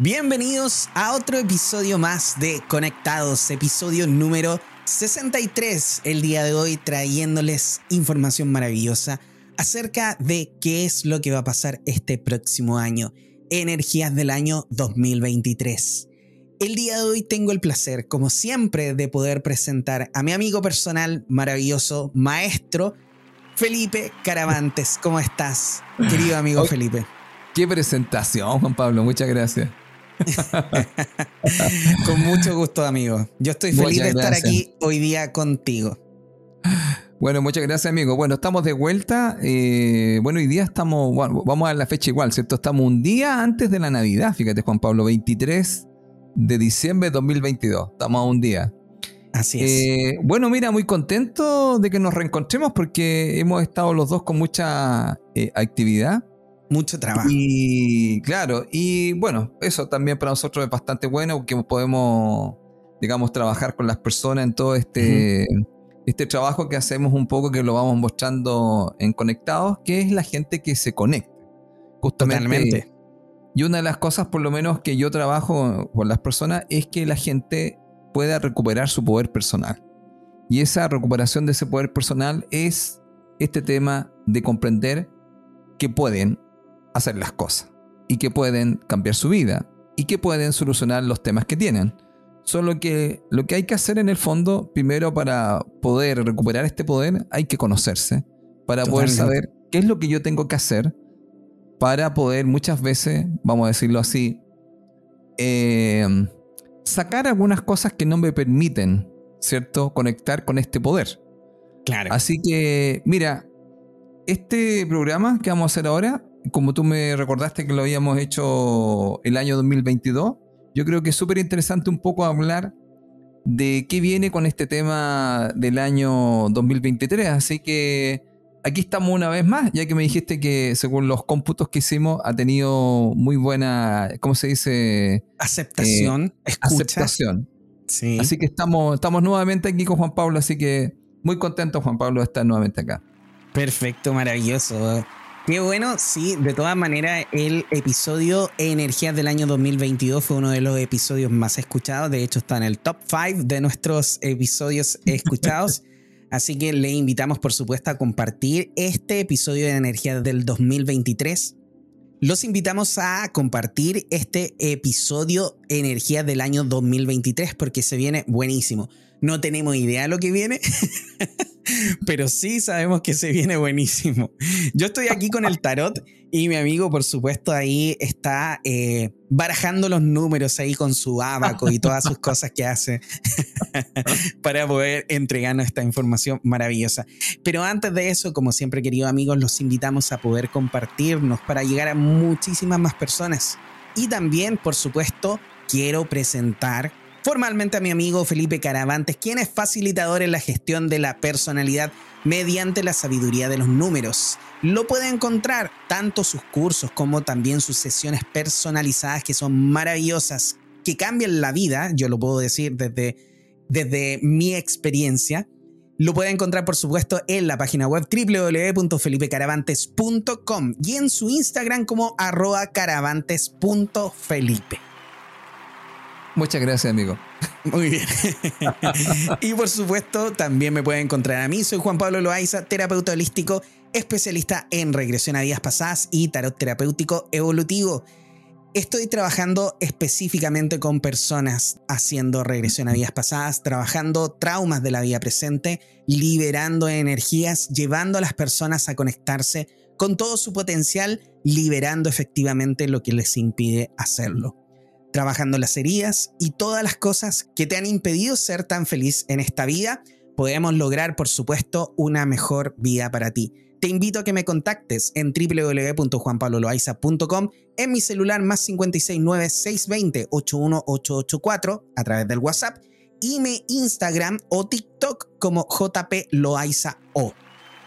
[0.00, 6.02] Bienvenidos a otro episodio más de Conectados, episodio número 63.
[6.04, 9.18] El día de hoy trayéndoles información maravillosa
[9.56, 13.12] acerca de qué es lo que va a pasar este próximo año,
[13.50, 16.06] energías del año 2023.
[16.60, 20.62] El día de hoy tengo el placer, como siempre, de poder presentar a mi amigo
[20.62, 22.94] personal maravilloso, maestro,
[23.56, 24.96] Felipe Caravantes.
[25.02, 27.04] ¿Cómo estás, querido amigo Felipe?
[27.52, 29.68] Qué presentación, Juan Pablo, muchas gracias.
[32.06, 33.28] Con mucho gusto, amigo.
[33.38, 35.98] Yo estoy feliz de estar aquí hoy día contigo.
[37.20, 38.16] Bueno, muchas gracias, amigo.
[38.16, 39.36] Bueno, estamos de vuelta.
[39.42, 42.56] Eh, bueno, hoy día estamos, bueno, vamos a la fecha igual, ¿cierto?
[42.56, 45.86] Estamos un día antes de la Navidad, fíjate, Juan Pablo, 23
[46.36, 47.90] de diciembre de 2022.
[47.92, 48.72] Estamos a un día.
[49.32, 49.70] Así es.
[49.70, 54.38] Eh, bueno, mira, muy contento de que nos reencontremos porque hemos estado los dos con
[54.38, 56.24] mucha eh, actividad.
[56.70, 57.28] Mucho trabajo.
[57.30, 62.56] Y claro, y bueno, eso también para nosotros es bastante bueno que podemos,
[63.00, 65.46] digamos, trabajar con las personas en todo este,
[66.06, 70.22] este trabajo que hacemos un poco, que lo vamos mostrando en Conectados, que es la
[70.22, 71.32] gente que se conecta.
[72.00, 72.44] Justamente.
[72.44, 72.98] Totalmente.
[73.54, 76.86] Y una de las cosas, por lo menos, que yo trabajo con las personas es
[76.86, 77.78] que la gente
[78.12, 79.82] pueda recuperar su poder personal.
[80.48, 83.02] Y esa recuperación de ese poder personal es
[83.38, 85.10] este tema de comprender
[85.78, 86.38] que pueden
[86.98, 87.70] hacer las cosas
[88.08, 91.94] y que pueden cambiar su vida y que pueden solucionar los temas que tienen.
[92.44, 96.84] Solo que lo que hay que hacer en el fondo, primero para poder recuperar este
[96.84, 98.24] poder, hay que conocerse,
[98.66, 100.94] para poder saber qué es lo que yo tengo que hacer
[101.78, 104.40] para poder muchas veces, vamos a decirlo así,
[105.36, 106.28] em,
[106.84, 109.08] sacar algunas cosas que no me permiten,
[109.40, 111.20] ¿cierto?, conectar con este poder.
[111.84, 112.12] Claro.
[112.12, 113.46] Así que, mira,
[114.26, 119.20] este programa que vamos a hacer ahora como tú me recordaste que lo habíamos hecho
[119.24, 120.34] el año 2022,
[120.74, 122.74] yo creo que es súper interesante un poco hablar
[123.44, 127.28] de qué viene con este tema del año 2023.
[127.28, 128.22] Así que
[128.62, 132.20] aquí estamos una vez más, ya que me dijiste que según los cómputos que hicimos
[132.24, 135.24] ha tenido muy buena, ¿cómo se dice?
[135.38, 137.48] Aceptación, eh, Aceptación.
[137.86, 138.18] Sí.
[138.20, 142.20] Así que estamos, estamos nuevamente aquí con Juan Pablo, así que muy contento Juan Pablo
[142.20, 143.02] de estar nuevamente acá.
[143.54, 145.04] Perfecto, maravilloso.
[145.48, 150.60] Qué bueno, sí, de todas maneras, el episodio Energías del año 2022 fue uno de
[150.60, 152.10] los episodios más escuchados.
[152.10, 155.84] De hecho, está en el top 5 de nuestros episodios escuchados.
[156.30, 161.56] Así que le invitamos, por supuesto, a compartir este episodio de Energías del 2023.
[162.20, 168.90] Los invitamos a compartir este episodio Energías del año 2023 porque se viene buenísimo.
[169.20, 170.60] No tenemos idea de lo que viene,
[172.06, 174.30] pero sí sabemos que se viene buenísimo.
[174.74, 179.88] Yo estoy aquí con el tarot y mi amigo, por supuesto, ahí está eh, barajando
[179.88, 183.00] los números ahí con su abaco y todas sus cosas que hace
[184.42, 187.06] para poder entregarnos esta información maravillosa.
[187.42, 191.88] Pero antes de eso, como siempre, queridos amigos, los invitamos a poder compartirnos para llegar
[191.88, 193.58] a muchísimas más personas.
[193.96, 196.92] Y también, por supuesto, quiero presentar
[197.28, 201.92] formalmente a mi amigo Felipe Caravantes, quien es facilitador en la gestión de la personalidad
[202.24, 204.38] mediante la sabiduría de los números.
[204.62, 210.56] Lo puede encontrar tanto sus cursos como también sus sesiones personalizadas que son maravillosas,
[210.86, 213.18] que cambian la vida, yo lo puedo decir desde,
[213.68, 215.46] desde mi experiencia.
[215.98, 222.14] Lo puede encontrar, por supuesto, en la página web www.felipecaravantes.com y en su Instagram como
[222.16, 224.87] arroba caravantes.felipe.
[226.34, 227.18] Muchas gracias, amigo.
[227.64, 228.06] Muy bien.
[229.40, 231.64] y por supuesto, también me pueden encontrar a mí.
[231.64, 233.62] Soy Juan Pablo Loaiza, terapeuta holístico,
[233.92, 238.04] especialista en regresión a vidas pasadas y tarot terapéutico evolutivo.
[238.74, 245.18] Estoy trabajando específicamente con personas haciendo regresión a vidas pasadas, trabajando traumas de la vida
[245.18, 252.86] presente, liberando energías, llevando a las personas a conectarse con todo su potencial, liberando efectivamente
[252.86, 254.67] lo que les impide hacerlo
[255.12, 259.38] trabajando las heridas y todas las cosas que te han impedido ser tan feliz en
[259.40, 260.02] esta vida,
[260.36, 263.52] podemos lograr, por supuesto, una mejor vida para ti.
[263.80, 271.84] Te invito a que me contactes en www.juanpabloloaiza.com, en mi celular más 569 620 81884
[271.96, 272.78] a través del WhatsApp
[273.20, 276.14] y mi Instagram o TikTok como JP
[277.12, 277.34] O.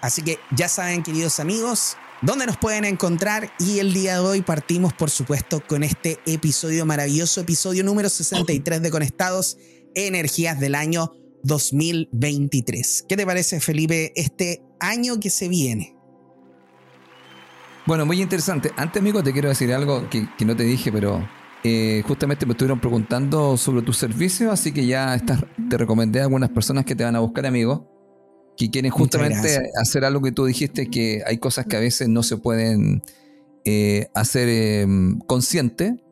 [0.02, 4.42] Así que ya saben, queridos amigos, dónde nos pueden encontrar y el día de hoy
[4.42, 9.58] partimos por supuesto con este episodio maravilloso, episodio número 63 de Conectados,
[9.96, 11.12] Energías del año
[11.44, 13.06] 2023.
[13.10, 15.96] ¿Qué te parece Felipe este año que se viene?
[17.88, 18.72] Bueno, muy interesante.
[18.78, 21.28] Antes, amigo, te quiero decir algo que, no te dije, pero
[21.64, 25.20] eh, justamente me estuvieron preguntando sobre tu servicio, así que ya
[25.70, 27.82] te recomendé a algunas personas que te van a buscar, amigos,
[28.58, 32.24] que quieren justamente hacer algo que tú dijiste, que hay cosas que a veces no
[32.24, 33.02] se pueden
[33.66, 36.04] eh, hacer em, consciente.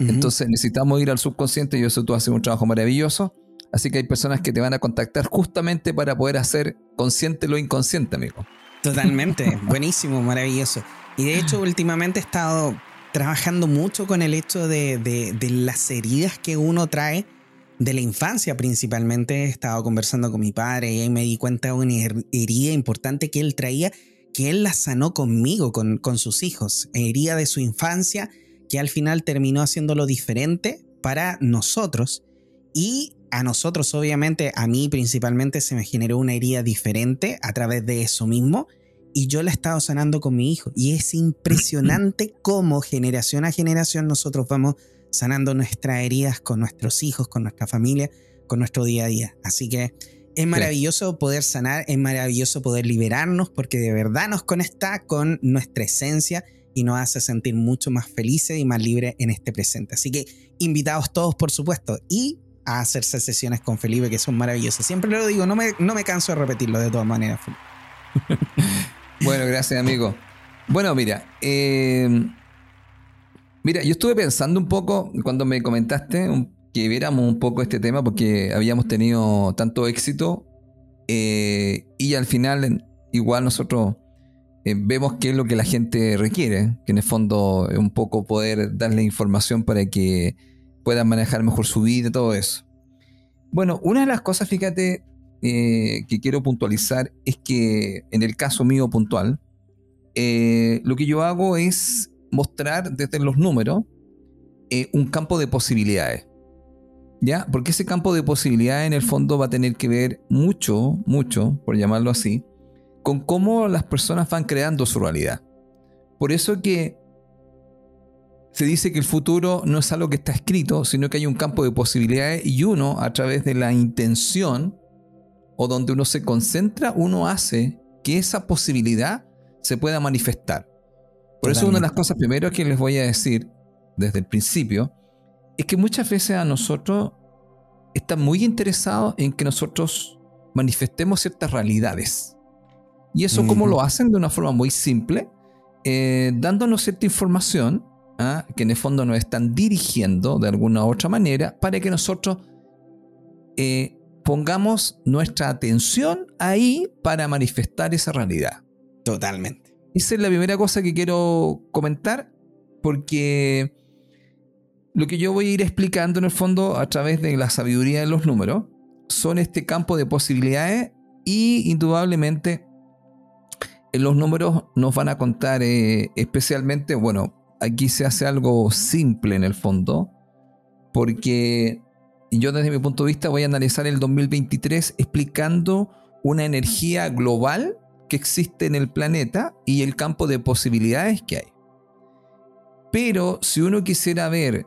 [0.00, 3.34] Entonces necesitamos ir al subconsciente y eso tú haces un trabajo maravilloso.
[3.72, 7.58] Así que hay personas que te van a contactar justamente para poder hacer consciente lo
[7.58, 8.46] inconsciente, amigo.
[8.82, 10.82] Totalmente, buenísimo, maravilloso.
[11.16, 12.80] Y de hecho últimamente he estado
[13.12, 17.26] trabajando mucho con el hecho de, las heridas que uno trae
[17.78, 19.44] de la infancia principalmente.
[19.44, 21.94] He estado conversando con mi padre y ahí me di cuenta de una
[22.32, 23.92] herida importante que él traía,
[24.32, 26.88] que él la sanó conmigo, con, con sus hijos.
[26.92, 28.30] Herida de su infancia
[28.68, 32.24] que al final terminó haciéndolo diferente para nosotros.
[32.74, 37.84] Y a nosotros, obviamente, a mí principalmente se me generó una herida diferente a través
[37.84, 38.68] de eso mismo
[39.14, 40.72] y yo la he estado sanando con mi hijo.
[40.76, 44.76] Y es impresionante cómo generación a generación nosotros vamos
[45.10, 48.10] sanando nuestras heridas con nuestros hijos, con nuestra familia,
[48.46, 49.36] con nuestro día a día.
[49.44, 49.94] Así que
[50.36, 55.84] es maravilloso poder sanar, es maravilloso poder liberarnos porque de verdad nos conecta con nuestra
[55.84, 56.44] esencia
[56.74, 59.96] y nos hace sentir mucho más felices y más libres en este presente.
[59.96, 60.26] Así que
[60.58, 64.86] invitados todos, por supuesto, y a hacerse sesiones con Felipe que son maravillosas.
[64.86, 67.40] Siempre lo digo, no me, no me canso de repetirlo de todas maneras.
[69.20, 70.14] Bueno, gracias, amigo.
[70.68, 72.08] Bueno, mira, eh,
[73.62, 78.02] mira, yo estuve pensando un poco cuando me comentaste que viéramos un poco este tema
[78.02, 80.46] porque habíamos tenido tanto éxito
[81.08, 83.96] eh, y al final igual nosotros
[84.64, 87.90] eh, vemos qué es lo que la gente requiere, que en el fondo es un
[87.90, 90.36] poco poder darle información para que
[90.84, 92.64] puedan manejar mejor su vida y todo eso.
[93.50, 95.02] Bueno, una de las cosas, fíjate,
[95.40, 99.40] eh, que quiero puntualizar es que en el caso mío puntual,
[100.14, 103.84] lo que yo hago es mostrar desde los números
[104.70, 106.26] eh, un campo de posibilidades.
[107.20, 107.46] ¿Ya?
[107.50, 111.60] Porque ese campo de posibilidades en el fondo va a tener que ver mucho, mucho,
[111.64, 112.44] por llamarlo así,
[113.02, 115.42] con cómo las personas van creando su realidad.
[116.18, 116.96] Por eso que
[118.52, 121.34] se dice que el futuro no es algo que está escrito, sino que hay un
[121.34, 124.78] campo de posibilidades y uno, a través de la intención,
[125.56, 129.24] o donde uno se concentra, uno hace que esa posibilidad
[129.62, 130.68] se pueda manifestar.
[131.40, 133.48] Por eso una de las cosas primero que les voy a decir
[133.96, 134.92] desde el principio
[135.56, 137.12] es que muchas veces a nosotros
[137.94, 140.18] están muy interesados en que nosotros
[140.54, 142.36] manifestemos ciertas realidades.
[143.14, 145.28] Y eso como lo hacen de una forma muy simple,
[145.84, 147.84] eh, dándonos cierta información
[148.18, 148.46] ¿ah?
[148.56, 152.38] que en el fondo nos están dirigiendo de alguna u otra manera para que nosotros
[153.56, 158.62] eh, pongamos nuestra atención ahí para manifestar esa realidad.
[159.04, 159.67] Totalmente.
[159.94, 162.30] Esa es la primera cosa que quiero comentar,
[162.82, 163.74] porque
[164.94, 168.00] lo que yo voy a ir explicando en el fondo a través de la sabiduría
[168.00, 168.64] de los números
[169.08, 170.92] son este campo de posibilidades
[171.24, 172.66] y indudablemente
[173.92, 179.34] en los números nos van a contar eh, especialmente, bueno, aquí se hace algo simple
[179.34, 180.10] en el fondo,
[180.92, 181.82] porque
[182.30, 185.90] yo desde mi punto de vista voy a analizar el 2023 explicando
[186.22, 187.78] una energía global
[188.08, 191.52] que existe en el planeta y el campo de posibilidades que hay.
[192.90, 194.66] Pero si uno quisiera ver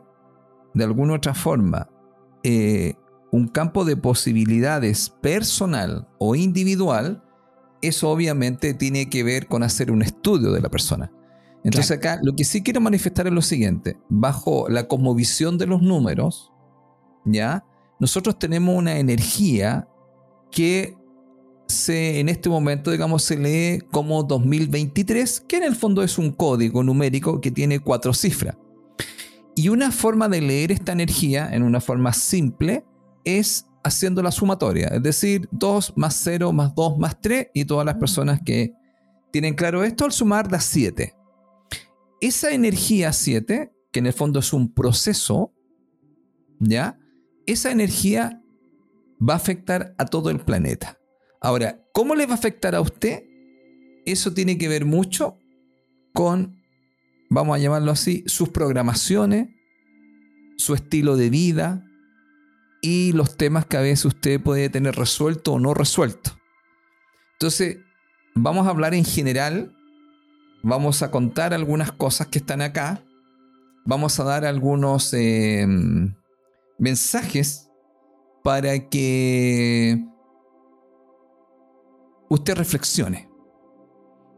[0.74, 1.88] de alguna otra forma
[2.44, 2.94] eh,
[3.30, 7.24] un campo de posibilidades personal o individual,
[7.80, 11.10] eso obviamente tiene que ver con hacer un estudio de la persona.
[11.64, 15.80] Entonces acá lo que sí quiero manifestar es lo siguiente, bajo la cosmovisión de los
[15.80, 16.52] números,
[17.24, 17.64] ¿ya?
[18.00, 19.88] Nosotros tenemos una energía
[20.50, 20.96] que
[21.72, 26.32] se, en este momento, digamos, se lee como 2023, que en el fondo es un
[26.32, 28.56] código numérico que tiene cuatro cifras.
[29.54, 32.84] Y una forma de leer esta energía, en una forma simple,
[33.24, 37.84] es haciendo la sumatoria, es decir, 2 más 0 más 2 más 3, y todas
[37.84, 38.72] las personas que
[39.32, 41.14] tienen claro esto, al sumar da 7.
[42.20, 45.52] Esa energía 7, que en el fondo es un proceso,
[46.60, 46.96] ¿ya?
[47.46, 48.40] esa energía
[49.20, 50.98] va a afectar a todo el planeta.
[51.42, 53.24] Ahora, ¿cómo le va a afectar a usted?
[54.06, 55.36] Eso tiene que ver mucho
[56.12, 56.62] con,
[57.28, 59.48] vamos a llamarlo así, sus programaciones,
[60.56, 61.84] su estilo de vida
[62.80, 66.38] y los temas que a veces usted puede tener resuelto o no resuelto.
[67.34, 67.78] Entonces,
[68.34, 69.76] vamos a hablar en general,
[70.62, 73.04] vamos a contar algunas cosas que están acá,
[73.84, 75.12] vamos a dar algunos...
[75.12, 76.14] Em,
[76.82, 77.70] mensajes
[78.42, 80.04] para que
[82.32, 83.28] usted reflexione.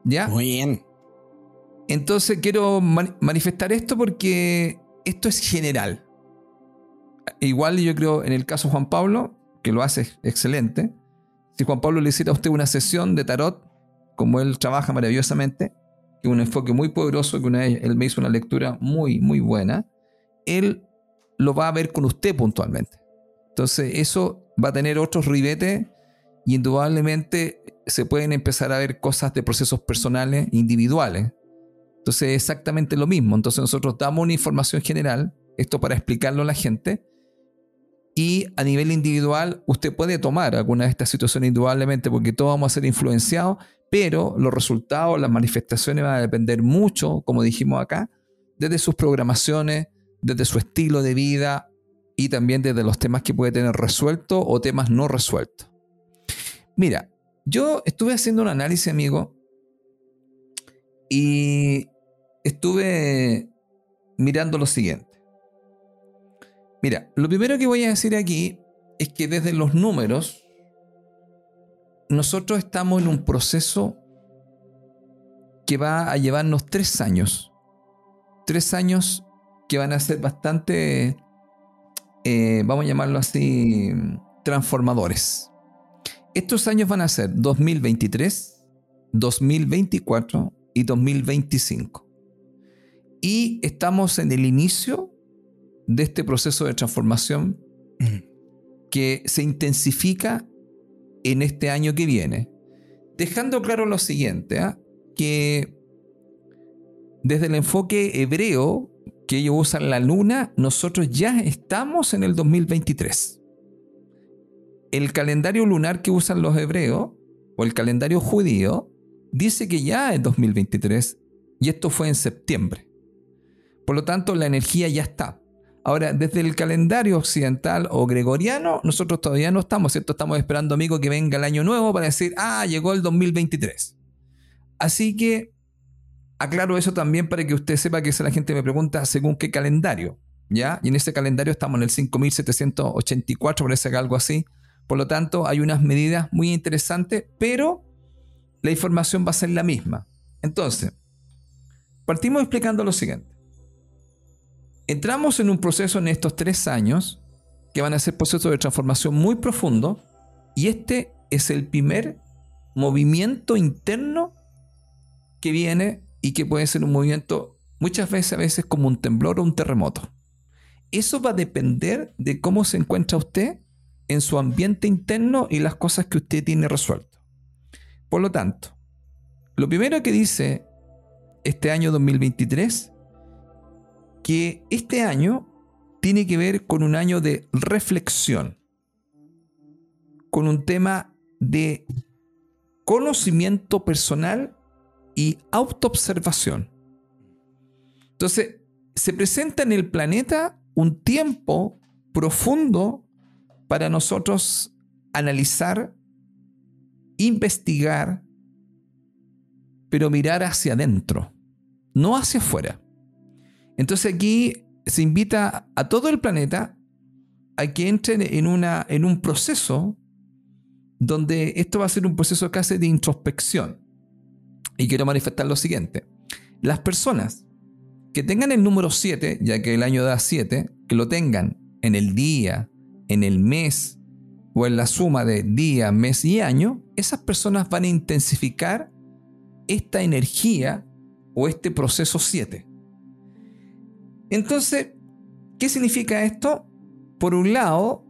[0.04, 0.28] ¿Ya?
[0.28, 0.84] Muy bien.
[1.88, 6.04] Entonces quiero manifestar esto porque esto es general.
[7.40, 10.92] Igual yo creo en el caso de Juan Pablo, que lo hace excelente,
[11.56, 13.62] si Juan Pablo le hiciera a usted una sesión de tarot,
[14.16, 15.72] como él trabaja maravillosamente,
[16.22, 19.40] que un enfoque muy poderoso, que una vez él me hizo una lectura muy, muy
[19.40, 19.86] buena,
[20.46, 20.84] él
[21.38, 22.98] lo va a ver con usted puntualmente.
[23.50, 25.86] Entonces eso va a tener otros ribetes
[26.44, 31.32] y indudablemente se pueden empezar a ver cosas de procesos personales individuales.
[31.98, 33.36] Entonces es exactamente lo mismo.
[33.36, 37.04] Entonces nosotros damos una información general, esto para explicarlo a la gente,
[38.14, 42.72] y a nivel individual usted puede tomar alguna de estas situaciones indudablemente porque todos vamos
[42.72, 43.56] a ser influenciados,
[43.90, 48.08] pero los resultados, las manifestaciones van a depender mucho, como dijimos acá,
[48.56, 49.88] desde sus programaciones,
[50.22, 51.68] desde su estilo de vida
[52.16, 55.68] y también desde los temas que puede tener resuelto o temas no resueltos.
[56.76, 57.10] Mira,
[57.44, 59.34] yo estuve haciendo un análisis, amigo,
[61.08, 61.88] y
[62.42, 63.48] estuve
[64.16, 65.20] mirando lo siguiente.
[66.82, 68.58] Mira, lo primero que voy a decir aquí
[68.98, 70.44] es que desde los números,
[72.08, 73.96] nosotros estamos en un proceso
[75.66, 77.52] que va a llevarnos tres años.
[78.46, 79.24] Tres años
[79.68, 81.16] que van a ser bastante,
[82.24, 83.92] eh, vamos a llamarlo así,
[84.44, 85.50] transformadores.
[86.34, 88.60] Estos años van a ser 2023,
[89.12, 92.04] 2024 y 2025.
[93.20, 95.14] Y estamos en el inicio
[95.86, 97.60] de este proceso de transformación
[98.90, 100.44] que se intensifica
[101.22, 102.50] en este año que viene.
[103.16, 104.76] Dejando claro lo siguiente, ¿ah?
[105.14, 105.72] que
[107.22, 108.90] desde el enfoque hebreo
[109.28, 113.40] que ellos usan la luna, nosotros ya estamos en el 2023
[114.96, 117.10] el calendario lunar que usan los hebreos,
[117.56, 118.90] o el calendario judío,
[119.32, 121.18] dice que ya es 2023
[121.60, 122.88] y esto fue en septiembre.
[123.86, 125.40] Por lo tanto, la energía ya está.
[125.84, 130.12] Ahora, desde el calendario occidental o gregoriano, nosotros todavía no estamos, ¿cierto?
[130.12, 133.96] Estamos esperando, amigo, que venga el año nuevo para decir, ah, llegó el 2023.
[134.78, 135.52] Así que
[136.38, 140.18] aclaro eso también para que usted sepa que la gente me pregunta según qué calendario,
[140.48, 140.80] ¿ya?
[140.82, 144.44] Y en ese calendario estamos en el 5784, parece que algo así.
[144.86, 147.82] Por lo tanto, hay unas medidas muy interesantes, pero
[148.62, 150.06] la información va a ser la misma.
[150.42, 150.92] Entonces,
[152.04, 153.34] partimos explicando lo siguiente.
[154.86, 157.22] Entramos en un proceso en estos tres años
[157.72, 160.02] que van a ser procesos de transformación muy profundo
[160.54, 162.18] y este es el primer
[162.74, 164.34] movimiento interno
[165.40, 169.40] que viene y que puede ser un movimiento muchas veces a veces como un temblor
[169.40, 170.10] o un terremoto.
[170.90, 173.58] Eso va a depender de cómo se encuentra usted
[174.08, 177.18] en su ambiente interno y las cosas que usted tiene resuelto.
[178.08, 178.76] Por lo tanto,
[179.56, 180.66] lo primero que dice
[181.44, 182.92] este año 2023,
[184.22, 185.48] que este año
[186.00, 188.58] tiene que ver con un año de reflexión,
[190.30, 191.86] con un tema de
[192.84, 194.56] conocimiento personal
[195.14, 196.70] y autoobservación.
[198.12, 198.60] Entonces,
[198.94, 201.80] se presenta en el planeta un tiempo
[202.12, 203.03] profundo
[203.68, 204.74] para nosotros
[205.12, 205.94] analizar,
[207.16, 208.22] investigar,
[209.88, 211.32] pero mirar hacia adentro,
[211.94, 212.80] no hacia afuera.
[213.76, 216.76] Entonces aquí se invita a todo el planeta
[217.56, 219.96] a que entren en, una, en un proceso
[220.98, 223.80] donde esto va a ser un proceso casi de introspección.
[224.76, 226.06] Y quiero manifestar lo siguiente.
[226.60, 227.44] Las personas
[228.12, 231.94] que tengan el número 7, ya que el año da 7, que lo tengan en
[231.94, 232.70] el día,
[233.08, 233.98] en el mes
[234.54, 238.92] o en la suma de día, mes y año, esas personas van a intensificar
[239.66, 240.86] esta energía
[241.34, 242.66] o este proceso 7.
[244.30, 244.92] Entonces,
[245.58, 246.66] ¿qué significa esto?
[247.18, 248.06] Por un lado,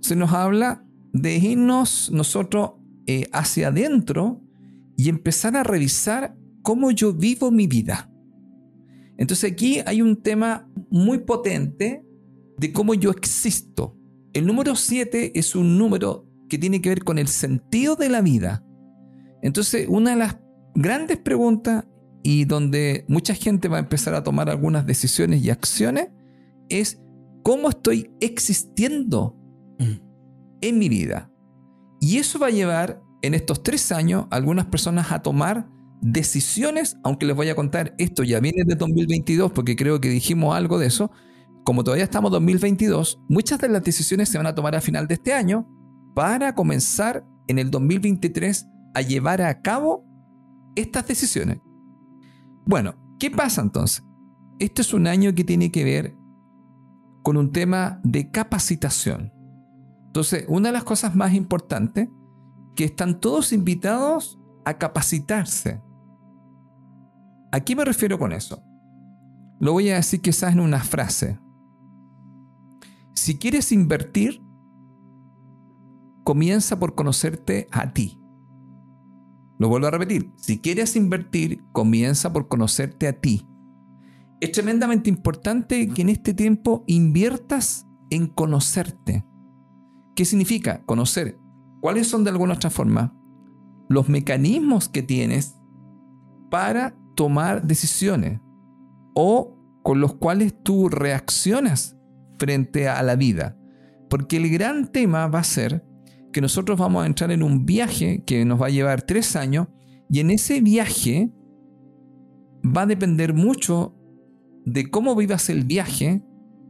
[0.00, 2.72] se nos habla de irnos nosotros
[3.06, 4.42] eh, hacia adentro
[4.96, 8.12] y empezar a revisar cómo yo vivo mi vida.
[9.16, 12.04] Entonces aquí hay un tema muy potente
[12.58, 13.97] de cómo yo existo.
[14.32, 18.20] El número 7 es un número que tiene que ver con el sentido de la
[18.20, 18.64] vida.
[19.42, 20.38] Entonces, una de las
[20.74, 21.84] grandes preguntas
[22.22, 26.08] y donde mucha gente va a empezar a tomar algunas decisiones y acciones
[26.68, 27.00] es
[27.42, 29.36] cómo estoy existiendo
[29.78, 29.94] mm.
[30.60, 31.30] en mi vida.
[32.00, 35.68] Y eso va a llevar en estos tres años a algunas personas a tomar
[36.00, 40.54] decisiones, aunque les voy a contar, esto ya viene de 2022 porque creo que dijimos
[40.54, 41.10] algo de eso,
[41.68, 45.06] como todavía estamos en 2022, muchas de las decisiones se van a tomar a final
[45.06, 45.68] de este año
[46.14, 50.02] para comenzar en el 2023 a llevar a cabo
[50.76, 51.60] estas decisiones.
[52.64, 54.02] Bueno, ¿qué pasa entonces?
[54.58, 56.16] Este es un año que tiene que ver
[57.22, 59.34] con un tema de capacitación.
[60.06, 62.08] Entonces, una de las cosas más importantes,
[62.76, 65.82] que están todos invitados a capacitarse.
[67.52, 68.64] ¿A qué me refiero con eso?
[69.60, 71.38] Lo voy a decir quizás en una frase.
[73.18, 74.40] Si quieres invertir,
[76.22, 78.22] comienza por conocerte a ti.
[79.58, 80.30] Lo vuelvo a repetir.
[80.36, 83.44] Si quieres invertir, comienza por conocerte a ti.
[84.40, 89.26] Es tremendamente importante que en este tiempo inviertas en conocerte.
[90.14, 91.40] ¿Qué significa conocer?
[91.80, 93.16] ¿Cuáles son de alguna otra forma
[93.88, 95.56] los mecanismos que tienes
[96.50, 98.40] para tomar decisiones
[99.12, 101.97] o con los cuales tú reaccionas
[102.38, 103.56] frente a la vida?
[104.08, 105.84] Porque el gran tema va a ser
[106.32, 109.68] que nosotros vamos a entrar en un viaje que nos va a llevar tres años
[110.10, 111.30] y en ese viaje
[112.64, 113.94] va a depender mucho
[114.64, 116.22] de cómo vivas el viaje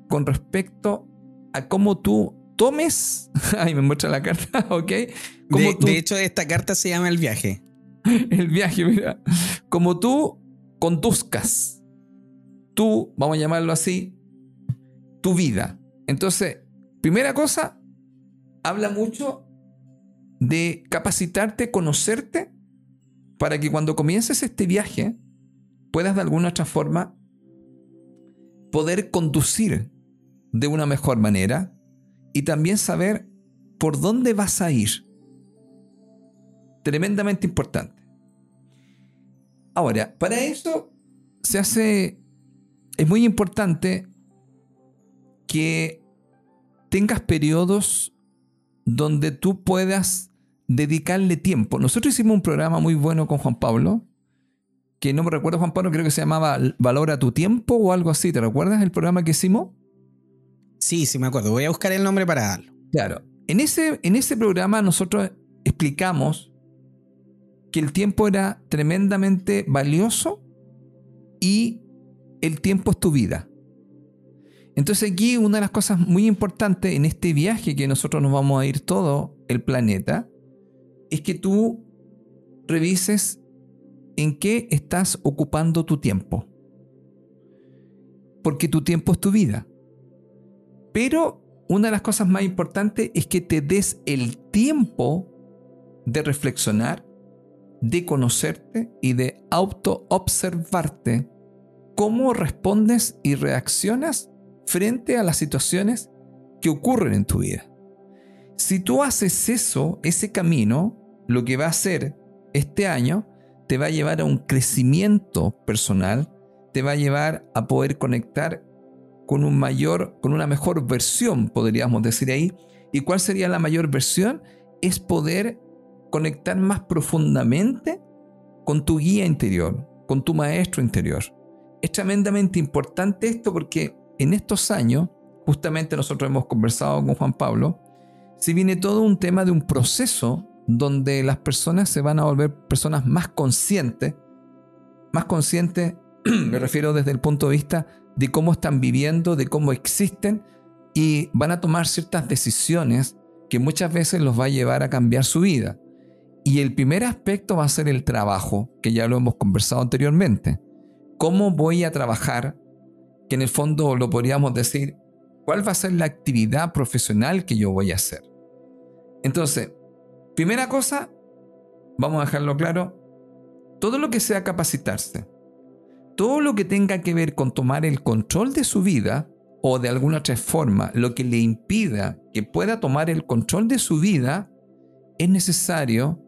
[0.09, 1.09] con respecto
[1.53, 3.31] a cómo tú tomes.
[3.59, 4.89] Ay, me muestra la carta, ¿ok?
[4.89, 7.63] De, de, hecho, esta carta se llama el viaje.
[8.05, 9.21] el viaje, mira.
[9.69, 10.41] Como tú
[10.79, 11.83] conduzcas,
[12.75, 14.15] tú, vamos a llamarlo así,
[15.29, 15.79] tu vida.
[16.07, 16.61] Entonces,
[17.03, 17.79] primera cosa,
[18.63, 19.47] habla mucho
[20.41, 22.51] de capacitarte, conocerte,
[23.39, 25.19] para que cuando comiences este viaje
[25.93, 27.15] puedas de alguna otra forma
[28.73, 29.93] poder conducir
[30.53, 31.79] de una mejor manera
[32.33, 33.29] y también saber
[33.79, 35.07] por dónde vas a ir.
[36.85, 38.03] Tremendamente importante.
[39.75, 40.91] Ahora, para eso
[41.43, 42.19] se hace,
[42.97, 44.09] es muy importante
[45.49, 46.01] que
[46.91, 48.15] tengas periodos
[48.85, 50.31] donde tú puedas
[50.69, 51.81] dedicarle tiempo.
[51.81, 54.05] Nosotros hicimos un programa muy bueno con Juan Pablo,
[55.01, 58.11] que no me recuerdo Juan Pablo, creo que se llamaba Valora tu tiempo o algo
[58.11, 58.33] así.
[58.33, 59.71] ¿Te recuerdas el programa que hicimos?
[60.79, 61.51] Sí, sí me acuerdo.
[61.51, 62.73] Voy a buscar el nombre para darlo.
[62.93, 63.23] Claro.
[63.47, 65.31] En ese, en ese programa nosotros
[65.65, 66.53] explicamos
[67.73, 70.43] que el tiempo era tremendamente valioso
[71.41, 71.81] y
[72.41, 73.48] el tiempo es tu vida.
[74.79, 78.63] Entonces aquí una de las cosas muy importantes en este viaje que nosotros nos vamos
[78.63, 80.29] a ir todo el planeta
[81.11, 81.85] es que tú
[82.69, 83.41] revises
[84.17, 86.47] en qué estás ocupando tu tiempo.
[88.45, 89.67] Porque tu tiempo es tu vida.
[90.93, 95.27] Pero una de las cosas más importantes es que te des el tiempo
[96.07, 97.05] de reflexionar,
[97.81, 101.29] de conocerte y de auto-observarte
[101.97, 104.28] cómo respondes y reaccionas
[104.69, 106.11] frente a las situaciones
[106.61, 107.65] que ocurren en tu vida.
[108.57, 112.15] Si tú haces eso, ese camino, lo que va a hacer
[112.53, 113.27] este año,
[113.67, 116.29] te va a llevar a un crecimiento personal,
[116.75, 118.63] te va a llevar a poder conectar
[119.27, 122.53] con un mayor, con una mejor versión, podríamos decir ahí.
[122.93, 124.43] ¿Y cuál sería la mayor versión?
[124.83, 125.59] Es poder
[126.11, 128.03] conectar más profundamente
[128.67, 131.25] con tu guía interior, con tu maestro interior.
[131.81, 135.09] Es tremendamente importante esto porque en estos años,
[135.47, 137.81] justamente nosotros hemos conversado con Juan Pablo,
[138.39, 142.55] si viene todo un tema de un proceso donde las personas se van a volver
[142.69, 144.15] personas más conscientes,
[145.13, 149.73] más conscientes, me refiero desde el punto de vista de cómo están viviendo, de cómo
[149.73, 150.45] existen,
[150.95, 153.17] y van a tomar ciertas decisiones
[153.49, 155.79] que muchas veces los va a llevar a cambiar su vida.
[156.45, 160.61] Y el primer aspecto va a ser el trabajo, que ya lo hemos conversado anteriormente.
[161.17, 162.57] ¿Cómo voy a trabajar
[163.29, 164.97] que en el fondo lo podríamos decir,
[165.45, 168.23] ¿cuál va a ser la actividad profesional que yo voy a hacer?
[169.23, 169.73] Entonces,
[170.37, 171.11] primera cosa,
[171.99, 172.97] vamos a dejarlo claro,
[173.81, 175.27] todo lo que sea capacitarse,
[176.17, 179.31] todo lo que tenga que ver con tomar el control de su vida
[179.63, 183.79] o de alguna otra forma lo que le impida que pueda tomar el control de
[183.79, 184.51] su vida,
[185.19, 186.23] es necesario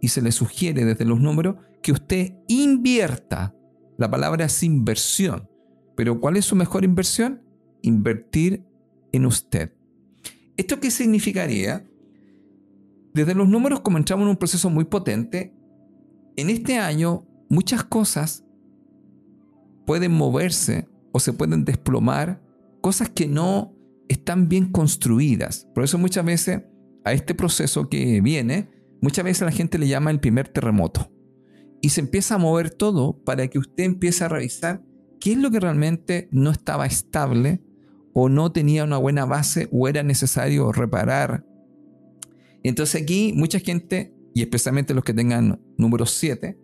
[0.00, 3.54] y se le sugiere desde los números que usted invierta.
[3.96, 5.48] La palabra es inversión.
[5.96, 7.42] Pero ¿cuál es su mejor inversión?
[7.82, 8.64] Invertir
[9.12, 9.72] en usted.
[10.56, 11.86] ¿Esto qué significaría?
[13.12, 15.54] Desde los números comenzamos en un proceso muy potente.
[16.36, 18.44] En este año muchas cosas
[19.86, 22.42] pueden moverse o se pueden desplomar,
[22.80, 23.72] cosas que no
[24.08, 25.68] están bien construidas.
[25.74, 26.62] Por eso muchas veces
[27.04, 31.10] a este proceso que viene, muchas veces la gente le llama el primer terremoto.
[31.80, 34.82] Y se empieza a mover todo para que usted empiece a revisar
[35.20, 37.60] qué es lo que realmente no estaba estable
[38.12, 41.44] o no tenía una buena base o era necesario reparar.
[42.62, 46.58] Entonces aquí mucha gente, y especialmente los que tengan número 7,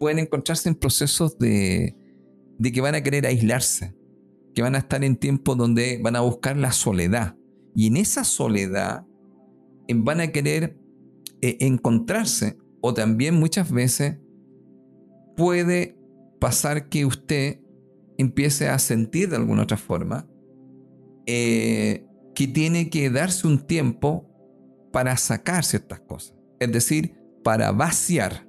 [0.00, 1.96] pueden encontrarse en procesos de,
[2.58, 3.94] de que van a querer aislarse,
[4.54, 7.36] que van a estar en tiempos donde van a buscar la soledad.
[7.74, 9.06] Y en esa soledad
[9.94, 10.78] van a querer
[11.40, 14.16] eh, encontrarse o también muchas veces
[15.36, 15.98] puede
[16.40, 17.60] pasar que usted
[18.18, 20.28] empiece a sentir de alguna otra forma
[21.26, 24.30] eh, que tiene que darse un tiempo
[24.92, 28.48] para sacar ciertas cosas, es decir, para vaciar.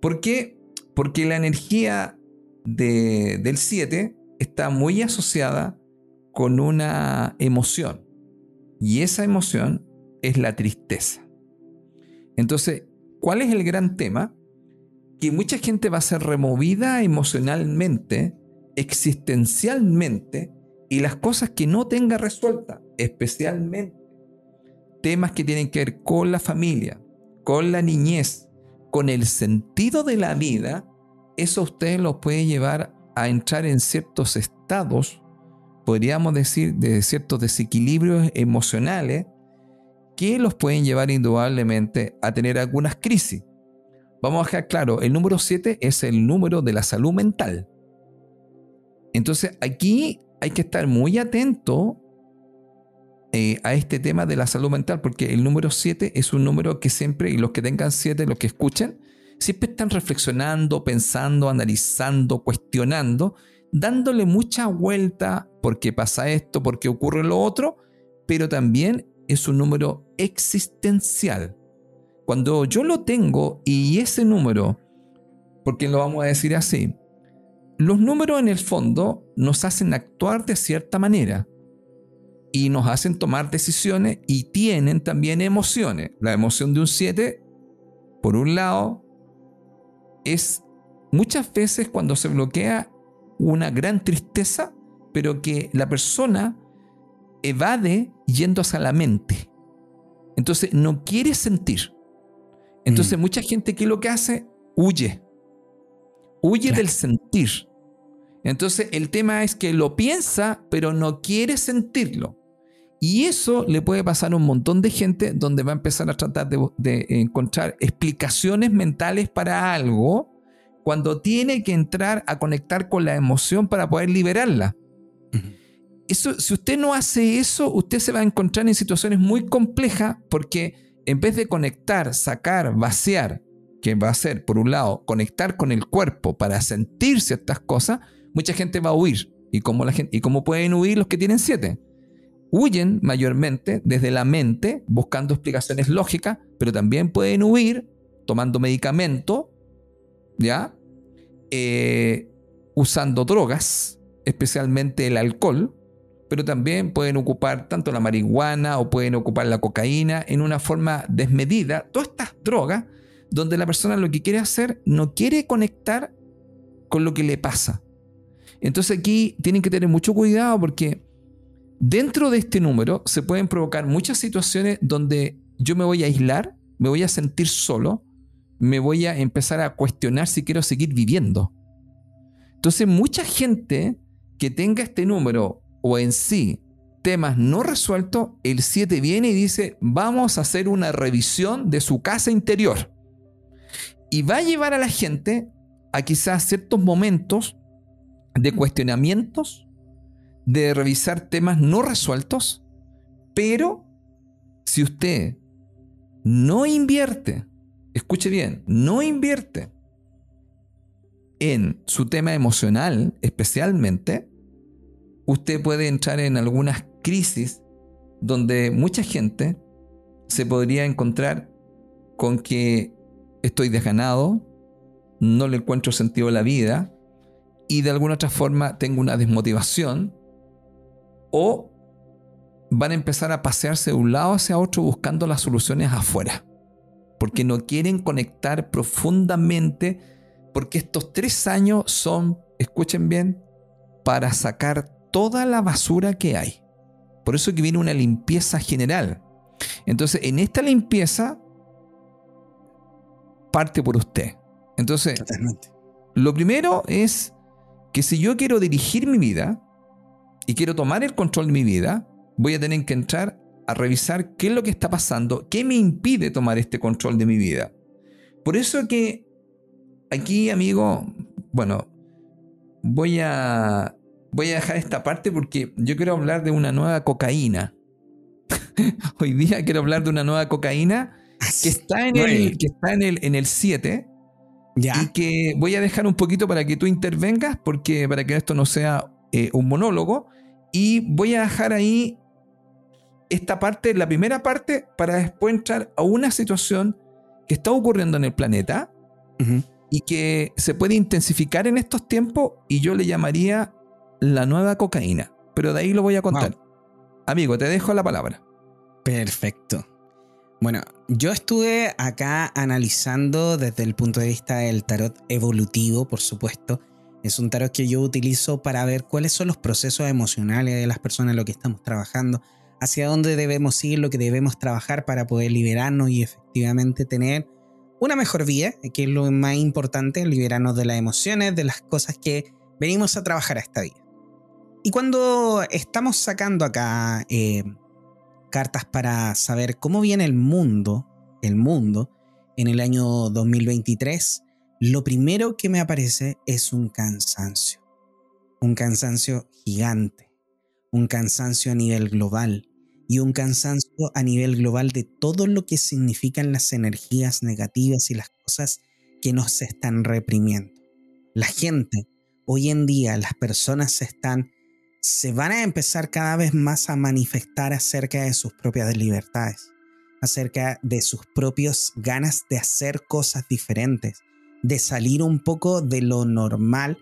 [0.00, 0.58] ¿Por qué?
[0.94, 2.18] Porque la energía
[2.64, 5.78] del 7 está muy asociada
[6.32, 8.04] con una emoción
[8.80, 9.86] y esa emoción
[10.22, 11.24] es la tristeza.
[12.36, 12.84] Entonces,
[13.20, 14.34] ¿cuál es el gran tema?
[15.20, 18.34] Que mucha gente va a ser removida emocionalmente,
[18.76, 20.52] existencialmente,
[20.88, 24.02] y las cosas que no tenga resuelta, especialmente
[25.02, 27.00] temas que tienen que ver con la familia,
[27.44, 28.48] con la niñez,
[28.90, 30.86] con el sentido de la vida,
[31.36, 35.20] eso usted lo puede llevar a entrar en ciertos estados,
[35.84, 39.26] podríamos decir, de ciertos desequilibrios emocionales,
[40.16, 43.42] que los pueden llevar indudablemente a tener algunas crisis.
[44.22, 47.68] Vamos a dejar claro, el número 7 es el número de la salud mental.
[49.12, 51.98] Entonces aquí hay que estar muy atento
[53.32, 56.80] eh, a este tema de la salud mental, porque el número 7 es un número
[56.80, 58.98] que siempre, y los que tengan 7, los que escuchen,
[59.38, 63.34] siempre están reflexionando, pensando, analizando, cuestionando,
[63.72, 67.78] dándole mucha vuelta porque pasa esto, porque ocurre lo otro,
[68.26, 71.56] pero también es un número existencial.
[72.26, 74.78] Cuando yo lo tengo y ese número,
[75.64, 76.94] porque lo vamos a decir así,
[77.86, 81.48] los números en el fondo nos hacen actuar de cierta manera
[82.52, 86.12] y nos hacen tomar decisiones y tienen también emociones.
[86.20, 87.42] La emoción de un 7,
[88.22, 89.04] por un lado,
[90.24, 90.62] es
[91.10, 92.88] muchas veces cuando se bloquea
[93.38, 94.72] una gran tristeza,
[95.12, 96.56] pero que la persona
[97.42, 99.50] evade yendo hacia la mente.
[100.36, 101.92] Entonces no quiere sentir.
[102.84, 103.20] Entonces mm.
[103.20, 105.20] mucha gente que lo que hace, huye.
[106.42, 107.71] Huye del sentir.
[108.44, 112.38] Entonces el tema es que lo piensa, pero no quiere sentirlo.
[113.00, 116.16] Y eso le puede pasar a un montón de gente donde va a empezar a
[116.16, 120.30] tratar de, encontrar explicaciones mentales para algo
[120.84, 124.76] cuando tiene que entrar a conectar con la emoción para poder liberarla.
[126.06, 130.18] Eso, si usted no hace eso, usted se va a encontrar en situaciones muy complejas
[130.28, 133.42] porque en vez de conectar, sacar, vaciar,
[133.82, 137.98] que va a ser, por un lado, conectar con el cuerpo para sentir ciertas cosas,
[138.34, 139.32] mucha gente va a huir.
[139.50, 141.78] ¿Y cómo, la gente, ¿Y cómo pueden huir los que tienen siete?
[142.50, 147.88] Huyen mayormente desde la mente, buscando explicaciones lógicas, pero también pueden huir
[148.26, 149.50] tomando medicamento,
[150.38, 150.74] ¿ya?
[151.50, 152.30] Eh,
[152.74, 155.74] usando drogas, especialmente el alcohol,
[156.28, 161.04] pero también pueden ocupar tanto la marihuana o pueden ocupar la cocaína en una forma
[161.08, 161.88] desmedida.
[161.92, 162.84] Todas estas drogas
[163.30, 166.14] donde la persona lo que quiere hacer no quiere conectar
[166.88, 167.82] con lo que le pasa,
[168.62, 171.04] entonces aquí tienen que tener mucho cuidado porque
[171.80, 176.56] dentro de este número se pueden provocar muchas situaciones donde yo me voy a aislar,
[176.78, 178.04] me voy a sentir solo,
[178.60, 181.52] me voy a empezar a cuestionar si quiero seguir viviendo.
[182.54, 183.98] Entonces mucha gente
[184.38, 186.60] que tenga este número o en sí
[187.02, 192.00] temas no resueltos, el 7 viene y dice, vamos a hacer una revisión de su
[192.00, 192.92] casa interior.
[194.08, 195.48] Y va a llevar a la gente
[195.92, 197.56] a quizás ciertos momentos
[198.34, 199.68] de cuestionamientos,
[200.46, 202.64] de revisar temas no resueltos,
[203.34, 203.84] pero
[204.64, 205.36] si usted
[206.24, 207.46] no invierte,
[207.94, 209.70] escuche bien, no invierte
[211.38, 214.28] en su tema emocional especialmente,
[215.26, 217.62] usted puede entrar en algunas crisis
[218.20, 219.60] donde mucha gente
[220.28, 221.50] se podría encontrar
[222.16, 222.94] con que
[223.42, 224.46] estoy desganado,
[225.20, 226.91] no le encuentro sentido a la vida,
[227.68, 230.14] y de alguna otra forma tengo una desmotivación
[231.30, 231.70] o
[232.70, 236.44] van a empezar a pasearse de un lado hacia otro buscando las soluciones afuera.
[237.18, 240.00] Porque no quieren conectar profundamente,
[240.52, 243.42] porque estos tres años son, escuchen bien,
[244.04, 246.62] para sacar toda la basura que hay.
[247.24, 249.22] Por eso que viene una limpieza general.
[249.86, 251.38] Entonces, en esta limpieza
[253.52, 254.36] parte por usted.
[254.76, 255.22] Entonces,
[256.14, 257.32] lo primero es
[257.92, 259.62] que si yo quiero dirigir mi vida
[260.46, 264.34] y quiero tomar el control de mi vida, voy a tener que entrar a revisar
[264.36, 267.72] qué es lo que está pasando, qué me impide tomar este control de mi vida.
[268.44, 269.26] Por eso que
[270.10, 271.06] aquí, amigo,
[271.52, 271.86] bueno,
[272.82, 273.96] voy a
[274.32, 277.74] voy a dejar esta parte porque yo quiero hablar de una nueva cocaína.
[279.20, 281.16] Hoy día quiero hablar de una nueva cocaína
[281.62, 284.08] que está en el, que está en el, en el 7.
[284.74, 288.54] Y que voy a dejar un poquito para que tú intervengas, porque para que esto
[288.54, 290.26] no sea eh, un monólogo.
[290.72, 292.18] Y voy a dejar ahí
[293.28, 296.96] esta parte, la primera parte, para después entrar a una situación
[297.46, 298.90] que está ocurriendo en el planeta
[299.90, 303.74] y que se puede intensificar en estos tiempos y yo le llamaría
[304.20, 305.32] la nueva cocaína.
[305.54, 306.56] Pero de ahí lo voy a contar.
[307.26, 308.42] Amigo, te dejo la palabra.
[309.04, 309.84] Perfecto.
[310.62, 316.80] Bueno, yo estuve acá analizando desde el punto de vista del tarot evolutivo, por supuesto.
[317.24, 321.00] Es un tarot que yo utilizo para ver cuáles son los procesos emocionales de las
[321.00, 322.42] personas lo que estamos trabajando,
[322.80, 327.48] hacia dónde debemos ir, lo que debemos trabajar para poder liberarnos y efectivamente tener
[327.98, 332.18] una mejor vida, que es lo más importante, liberarnos de las emociones, de las cosas
[332.18, 333.96] que venimos a trabajar a esta vida.
[334.84, 337.64] Y cuando estamos sacando acá eh,
[338.52, 341.08] cartas para saber cómo viene el mundo,
[341.42, 342.10] el mundo,
[342.56, 344.42] en el año 2023,
[344.78, 347.80] lo primero que me aparece es un cansancio.
[348.60, 350.30] Un cansancio gigante.
[350.92, 352.68] Un cansancio a nivel global.
[353.08, 358.14] Y un cansancio a nivel global de todo lo que significan las energías negativas y
[358.14, 358.80] las cosas
[359.20, 360.72] que nos están reprimiendo.
[361.34, 362.06] La gente,
[362.46, 364.51] hoy en día, las personas se están
[365.02, 369.72] se van a empezar cada vez más a manifestar acerca de sus propias libertades,
[370.20, 374.20] acerca de sus propias ganas de hacer cosas diferentes,
[374.62, 376.98] de salir un poco de lo normal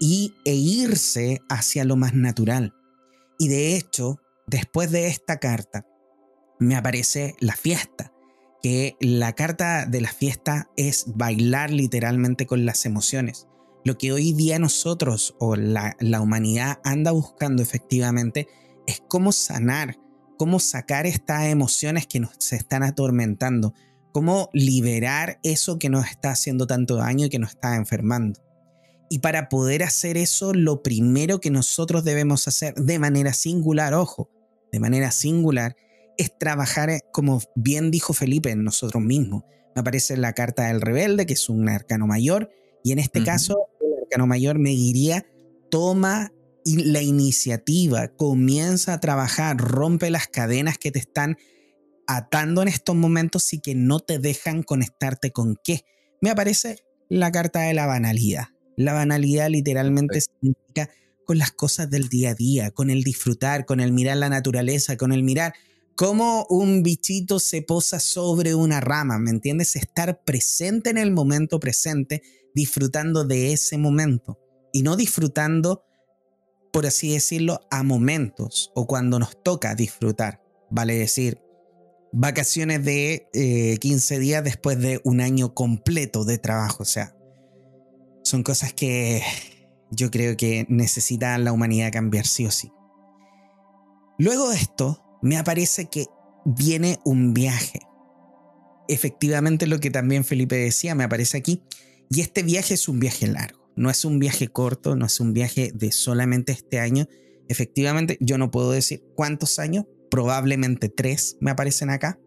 [0.00, 2.74] y, e irse hacia lo más natural.
[3.38, 5.86] Y de hecho, después de esta carta,
[6.58, 8.12] me aparece la fiesta,
[8.64, 13.46] que la carta de la fiesta es bailar literalmente con las emociones
[13.84, 18.48] lo que hoy día nosotros o la, humanidad anda buscando efectivamente
[18.86, 19.98] es cómo sanar,
[20.38, 23.74] cómo sacar estas emociones que nos se están atormentando,
[24.12, 28.40] cómo liberar eso que nos está haciendo tanto daño y que nos está enfermando.
[29.10, 34.30] Y para poder hacer eso, lo primero que nosotros debemos hacer de manera singular, ojo,
[34.72, 35.76] de manera singular,
[36.16, 39.44] es trabajar, eh, como bien dijo Felipe, en nosotros mismos.
[39.74, 42.50] Me aparece la carta del rebelde, que es un arcano mayor,
[42.82, 43.68] y en este caso
[44.18, 45.26] mayor me diría,
[45.70, 46.32] toma
[46.64, 51.36] la iniciativa, comienza a trabajar, rompe las cadenas que te están
[52.06, 55.84] atando en estos momentos y que no te dejan conectarte con qué.
[56.20, 58.48] Me aparece la carta de la banalidad.
[58.76, 60.90] La banalidad literalmente significa
[61.24, 64.96] con las cosas del día a día, con el disfrutar, con el mirar la naturaleza,
[64.96, 65.54] con el mirar
[65.96, 69.76] cómo un bichito se posa sobre una rama, ¿me entiendes?
[69.76, 72.22] Estar presente en el momento presente
[72.54, 74.38] disfrutando de ese momento
[74.72, 75.84] y no disfrutando,
[76.72, 80.42] por así decirlo, a momentos o cuando nos toca disfrutar.
[80.70, 81.40] Vale decir,
[82.12, 83.28] vacaciones de
[83.80, 86.82] 15 eh, días después de un año completo de trabajo.
[86.82, 87.14] O sea,
[88.22, 89.22] son cosas que
[89.90, 92.72] yo creo que necesita la humanidad cambiar sí o sí.
[94.18, 96.06] Luego de esto, me aparece que
[96.44, 97.80] viene un viaje.
[98.88, 101.62] Efectivamente, lo que también Felipe decía, me aparece aquí,
[102.14, 105.32] y este viaje es un viaje largo, no es un viaje corto, no es un
[105.32, 107.06] viaje de solamente este año.
[107.48, 112.20] Efectivamente, yo no puedo decir cuántos años, probablemente tres me aparecen acá.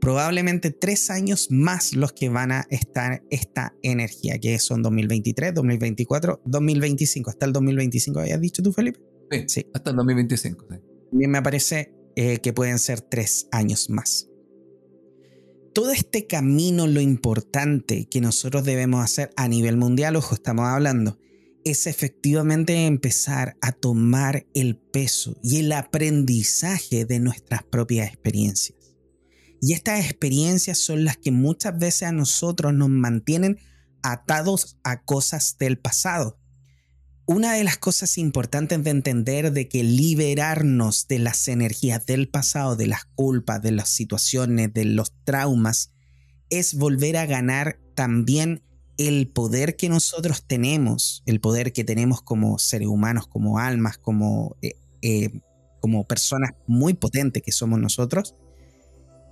[0.00, 6.42] Probablemente tres años más los que van a estar esta energía, que son 2023, 2024,
[6.44, 7.30] 2025.
[7.30, 8.98] Hasta el 2025, ¿habías dicho tú, Felipe?
[9.46, 10.66] Sí, hasta el 2025.
[11.12, 14.31] Bien, me parece eh, que pueden ser tres años más
[15.72, 21.18] todo este camino, lo importante que nosotros debemos hacer a nivel mundial, ojo, estamos hablando,
[21.64, 28.78] es efectivamente empezar a tomar el peso y el aprendizaje de nuestras propias experiencias.
[29.60, 33.58] Y estas experiencias son las que muchas veces a nosotros nos mantienen
[34.02, 36.41] atados a cosas del pasado
[37.26, 42.76] una de las cosas importantes de entender de que liberarnos de las energías del pasado,
[42.76, 45.92] de las culpas, de las situaciones, de los traumas,
[46.50, 48.62] es volver a ganar también
[48.98, 54.56] el poder que nosotros tenemos, el poder que tenemos como seres humanos, como almas, como,
[54.60, 55.40] eh, eh,
[55.80, 58.34] como personas muy potentes que somos nosotros,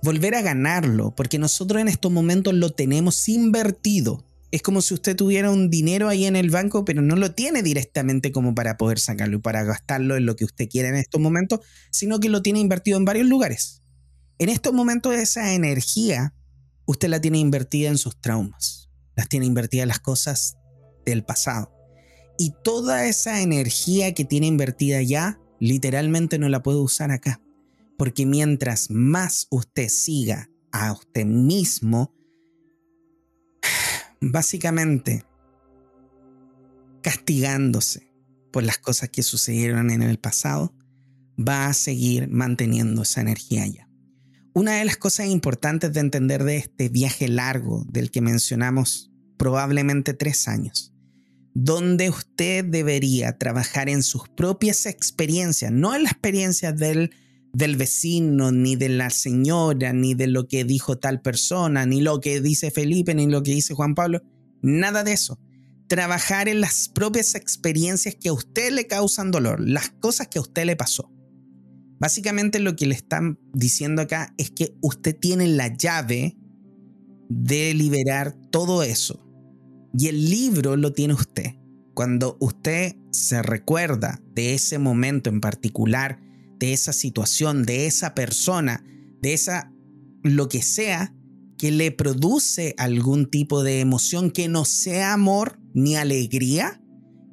[0.01, 5.15] volver a ganarlo, porque nosotros en estos momentos lo tenemos invertido es como si usted
[5.15, 8.99] tuviera un dinero ahí en el banco, pero no lo tiene directamente como para poder
[8.99, 12.41] sacarlo y para gastarlo en lo que usted quiere en estos momentos, sino que lo
[12.41, 13.81] tiene invertido en varios lugares.
[14.39, 16.33] En estos momentos esa energía
[16.85, 20.57] usted la tiene invertida en sus traumas, las tiene invertida en las cosas
[21.05, 21.71] del pasado.
[22.37, 27.39] Y toda esa energía que tiene invertida ya, literalmente no la puede usar acá.
[27.97, 32.13] Porque mientras más usted siga a usted mismo,
[34.21, 35.25] básicamente
[37.01, 38.13] castigándose
[38.51, 40.73] por las cosas que sucedieron en el pasado,
[41.37, 43.89] va a seguir manteniendo esa energía allá.
[44.53, 50.13] Una de las cosas importantes de entender de este viaje largo del que mencionamos probablemente
[50.13, 50.93] tres años,
[51.53, 57.11] donde usted debería trabajar en sus propias experiencias, no en las experiencias del,
[57.53, 62.19] del vecino, ni de la señora, ni de lo que dijo tal persona, ni lo
[62.19, 64.21] que dice Felipe, ni lo que dice Juan Pablo,
[64.61, 65.39] nada de eso
[65.91, 70.41] trabajar en las propias experiencias que a usted le causan dolor, las cosas que a
[70.41, 71.11] usted le pasó.
[71.99, 76.37] Básicamente lo que le están diciendo acá es que usted tiene la llave
[77.27, 79.27] de liberar todo eso.
[79.93, 81.55] Y el libro lo tiene usted.
[81.93, 86.21] Cuando usted se recuerda de ese momento en particular,
[86.61, 88.85] de esa situación, de esa persona,
[89.21, 89.73] de esa
[90.23, 91.13] lo que sea
[91.57, 96.81] que le produce algún tipo de emoción que no sea amor, ni alegría,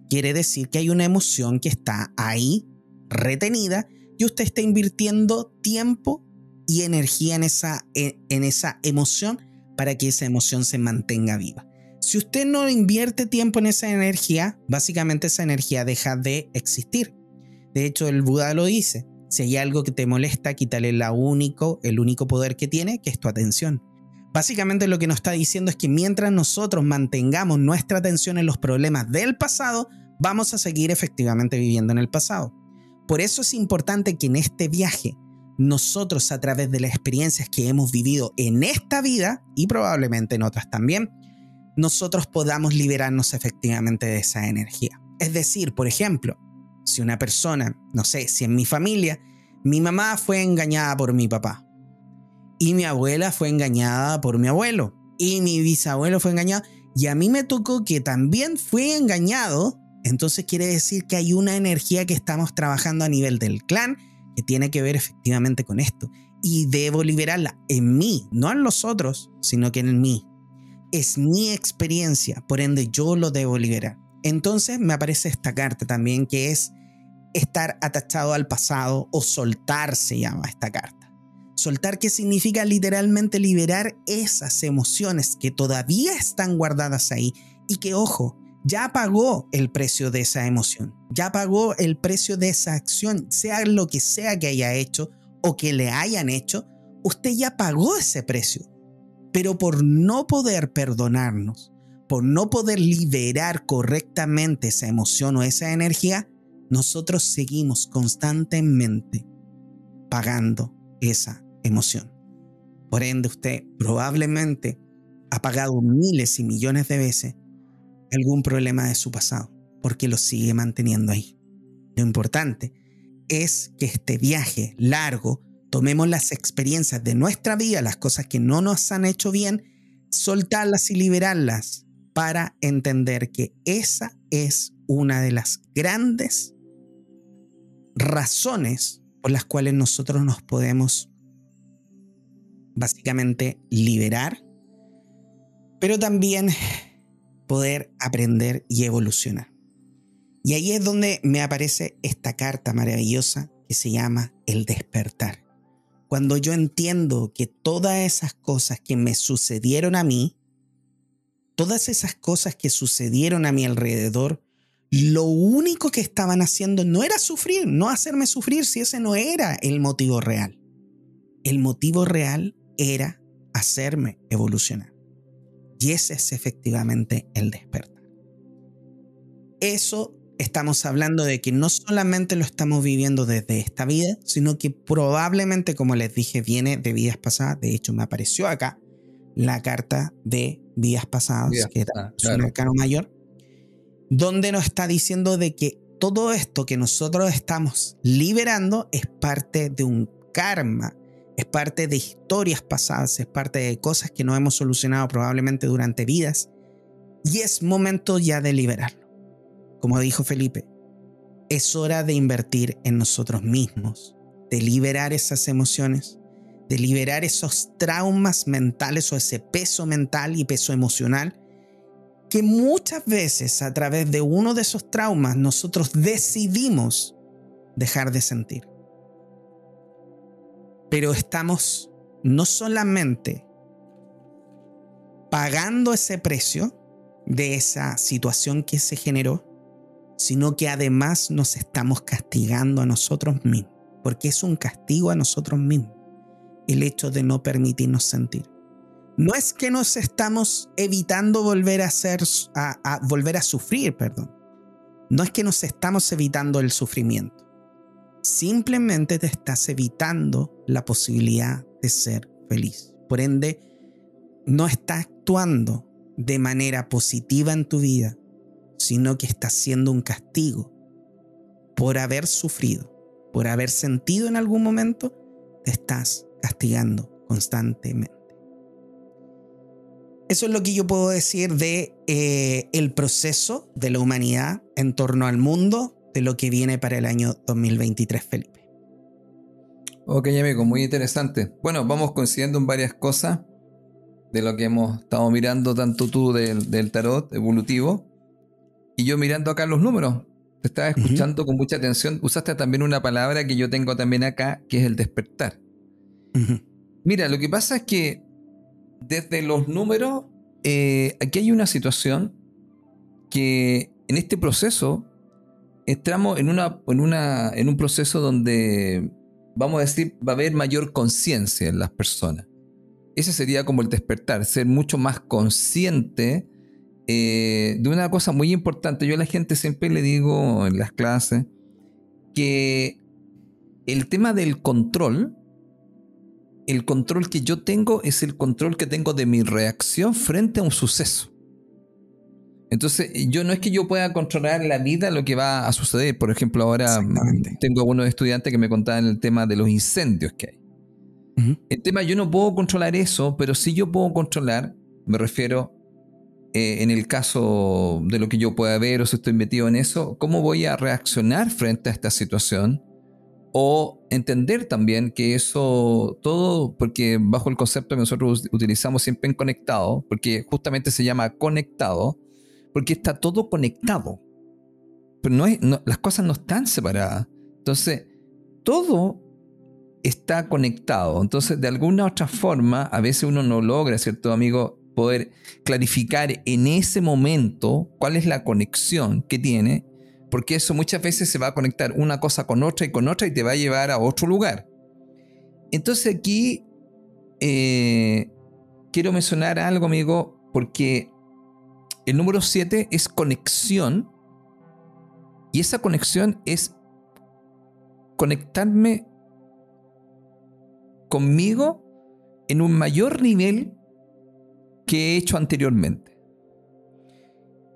[0.08, 2.66] quiere decir que hay una emoción que está ahí
[3.10, 3.86] retenida
[4.18, 6.24] y usted está invirtiendo tiempo
[6.66, 9.40] y energía en esa, en esa emoción
[9.76, 11.66] para que esa emoción se mantenga viva.
[12.00, 17.14] Si usted no invierte tiempo en esa energía, básicamente esa energía deja de existir.
[17.74, 19.06] De hecho, el Buda lo dice.
[19.28, 23.10] Si hay algo que te molesta, quítale la único, el único poder que tiene, que
[23.10, 23.82] es tu atención.
[24.32, 28.58] Básicamente lo que nos está diciendo es que mientras nosotros mantengamos nuestra atención en los
[28.58, 29.88] problemas del pasado,
[30.18, 32.52] vamos a seguir efectivamente viviendo en el pasado.
[33.06, 35.16] Por eso es importante que en este viaje
[35.58, 40.42] nosotros a través de las experiencias que hemos vivido en esta vida y probablemente en
[40.42, 41.10] otras también,
[41.76, 45.00] nosotros podamos liberarnos efectivamente de esa energía.
[45.18, 46.38] Es decir, por ejemplo,
[46.88, 49.20] si una persona, no sé, si en mi familia,
[49.64, 51.68] mi mamá fue engañada por mi papá
[52.58, 54.94] y mi abuela fue engañada por mi abuelo.
[55.18, 56.62] Y mi bisabuelo fue engañado.
[56.94, 59.80] Y a mí me tocó que también fui engañado.
[60.04, 63.96] Entonces quiere decir que hay una energía que estamos trabajando a nivel del clan
[64.36, 66.10] que tiene que ver efectivamente con esto.
[66.42, 70.24] Y debo liberarla en mí, no en los otros, sino que en mí.
[70.90, 73.98] Es mi experiencia, por ende yo lo debo liberar.
[74.22, 76.72] Entonces me aparece esta carta también que es
[77.38, 81.12] estar atachado al pasado o soltar se llama esta carta.
[81.56, 87.32] Soltar que significa literalmente liberar esas emociones que todavía están guardadas ahí
[87.68, 92.50] y que, ojo, ya pagó el precio de esa emoción, ya pagó el precio de
[92.50, 95.10] esa acción, sea lo que sea que haya hecho
[95.42, 96.66] o que le hayan hecho,
[97.02, 98.66] usted ya pagó ese precio.
[99.32, 101.72] Pero por no poder perdonarnos,
[102.08, 106.28] por no poder liberar correctamente esa emoción o esa energía,
[106.70, 109.26] nosotros seguimos constantemente
[110.10, 112.12] pagando esa emoción.
[112.90, 114.80] Por ende, usted probablemente
[115.30, 117.34] ha pagado miles y millones de veces
[118.12, 119.52] algún problema de su pasado,
[119.82, 121.38] porque lo sigue manteniendo ahí.
[121.96, 122.72] Lo importante
[123.28, 128.62] es que este viaje largo tomemos las experiencias de nuestra vida, las cosas que no
[128.62, 129.64] nos han hecho bien,
[130.10, 136.54] soltarlas y liberarlas para entender que esa es una de las grandes
[137.98, 141.10] razones por las cuales nosotros nos podemos
[142.74, 144.44] básicamente liberar,
[145.80, 146.50] pero también
[147.46, 149.52] poder aprender y evolucionar.
[150.44, 155.44] Y ahí es donde me aparece esta carta maravillosa que se llama el despertar.
[156.06, 160.36] Cuando yo entiendo que todas esas cosas que me sucedieron a mí,
[161.54, 164.42] todas esas cosas que sucedieron a mi alrededor,
[164.90, 169.54] lo único que estaban haciendo no era sufrir, no hacerme sufrir si ese no era
[169.60, 170.58] el motivo real.
[171.44, 173.20] El motivo real era
[173.52, 174.94] hacerme evolucionar.
[175.78, 178.02] Y ese es efectivamente el despertar.
[179.60, 184.70] Eso estamos hablando de que no solamente lo estamos viviendo desde esta vida, sino que
[184.70, 187.60] probablemente, como les dije, viene de vidas pasadas.
[187.60, 188.78] De hecho, me apareció acá
[189.34, 193.12] la carta de vidas pasadas, que es un arcano mayor,
[194.10, 199.84] donde nos está diciendo de que todo esto que nosotros estamos liberando es parte de
[199.84, 200.94] un karma
[201.38, 206.04] es parte de historias pasadas, es parte de cosas que no hemos solucionado probablemente durante
[206.04, 206.50] vidas
[207.22, 209.06] y es momento ya de liberarlo.
[209.80, 210.66] Como dijo Felipe,
[211.48, 214.16] es hora de invertir en nosotros mismos,
[214.50, 216.18] de liberar esas emociones,
[216.68, 221.37] de liberar esos traumas mentales o ese peso mental y peso emocional
[222.28, 227.16] que muchas veces a través de uno de esos traumas nosotros decidimos
[227.76, 228.68] dejar de sentir.
[230.90, 231.90] Pero estamos
[232.22, 233.46] no solamente
[235.30, 236.74] pagando ese precio
[237.26, 239.44] de esa situación que se generó,
[240.16, 243.72] sino que además nos estamos castigando a nosotros mismos,
[244.02, 245.98] porque es un castigo a nosotros mismos
[246.66, 248.44] el hecho de no permitirnos sentir.
[249.18, 251.90] No es que nos estamos evitando volver a
[253.42, 254.30] sufrir, perdón.
[255.10, 257.44] No es que nos estamos evitando el sufrimiento.
[258.22, 262.94] Simplemente te estás evitando la posibilidad de ser feliz.
[263.08, 263.60] Por ende,
[264.46, 265.84] no estás actuando
[266.16, 268.16] de manera positiva en tu vida,
[268.78, 270.72] sino que estás siendo un castigo
[271.74, 272.88] por haber sufrido,
[273.32, 275.12] por haber sentido en algún momento,
[275.64, 278.17] te estás castigando constantemente.
[280.28, 284.94] Eso es lo que yo puedo decir de eh, el proceso de la humanidad en
[284.94, 288.68] torno al mundo de lo que viene para el año 2023, Felipe.
[290.06, 291.52] Ok, amigo, muy interesante.
[291.62, 293.40] Bueno, vamos coincidiendo en varias cosas
[294.30, 298.06] de lo que hemos estado mirando, tanto tú del, tarot evolutivo,
[298.98, 300.26] y yo mirando acá los números.
[300.60, 302.18] Te estaba escuchando con mucha atención.
[302.20, 305.58] Usaste también una palabra que yo tengo también acá, que es el despertar.
[307.04, 308.27] Mira, lo que pasa es que
[309.00, 310.24] desde los números,
[310.64, 312.32] eh, aquí hay una situación
[313.30, 315.04] que en este proceso
[315.86, 319.10] entramos en, una, en, una, en un proceso donde,
[319.56, 322.46] vamos a decir, va a haber mayor conciencia en las personas.
[323.16, 326.46] Ese sería como el despertar, ser mucho más consciente
[327.06, 329.06] eh, de una cosa muy importante.
[329.06, 331.46] Yo a la gente siempre le digo en las clases
[332.34, 333.00] que
[333.86, 335.34] el tema del control,
[336.68, 340.62] el control que yo tengo es el control que tengo de mi reacción frente a
[340.62, 341.32] un suceso.
[342.70, 346.18] Entonces, yo no es que yo pueda controlar la vida, lo que va a suceder.
[346.18, 347.00] Por ejemplo, ahora
[347.58, 350.58] tengo algunos estudiantes que me contaban el tema de los incendios que hay.
[351.70, 354.74] El tema, yo no puedo controlar eso, pero sí yo puedo controlar,
[355.06, 355.72] me refiero
[356.52, 359.76] eh, en el caso de lo que yo pueda ver o si estoy metido en
[359.76, 362.82] eso, cómo voy a reaccionar frente a esta situación
[363.60, 369.34] o entender también que eso todo, porque bajo el concepto que nosotros utilizamos siempre en
[369.34, 372.20] conectado, porque justamente se llama conectado,
[372.72, 374.22] porque está todo conectado.
[375.20, 377.26] Pero no, es, las cosas no están separadas.
[377.56, 378.06] Entonces,
[378.62, 379.20] todo
[380.04, 381.20] está conectado.
[381.20, 384.78] Entonces, de alguna otra forma, a veces uno no logra, ¿cierto, amigo?
[384.94, 385.32] Poder
[385.64, 389.84] clarificar en ese momento cuál es la conexión que tiene,
[390.30, 393.26] porque eso muchas veces se va a conectar una cosa con otra y con otra
[393.26, 394.68] y te va a llevar a otro lugar.
[395.70, 396.64] Entonces aquí
[397.40, 398.30] eh,
[398.92, 401.10] quiero mencionar algo, amigo, porque
[402.06, 404.10] el número 7 es conexión
[405.52, 406.74] y esa conexión es
[408.16, 409.06] conectarme
[411.08, 411.84] conmigo
[412.48, 413.74] en un mayor nivel
[414.86, 416.17] que he hecho anteriormente.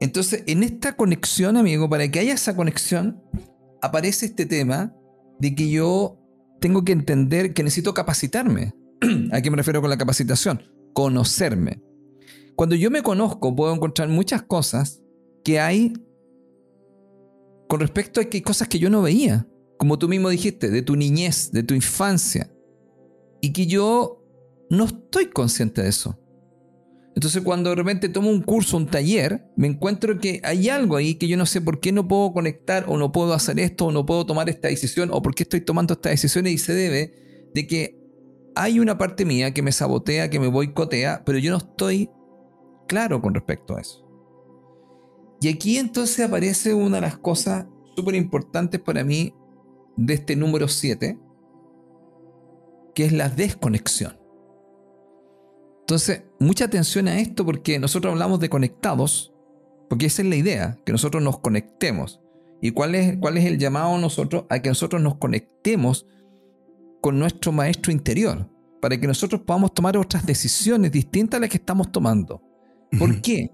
[0.03, 3.23] Entonces, en esta conexión, amigo, para que haya esa conexión,
[3.81, 4.93] aparece este tema
[5.39, 6.19] de que yo
[6.61, 8.75] tengo que entender que necesito capacitarme.
[9.31, 10.61] ¿A qué me refiero con la capacitación?
[10.93, 11.85] Conocerme.
[12.57, 15.01] Cuando yo me conozco, puedo encontrar muchas cosas
[15.45, 15.93] que hay
[17.69, 19.47] con respecto a que hay cosas que yo no veía.
[19.79, 22.53] Como tú mismo dijiste, de tu niñez, de tu infancia
[23.41, 24.21] y que yo
[24.69, 26.19] no estoy consciente de eso.
[27.15, 31.17] Entonces cuando de repente tomo un curso, un taller, me encuentro que hay algo ahí
[31.17, 33.93] que yo no sé por qué no puedo conectar o no puedo hacer esto o
[33.93, 37.51] no puedo tomar esta decisión o por qué estoy tomando esta decisión y se debe
[37.55, 37.99] de que
[38.55, 42.11] hay una parte mía que me sabotea, que me boicotea, pero yo no estoy
[42.89, 44.03] claro con respecto a eso.
[45.41, 49.35] Y aquí entonces aparece una de las cosas súper importantes para mí
[49.97, 51.19] de este número 7,
[52.95, 54.19] que es la desconexión.
[55.81, 59.33] Entonces, mucha atención a esto porque nosotros hablamos de conectados,
[59.89, 62.21] porque esa es la idea, que nosotros nos conectemos.
[62.61, 64.45] ¿Y cuál es, cuál es el llamado a nosotros?
[64.49, 66.07] A que nosotros nos conectemos
[67.01, 68.49] con nuestro maestro interior,
[68.81, 72.43] para que nosotros podamos tomar otras decisiones distintas a las que estamos tomando.
[72.99, 73.51] ¿Por qué?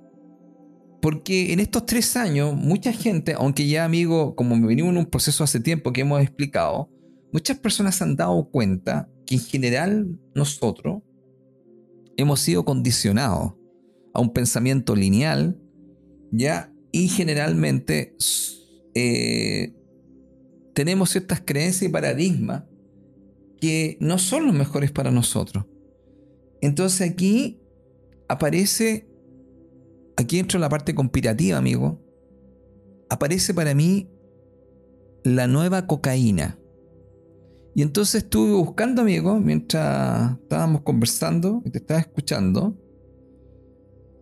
[1.00, 5.44] Porque en estos tres años, mucha gente, aunque ya amigo, como venimos en un proceso
[5.44, 6.90] hace tiempo que hemos explicado,
[7.32, 11.02] muchas personas han dado cuenta que en general nosotros
[12.18, 13.54] hemos sido condicionados
[14.12, 15.58] a un pensamiento lineal,
[16.30, 16.70] ¿ya?
[16.92, 18.16] Y generalmente
[18.94, 19.74] eh,
[20.74, 22.64] tenemos ciertas creencias y paradigmas
[23.60, 25.64] que no son los mejores para nosotros.
[26.60, 27.62] Entonces aquí
[28.28, 29.08] aparece
[30.16, 32.02] aquí entro en la parte conspirativa, amigo,
[33.08, 34.10] aparece para mí
[35.22, 36.58] la nueva cocaína.
[37.78, 42.76] Y entonces estuve buscando, amigo, mientras estábamos conversando y te estaba escuchando,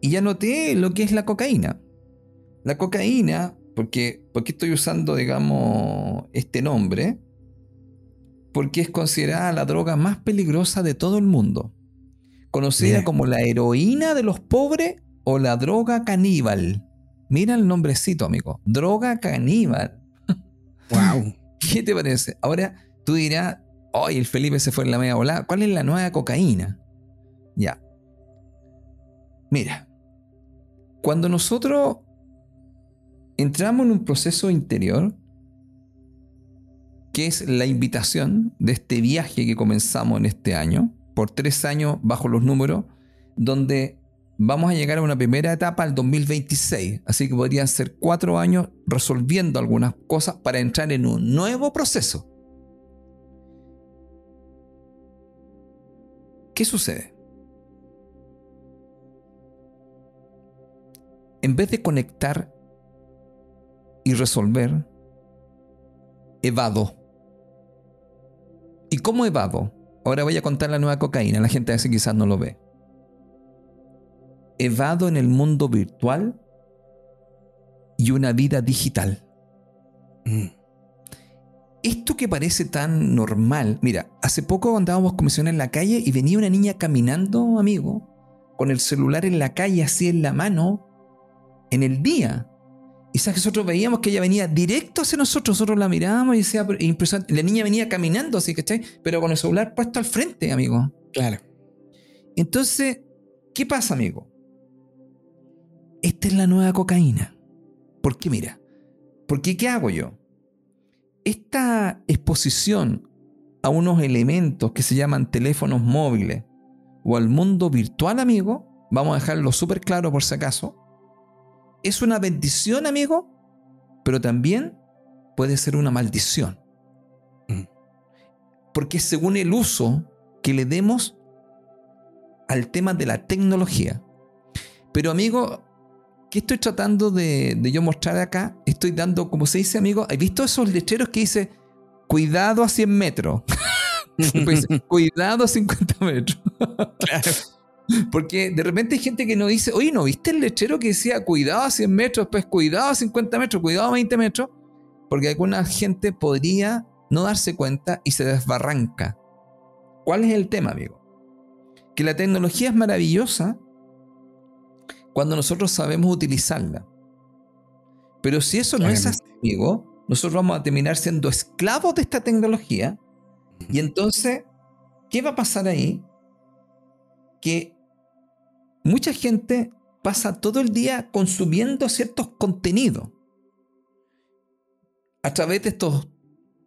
[0.03, 1.81] y ya noté lo que es la cocaína.
[2.65, 7.19] La cocaína, porque, porque estoy usando, digamos, este nombre,
[8.53, 11.73] porque es considerada la droga más peligrosa de todo el mundo.
[12.51, 16.85] Conocida como la heroína de los pobres o la droga caníbal.
[17.31, 18.61] Mira el nombrecito, amigo.
[18.67, 19.99] Droga caníbal.
[20.91, 21.35] Wow.
[21.73, 22.37] ¿Qué te parece?
[22.43, 23.59] Ahora tú dirás,
[23.93, 25.47] hoy el Felipe se fue en la media volada.
[25.47, 26.79] ¿Cuál es la nueva cocaína?
[27.55, 27.81] Ya.
[29.51, 29.89] Mira,
[31.03, 31.99] cuando nosotros
[33.37, 35.15] entramos en un proceso interior,
[37.13, 41.99] que es la invitación de este viaje que comenzamos en este año, por tres años
[42.03, 42.85] bajo los números,
[43.37, 43.99] donde
[44.37, 47.03] vamos a llegar a una primera etapa al 2026.
[47.07, 52.36] Así que podrían ser cuatro años resolviendo algunas cosas para entrar en un nuevo proceso.
[56.57, 57.15] ¿Qué sucede?
[61.43, 62.51] En vez de conectar
[64.05, 64.89] y resolver,
[66.41, 66.97] evado.
[68.89, 69.71] ¿Y cómo evado?
[70.07, 72.59] Ahora voy a contar la nueva cocaína, la gente a veces quizás no lo ve.
[74.59, 76.41] Evado en el mundo virtual
[77.99, 79.23] y una vida digital.
[80.25, 80.56] Mm.
[81.83, 86.39] Esto que parece tan normal, mira, hace poco andábamos comisión en la calle y venía
[86.39, 90.89] una niña caminando, amigo, con el celular en la calle así en la mano,
[91.71, 92.51] en el día.
[93.13, 96.39] Y sabes que nosotros veíamos que ella venía directo hacia nosotros, nosotros la mirábamos y
[96.39, 97.35] decía, impresionante.
[97.35, 98.83] La niña venía caminando así, ¿cachai?
[99.03, 100.93] Pero con el celular puesto al frente, amigo.
[101.13, 101.39] Claro.
[102.37, 103.01] Entonces,
[103.55, 104.31] ¿qué pasa, amigo?
[106.03, 107.37] Esta es la nueva cocaína.
[108.03, 108.29] ¿Por qué?
[108.29, 108.61] Mira,
[109.27, 110.19] porque ¿qué hago yo?
[111.27, 113.11] Esta exposición
[113.61, 116.45] a unos elementos que se llaman teléfonos móviles
[117.03, 120.77] o al mundo virtual, amigo, vamos a dejarlo súper claro por si acaso,
[121.83, 123.29] es una bendición, amigo,
[124.05, 124.79] pero también
[125.37, 126.61] puede ser una maldición.
[127.49, 127.65] Mm.
[128.73, 130.09] Porque según el uso
[130.45, 131.19] que le demos
[132.47, 134.01] al tema de la tecnología.
[134.93, 135.65] Pero amigo,
[136.31, 138.57] ¿qué estoy tratando de, yo mostrar acá?
[138.67, 141.51] Estoy dando, como se dice, amigo, ¿has visto esos lecheros que dice,
[142.07, 143.43] cuidado a 100 metros?
[144.47, 146.41] Pues, cuidado a 50 metros.
[146.99, 147.31] claro.
[148.11, 151.23] Porque de repente hay gente que nos dice, oye, ¿no viste el lechero que decía
[151.23, 154.49] cuidado a 100 metros, después cuidado a 50 metros, cuidado a 20 metros?
[155.11, 159.19] Porque alguna gente podría no darse cuenta y se desbarranca.
[160.07, 160.99] ¿Cuál es el tema, amigo?
[161.95, 163.59] Que la tecnología es maravillosa
[165.17, 166.87] cuando nosotros sabemos utilizarla.
[168.21, 172.21] Pero si eso no es así, amigo, nosotros vamos a terminar siendo esclavos de esta
[172.21, 172.99] tecnología.
[173.71, 174.45] Y entonces,
[175.09, 176.05] ¿qué va a pasar ahí?
[177.41, 177.75] Que
[178.85, 183.09] mucha gente pasa todo el día consumiendo ciertos contenidos
[185.23, 186.09] a través de estos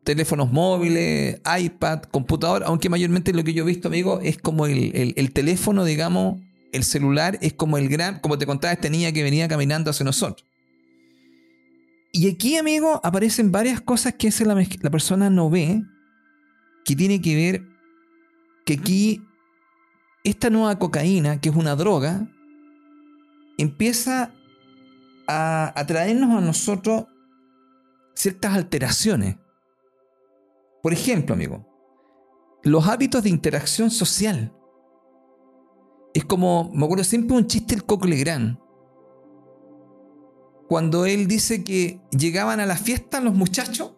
[0.03, 5.31] teléfonos móviles, iPad, computador, aunque mayormente lo que yo he visto, amigo, es como el,
[5.33, 6.41] teléfono, digamos,
[6.71, 10.03] el celular es como el gran, como te contaba esta niña que venía caminando hacia
[10.03, 10.47] nosotros.
[12.11, 15.83] Y aquí, amigo, aparecen varias cosas que la, la persona no ve,
[16.85, 17.63] que tiene que ver
[18.65, 19.23] que aquí
[20.23, 22.27] esta nueva cocaína, que es una droga,
[23.57, 24.31] empieza
[25.27, 27.05] a, traernos a nosotros
[28.15, 29.37] ciertas alteraciones.
[30.81, 31.67] Por ejemplo, amigo,
[32.63, 34.53] los hábitos de interacción social.
[36.13, 38.57] Es como, me acuerdo siempre un chiste el Coco Legrand.
[40.67, 43.93] Cuando él dice que llegaban a la fiesta los muchachos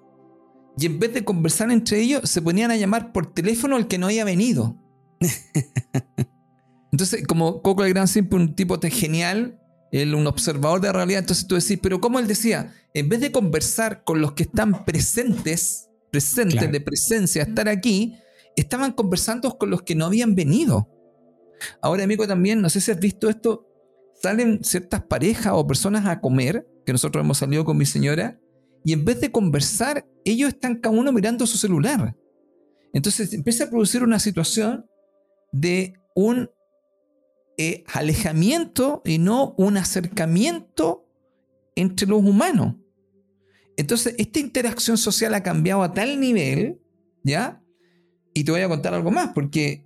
[0.78, 3.98] y en vez de conversar entre ellos se ponían a llamar por teléfono al que
[3.98, 4.78] no había venido.
[6.92, 9.60] entonces, como Coco el Gran siempre un tipo de genial,
[9.92, 13.20] él un observador de la realidad, entonces tú decís, pero como él decía, en vez
[13.20, 18.16] de conversar con los que están presentes, presentes de presencia, estar aquí,
[18.56, 20.90] estaban conversando con los que no habían venido.
[21.82, 23.68] Ahora, amigo, también, no sé si has visto esto,
[24.22, 28.40] salen ciertas parejas o personas a comer, que nosotros hemos salido con mi señora,
[28.84, 32.16] y en vez de conversar, ellos están cada uno mirando su celular.
[32.94, 34.86] Entonces empieza a producir una situación
[35.52, 36.50] de un
[37.58, 41.06] eh, alejamiento y no un acercamiento
[41.76, 42.76] entre los humanos.
[43.78, 46.80] Entonces, esta interacción social ha cambiado a tal nivel,
[47.24, 47.64] ¿ya?
[48.34, 49.86] Y te voy a contar algo más, porque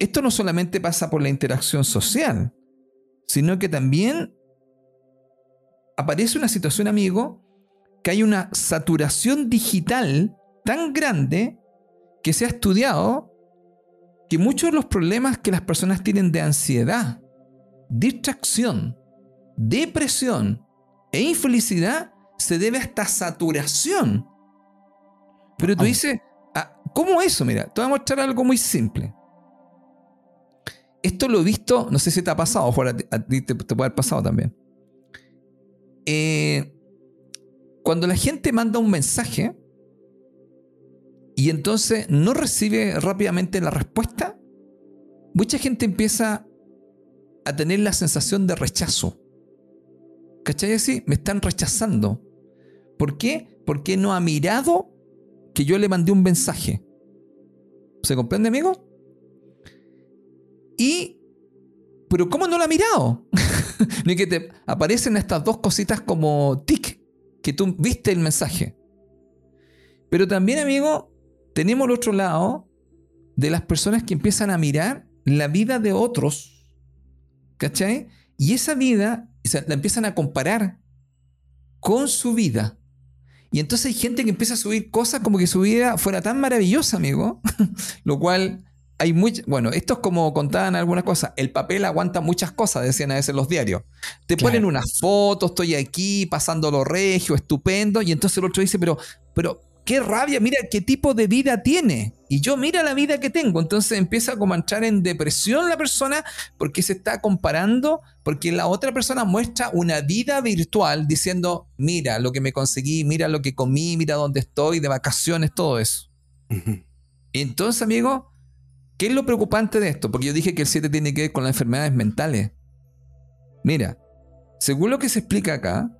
[0.00, 2.52] esto no solamente pasa por la interacción social,
[3.26, 4.34] sino que también
[5.96, 7.44] aparece una situación, amigo,
[8.02, 10.34] que hay una saturación digital
[10.64, 11.60] tan grande
[12.22, 13.30] que se ha estudiado
[14.30, 17.20] que muchos de los problemas que las personas tienen de ansiedad,
[17.90, 18.96] distracción,
[19.56, 20.64] depresión
[21.12, 24.26] e infelicidad se debe a esta saturación.
[25.58, 26.18] Pero tú dices,
[26.54, 27.44] ah, ¿cómo eso?
[27.44, 29.14] Mira, te voy a mostrar algo muy simple.
[31.02, 33.86] Esto lo he visto, no sé si te ha pasado, o a ti te, puede
[33.86, 34.54] haber pasado también.
[36.04, 36.74] Eh,
[37.82, 39.56] cuando la gente manda un mensaje
[41.36, 44.38] y entonces no recibe rápidamente la respuesta,
[45.32, 46.46] mucha gente empieza
[47.44, 49.18] a tener la sensación de rechazo.
[50.44, 50.74] ¿Cachai?
[50.74, 52.22] Así, me están rechazando.
[52.98, 53.62] ¿Por qué?
[53.64, 54.90] Porque no ha mirado
[55.54, 56.84] que yo le mandé un mensaje.
[58.02, 58.89] ¿Se comprende, amigo?
[60.80, 61.20] Y,
[62.08, 63.28] pero ¿cómo no lo ha mirado?
[64.06, 67.02] Ni que te aparecen estas dos cositas como tic,
[67.42, 68.78] que tú viste el mensaje.
[70.08, 71.12] Pero también, amigo,
[71.54, 72.66] tenemos el otro lado
[73.36, 76.66] de las personas que empiezan a mirar la vida de otros,
[77.58, 78.08] ¿cachai?
[78.38, 79.28] Y esa vida
[79.66, 80.80] la empiezan a comparar
[81.78, 82.78] con su vida.
[83.52, 86.40] Y entonces hay gente que empieza a subir cosas como que su vida fuera tan
[86.40, 87.42] maravillosa, amigo.
[88.04, 88.64] Lo cual
[89.00, 89.42] hay mucho.
[89.46, 91.32] Bueno, esto es como contaban algunas cosas.
[91.36, 93.82] El papel aguanta muchas cosas, decían a veces los diarios.
[94.26, 98.02] Te ponen unas fotos, estoy aquí, pasando lo regio, estupendo.
[98.02, 98.98] Y entonces el otro dice, pero,
[99.34, 102.12] pero qué rabia, mira qué tipo de vida tiene.
[102.28, 103.58] Y yo mira la vida que tengo.
[103.58, 106.22] Entonces empieza como a entrar en depresión la persona
[106.58, 112.32] porque se está comparando, porque la otra persona muestra una vida virtual diciendo, mira lo
[112.32, 116.10] que me conseguí, mira lo que comí, mira dónde estoy, de vacaciones, todo eso.
[117.32, 118.29] Entonces, amigo,
[119.00, 120.10] ¿qué es lo preocupante de esto?
[120.10, 122.50] Porque yo dije que el 7 tiene que ver con las enfermedades mentales.
[123.64, 123.96] Mira,
[124.58, 125.90] según lo que se explica acá,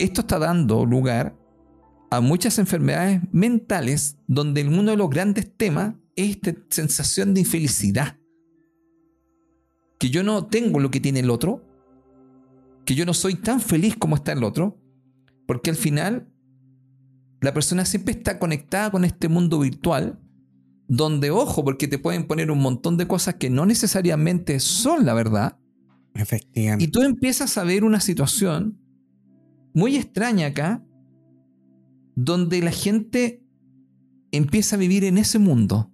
[0.00, 1.38] esto está dando lugar
[2.10, 8.18] a muchas enfermedades mentales donde uno de los grandes temas es esta sensación de infelicidad.
[10.00, 11.64] Que yo no tengo lo que tiene el otro,
[12.84, 14.76] que yo no soy tan feliz como está el otro,
[15.46, 16.28] porque al final
[17.40, 20.18] la persona siempre está conectada con este mundo virtual,
[20.88, 25.12] donde, ojo, porque te pueden poner un montón de cosas que no necesariamente son la
[25.12, 25.58] verdad.
[26.14, 26.84] Efectivamente.
[26.84, 28.80] Y tú empiezas a ver una situación
[29.74, 30.82] muy extraña acá,
[32.16, 33.44] donde la gente
[34.32, 35.92] empieza a vivir en ese mundo.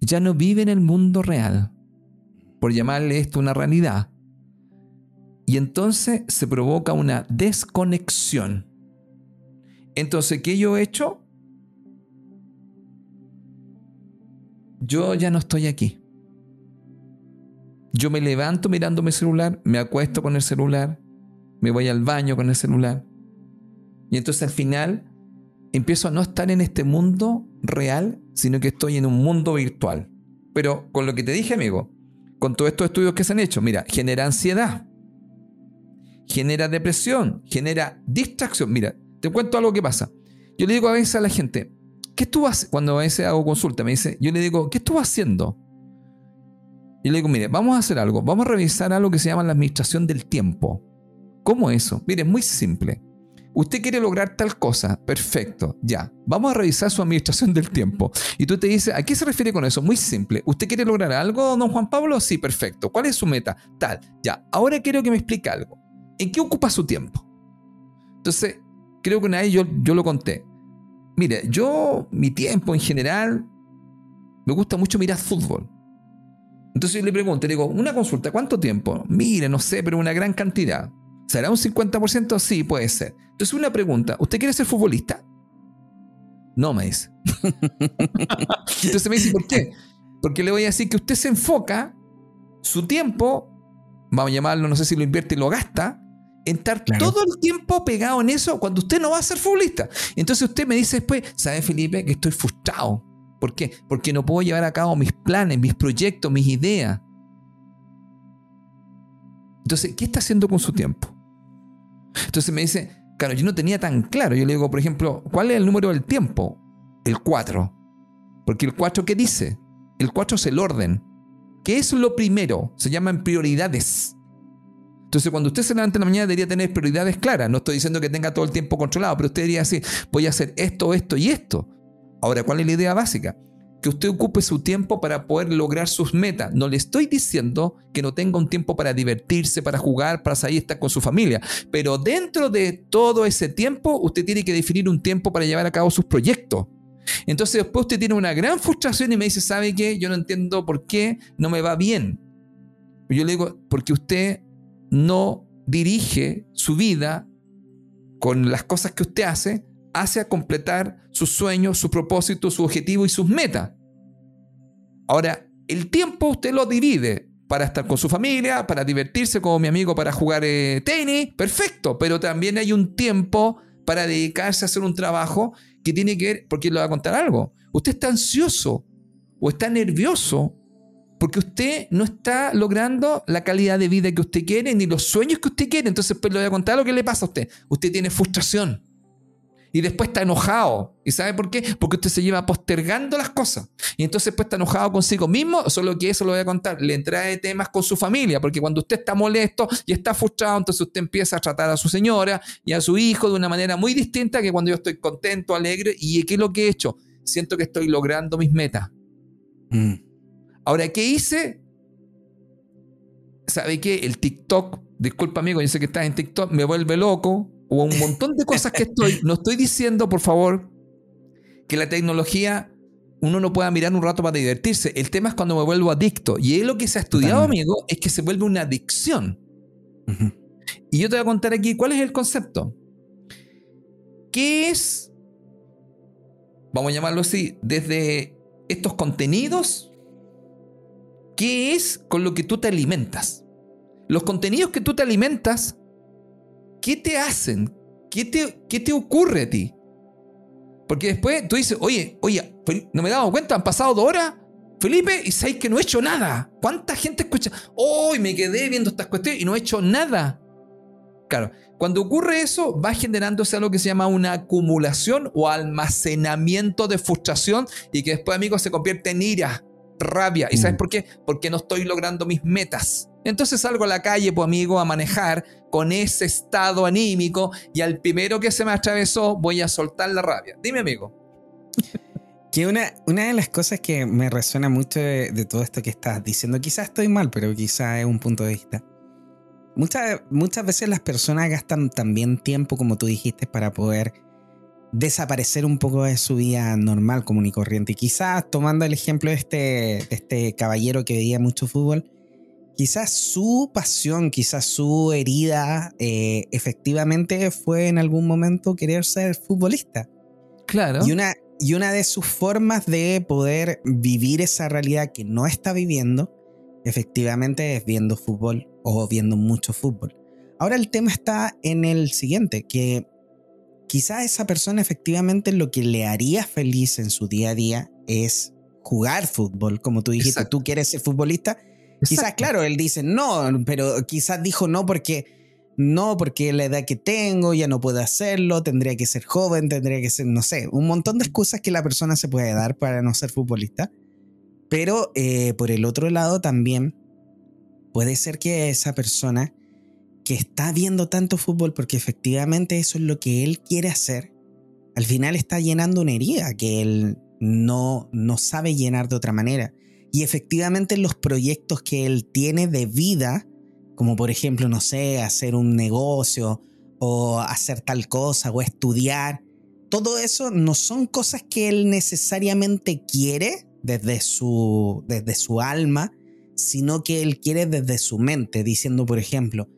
[0.00, 1.72] Ya no vive en el mundo real,
[2.60, 4.10] por llamarle esto una realidad.
[5.46, 8.66] Y entonces se provoca una desconexión.
[9.94, 11.23] Entonces, ¿qué yo he hecho?
[14.86, 16.02] Yo ya no estoy aquí.
[17.92, 21.00] Yo me levanto mirando mi celular, me acuesto con el celular,
[21.60, 23.06] me voy al baño con el celular,
[24.10, 25.10] y entonces al final
[25.72, 30.10] empiezo a no estar en este mundo real, sino que estoy en un mundo virtual.
[30.52, 31.90] Pero con lo que te dije, amigo,
[32.38, 34.86] con todos estos estudios que se han hecho, mira, genera ansiedad,
[36.26, 38.72] genera depresión, genera distracción.
[38.72, 40.10] Mira, te cuento algo que pasa.
[40.58, 41.72] Yo le digo a veces a la gente,
[42.16, 42.70] ¿qué estuvo haciendo?
[42.70, 45.58] Cuando a veces hago consulta, me dice, yo le digo, ¿qué estuvo haciendo?
[47.02, 49.42] Y le digo, mire, vamos a hacer algo, vamos a revisar algo que se llama
[49.42, 50.82] la administración del tiempo.
[51.42, 52.02] ¿Cómo eso?
[52.06, 53.02] Mire, es muy simple.
[53.56, 56.10] Usted quiere lograr tal cosa, perfecto, ya.
[56.26, 58.10] Vamos a revisar su administración del tiempo.
[58.38, 59.80] Y tú te dices, ¿a qué se refiere con eso?
[59.80, 60.42] Muy simple.
[60.44, 62.18] ¿Usted quiere lograr algo, don Juan Pablo?
[62.18, 62.90] Sí, perfecto.
[62.90, 63.56] ¿Cuál es su meta?
[63.78, 64.44] Tal, ya.
[64.50, 65.78] Ahora quiero que me explique algo.
[66.18, 67.24] ¿En qué ocupa su tiempo?
[68.16, 68.58] Entonces,
[69.02, 70.44] creo que una vez yo, yo lo conté.
[71.16, 73.46] Mire, yo, mi tiempo en general,
[74.46, 75.68] me gusta mucho mirar fútbol.
[76.74, 79.04] Entonces yo le pregunto, le digo, una consulta, ¿cuánto tiempo?
[79.08, 80.90] Mire, no sé, pero una gran cantidad.
[81.26, 82.38] ¿Será un 50%?
[82.38, 83.16] Sí, puede ser.
[83.30, 85.24] Entonces, una pregunta: ¿Usted quiere ser futbolista?
[86.56, 87.10] No, me dice.
[88.84, 89.72] Entonces me dice: ¿Por qué?
[90.22, 91.96] Porque le voy a decir que usted se enfoca
[92.62, 93.50] su tiempo,
[94.10, 96.00] vamos a llamarlo, no sé si lo invierte y lo gasta,
[96.44, 99.88] en estar todo el tiempo pegado en eso cuando usted no va a ser futbolista.
[100.16, 103.04] Entonces usted me dice después, ¿sabe Felipe que estoy frustrado?
[103.40, 103.72] ¿Por qué?
[103.88, 107.00] Porque no puedo llevar a cabo mis planes, mis proyectos, mis ideas.
[109.64, 111.08] Entonces, ¿qué está haciendo con su tiempo?
[112.26, 114.34] Entonces me dice, claro, yo no tenía tan claro.
[114.34, 116.58] Yo le digo, por ejemplo, ¿cuál es el número del tiempo?
[117.04, 117.72] El 4.
[118.46, 119.58] Porque el 4, ¿qué dice?
[119.98, 121.02] El 4 es el orden.
[121.64, 122.74] ¿Qué es lo primero?
[122.76, 124.16] Se llaman prioridades.
[125.14, 127.48] Entonces, cuando usted se levanta en la mañana, debería tener prioridades claras.
[127.48, 130.30] No estoy diciendo que tenga todo el tiempo controlado, pero usted debería decir, voy a
[130.30, 131.68] hacer esto, esto y esto.
[132.20, 133.36] Ahora, ¿cuál es la idea básica?
[133.80, 136.54] que usted ocupe su tiempo para poder lograr sus metas.
[136.54, 140.62] No le estoy diciendo que no tenga un tiempo para divertirse, para jugar, para salir
[140.62, 141.38] estar con su familia.
[141.70, 145.70] Pero dentro de todo ese tiempo, usted tiene que definir un tiempo para llevar a
[145.70, 146.66] cabo sus proyectos.
[147.26, 149.98] Entonces después usted tiene una gran frustración y me dice, ¿sabe qué?
[149.98, 152.18] Yo no entiendo por qué no me va bien.
[153.10, 154.43] Yo le digo, porque usted
[154.94, 157.28] no dirige su vida
[158.20, 163.08] con las cosas que usted hace hacia completar sus sueños, sus propósitos, su objetivo y
[163.08, 163.72] sus metas.
[165.06, 169.68] Ahora, el tiempo usted lo divide para estar con su familia, para divertirse como mi
[169.68, 174.82] amigo, para jugar eh, tenis, perfecto, pero también hay un tiempo para dedicarse a hacer
[174.82, 178.86] un trabajo que tiene que ver, porque le voy a contar algo, usted está ansioso
[179.40, 180.56] o está nervioso
[181.24, 185.38] porque usted no está logrando la calidad de vida que usted quiere ni los sueños
[185.38, 185.88] que usted quiere.
[185.88, 187.48] Entonces, pues le voy a contar lo que le pasa a usted.
[187.66, 188.84] Usted tiene frustración
[189.72, 191.00] y después está enojado.
[191.02, 191.76] ¿Y sabe por qué?
[191.80, 193.70] Porque usted se lleva postergando las cosas.
[193.96, 196.82] Y entonces después está enojado consigo mismo, solo que eso lo voy a contar.
[196.82, 200.82] Le trae temas con su familia, porque cuando usted está molesto y está frustrado, entonces
[200.82, 203.94] usted empieza a tratar a su señora y a su hijo de una manera muy
[203.94, 205.96] distinta que cuando yo estoy contento, alegre.
[205.98, 206.98] ¿Y qué es lo que he hecho?
[207.22, 208.90] Siento que estoy logrando mis metas.
[209.70, 210.03] Mm.
[210.64, 211.60] Ahora, ¿qué hice?
[213.46, 213.96] ¿Sabe qué?
[213.96, 217.98] El TikTok, disculpa amigo, yo sé que estás en TikTok, me vuelve loco o un
[217.98, 219.20] montón de cosas que estoy.
[219.22, 220.70] No estoy diciendo, por favor,
[221.68, 222.70] que la tecnología
[223.20, 224.92] uno no pueda mirar un rato para divertirse.
[224.96, 226.36] El tema es cuando me vuelvo adicto.
[226.38, 229.38] Y es lo que se ha estudiado, amigo, es que se vuelve una adicción.
[230.90, 232.74] Y yo te voy a contar aquí cuál es el concepto.
[234.30, 235.12] ¿Qué es,
[236.72, 238.36] vamos a llamarlo así, desde
[238.68, 239.93] estos contenidos?
[241.36, 243.44] ¿Qué es con lo que tú te alimentas?
[244.08, 245.76] Los contenidos que tú te alimentas
[246.84, 247.74] ¿qué te hacen?
[248.10, 249.74] ¿Qué te, qué te ocurre a ti?
[250.86, 252.54] Porque después tú dices, oye, oye,
[252.92, 254.34] no me he dado cuenta, han pasado dos horas,
[254.78, 256.52] Felipe, y sabes que no he hecho nada.
[256.60, 257.50] ¿Cuánta gente escucha?
[257.74, 260.38] Hoy me quedé viendo estas cuestiones y no he hecho nada.
[261.30, 266.98] Claro, cuando ocurre eso, va generándose algo que se llama una acumulación o almacenamiento de
[266.98, 269.64] frustración y que después, amigos, se convierte en ira,
[269.98, 270.48] rabia.
[270.50, 270.76] ¿Y sabes mm.
[270.76, 271.04] por qué?
[271.26, 273.08] Porque no estoy logrando mis metas.
[273.24, 278.00] Entonces salgo a la calle, pues amigo, a manejar con ese estado anímico y al
[278.00, 280.56] primero que se me atravesó voy a soltar la rabia.
[280.62, 281.12] Dime, amigo.
[282.54, 286.22] Que una, una de las cosas que me resuena mucho de, todo esto que estás
[286.22, 288.80] diciendo, quizás estoy mal, pero quizás es un punto de vista.
[289.74, 294.12] Muchas, muchas veces las personas gastan también tiempo, como tú dijiste, para poder
[294.94, 297.92] desaparecer un poco de su vida normal, común y corriente.
[297.92, 302.08] Y quizás tomando el ejemplo de este, de este caballero que veía mucho fútbol,
[302.76, 310.08] quizás su pasión, quizás su herida, eh, efectivamente fue en algún momento querer ser futbolista.
[310.66, 311.04] Claro.
[311.04, 315.72] Y una, y una de sus formas de poder vivir esa realidad que no está
[315.72, 316.32] viviendo,
[316.84, 320.16] efectivamente es viendo fútbol o viendo mucho fútbol.
[320.60, 323.08] Ahora el tema está en el siguiente, que
[323.88, 328.52] quizás esa persona efectivamente lo que le haría feliz en su día a día es
[328.82, 331.58] jugar fútbol, como tú dijiste, tú quieres ser futbolista.
[332.06, 335.34] Quizás, claro, él dice no, pero quizás dijo no porque
[335.76, 340.00] no, porque la edad que tengo ya no puedo hacerlo, tendría que ser joven, tendría
[340.00, 343.02] que ser, no sé, un montón de excusas que la persona se puede dar para
[343.02, 343.90] no ser futbolista.
[344.68, 346.96] Pero eh, por el otro lado también
[347.92, 349.54] puede ser que esa persona
[350.24, 354.34] que está viendo tanto fútbol porque efectivamente eso es lo que él quiere hacer,
[354.94, 359.74] al final está llenando una herida que él no, no sabe llenar de otra manera.
[360.12, 363.46] Y efectivamente los proyectos que él tiene de vida,
[363.96, 366.62] como por ejemplo, no sé, hacer un negocio
[367.00, 369.42] o hacer tal cosa o estudiar,
[369.90, 376.12] todo eso no son cosas que él necesariamente quiere desde su, desde su alma,
[376.54, 379.68] sino que él quiere desde su mente, diciendo, por ejemplo,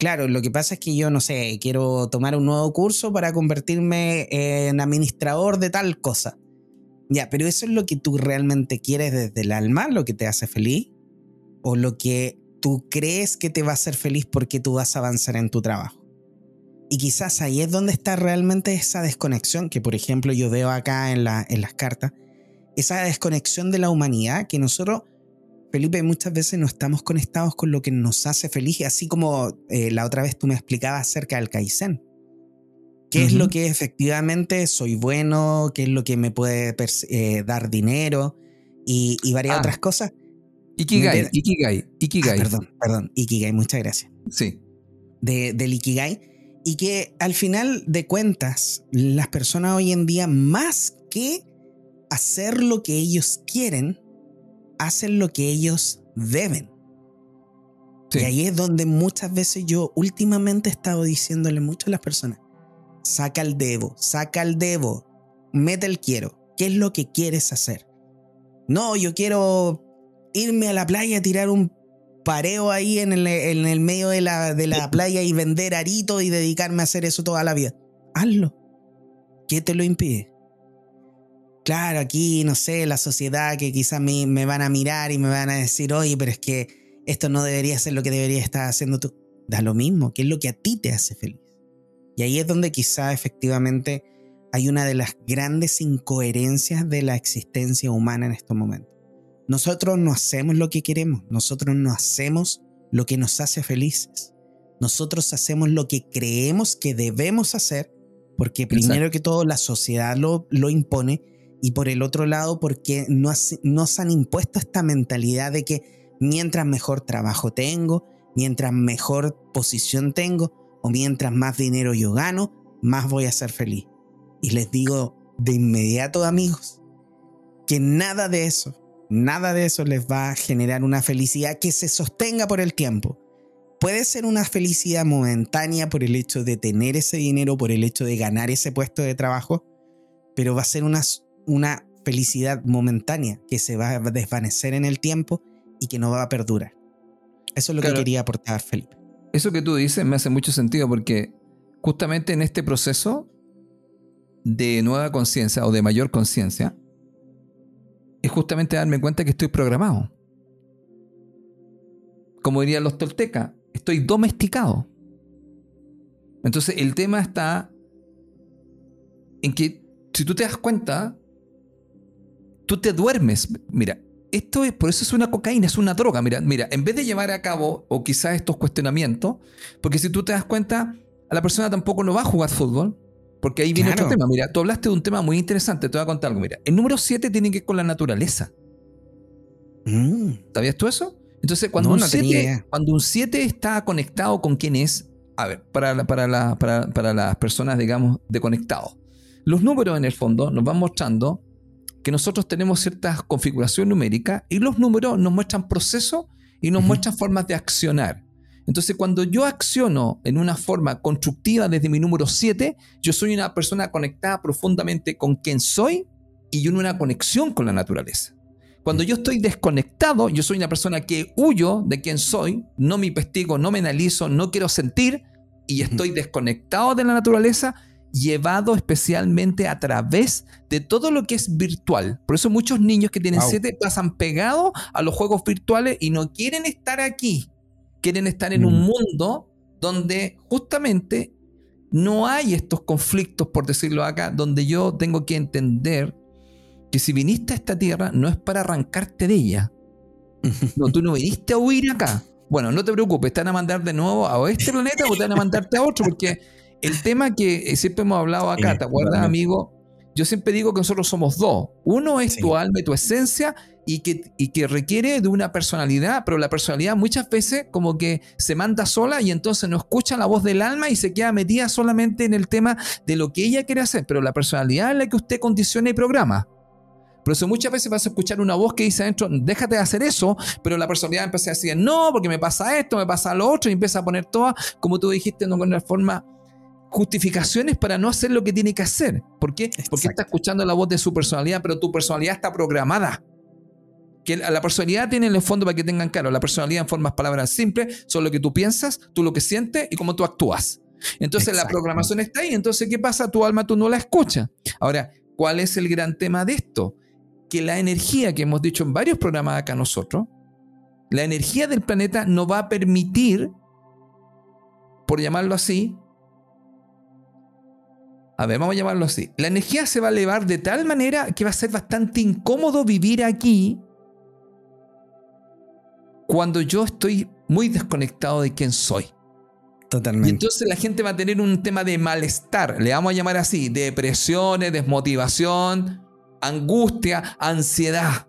[0.00, 3.32] claro, lo que pasa es que yo, no sé, quiero tomar un nuevo curso para
[3.32, 6.38] convertirme en administrador de tal cosa.
[7.10, 10.26] Ya, pero eso es lo que tú realmente quieres desde el alma, lo que te
[10.26, 10.88] hace feliz,
[11.62, 15.00] o lo que tú crees que te va a hacer feliz porque tú vas a
[15.00, 16.00] avanzar en tu trabajo.
[16.88, 21.12] Y quizás ahí es donde está realmente esa desconexión que, por ejemplo, yo veo acá
[21.12, 22.12] en, la, en las cartas,
[22.74, 25.02] esa desconexión de la humanidad que nosotros,
[25.72, 29.90] Felipe, muchas veces no estamos conectados con lo que nos hace feliz, así como eh,
[29.90, 32.02] la otra vez tú me explicabas acerca del Kaizen
[33.10, 36.74] qué es lo que efectivamente soy bueno, qué es lo que me puede
[37.10, 38.36] eh, dar dinero
[38.86, 39.58] y, varias ah.
[39.58, 40.12] otras cosas.
[40.76, 42.38] Ikigai, Ikigai, Ikigai.
[42.38, 44.10] Ah, perdón, perdón, Ikigai, muchas gracias.
[44.30, 44.60] Sí.
[45.20, 46.20] De, del Ikigai.
[46.64, 51.42] Y que al final de cuentas, las personas hoy en día, más que
[52.10, 54.00] hacer lo que ellos quieren,
[54.80, 56.70] hacen lo que ellos deben.
[58.12, 62.40] Y ahí es donde muchas veces yo últimamente he estado diciéndole mucho a las personas,
[63.04, 65.06] saca el debo, saca el debo,
[65.52, 66.36] mete el quiero.
[66.56, 67.86] ¿Qué es lo que quieres hacer?
[68.68, 69.84] No, yo quiero
[70.32, 71.72] irme a la playa a tirar un
[72.24, 76.20] pareo ahí en el, en el medio de la, de la playa y vender arito
[76.20, 77.74] y dedicarme a hacer eso toda la vida.
[78.14, 78.56] Hazlo.
[79.46, 80.29] ¿Qué te lo impide?
[81.64, 85.28] Claro, aquí, no sé, la sociedad que quizás me, me van a mirar y me
[85.28, 88.68] van a decir, oye, pero es que esto no debería ser lo que debería estar
[88.68, 89.14] haciendo tú.
[89.48, 91.40] Da lo mismo, ¿qué es lo que a ti te hace feliz?
[92.16, 94.04] Y ahí es donde quizá efectivamente
[94.52, 98.90] hay una de las grandes incoherencias de la existencia humana en estos momentos.
[99.48, 104.34] Nosotros no hacemos lo que queremos, nosotros no hacemos lo que nos hace felices.
[104.80, 107.92] Nosotros hacemos lo que creemos que debemos hacer,
[108.36, 111.22] porque primero que todo la sociedad lo, lo impone,
[111.62, 116.66] y por el otro lado porque nos, nos han impuesto esta mentalidad de que mientras
[116.66, 120.52] mejor trabajo tengo, mientras mejor posición tengo,
[120.82, 123.86] o mientras más dinero yo gano, más voy a ser feliz.
[124.42, 126.80] Y les digo de inmediato, amigos,
[127.66, 128.74] que nada de eso,
[129.10, 133.18] nada de eso les va a generar una felicidad que se sostenga por el tiempo.
[133.80, 138.04] Puede ser una felicidad momentánea por el hecho de tener ese dinero, por el hecho
[138.04, 139.64] de ganar ese puesto de trabajo,
[140.36, 141.02] pero va a ser una,
[141.46, 145.42] una felicidad momentánea que se va a desvanecer en el tiempo
[145.80, 146.74] y que no va a perdurar.
[147.54, 148.96] Eso es lo que quería aportar, Felipe.
[149.32, 151.32] Eso que tú dices me hace mucho sentido porque
[151.82, 153.28] justamente en este proceso
[154.44, 156.76] de nueva conciencia o de mayor conciencia
[158.22, 160.12] es justamente darme cuenta que estoy programado.
[162.42, 164.88] Como dirían los toltecas, estoy domesticado.
[166.42, 167.70] Entonces el tema está
[169.42, 171.16] en que si tú te das cuenta,
[172.70, 173.48] tú te duermes.
[173.68, 173.98] Mira,
[174.30, 176.22] esto es, por eso es una cocaína, es una droga.
[176.22, 179.38] Mira, mira, en vez de llevar a cabo, o quizás estos cuestionamientos,
[179.80, 180.94] porque si tú te das cuenta,
[181.28, 182.96] a la persona tampoco no va a jugar fútbol,
[183.42, 184.24] porque ahí viene otro tema.
[184.28, 185.88] Mira, tú hablaste de un tema muy interesante.
[185.88, 186.40] Te voy a contar algo.
[186.40, 188.52] Mira, el número 7 tiene que ver con la naturaleza.
[189.84, 190.30] Mm.
[190.54, 191.18] ¿Sabías tú eso?
[191.42, 196.06] Entonces, cuando, un 7, cuando un 7 está conectado con quién es, a ver, para,
[196.06, 198.96] para, para, para las personas, digamos, de conectado,
[199.44, 201.42] los números en el fondo nos van mostrando
[202.02, 206.26] que nosotros tenemos cierta configuración numérica y los números nos muestran procesos
[206.60, 208.24] y nos muestran formas de accionar.
[208.66, 213.52] Entonces, cuando yo acciono en una forma constructiva desde mi número 7, yo soy una
[213.54, 216.06] persona conectada profundamente con quien soy
[216.50, 218.34] y yo en una conexión con la naturaleza.
[218.82, 223.08] Cuando yo estoy desconectado, yo soy una persona que huyo de quien soy, no me
[223.08, 225.24] investigo, no me analizo, no quiero sentir
[225.66, 227.74] y estoy desconectado de la naturaleza,
[228.12, 232.20] llevado especialmente a través de todo lo que es virtual.
[232.26, 236.32] Por eso muchos niños que tienen 7 pasan pegados a los juegos virtuales y no
[236.32, 237.50] quieren estar aquí
[238.00, 238.86] quieren estar en un mm.
[238.86, 239.48] mundo
[239.80, 241.32] donde justamente
[241.90, 246.16] no hay estos conflictos, por decirlo acá, donde yo tengo que entender
[246.92, 249.72] que si viniste a esta tierra no es para arrancarte de ella.
[250.76, 252.22] No, tú no viniste a huir acá.
[252.48, 255.22] Bueno, no te preocupes, te van a mandar de nuevo a este planeta o te
[255.22, 256.40] van a mandarte a otro, porque
[256.82, 259.72] el tema que siempre hemos hablado acá, ¿te acuerdas, amigo?
[260.14, 261.68] Yo siempre digo que nosotros somos dos.
[261.84, 263.54] Uno es tu alma y tu esencia
[263.86, 268.20] y que, y que requiere de una personalidad, pero la personalidad muchas veces como que
[268.36, 271.68] se manda sola y entonces no escucha la voz del alma y se queda metida
[271.68, 272.76] solamente en el tema
[273.06, 275.94] de lo que ella quiere hacer, pero la personalidad es la que usted condiciona y
[275.94, 276.46] programa.
[277.24, 280.02] Por eso muchas veces vas a escuchar una voz que dice adentro, déjate de hacer
[280.02, 283.50] eso, pero la personalidad empieza a decir, no, porque me pasa esto, me pasa lo
[283.50, 286.24] otro, y empieza a poner todas, como tú dijiste, no con una forma
[286.90, 289.22] justificaciones para no hacer lo que tiene que hacer.
[289.40, 289.70] ¿Por qué?
[289.88, 293.22] Porque está escuchando la voz de su personalidad, pero tu personalidad está programada.
[294.24, 297.12] Que la personalidad tiene en el fondo para que tengan claro, la personalidad en formas
[297.12, 300.80] palabras simples son lo que tú piensas, tú lo que sientes y cómo tú actúas.
[301.18, 303.30] Entonces la programación está ahí, entonces ¿qué pasa?
[303.30, 304.48] Tu alma tú no la escuchas.
[304.80, 306.96] Ahora, ¿cuál es el gran tema de esto?
[307.48, 310.26] Que la energía que hemos dicho en varios programas acá nosotros,
[311.10, 313.50] la energía del planeta no va a permitir,
[315.06, 315.96] por llamarlo así,
[318.40, 321.30] a ver, vamos a llamarlo así, la energía se va a elevar de tal manera
[321.32, 323.78] que va a ser bastante incómodo vivir aquí
[326.26, 329.04] cuando yo estoy muy desconectado de quién soy.
[329.90, 330.28] Totalmente.
[330.28, 333.36] Y entonces la gente va a tener un tema de malestar, le vamos a llamar
[333.36, 336.02] así, depresiones, desmotivación,
[336.40, 338.26] angustia, ansiedad,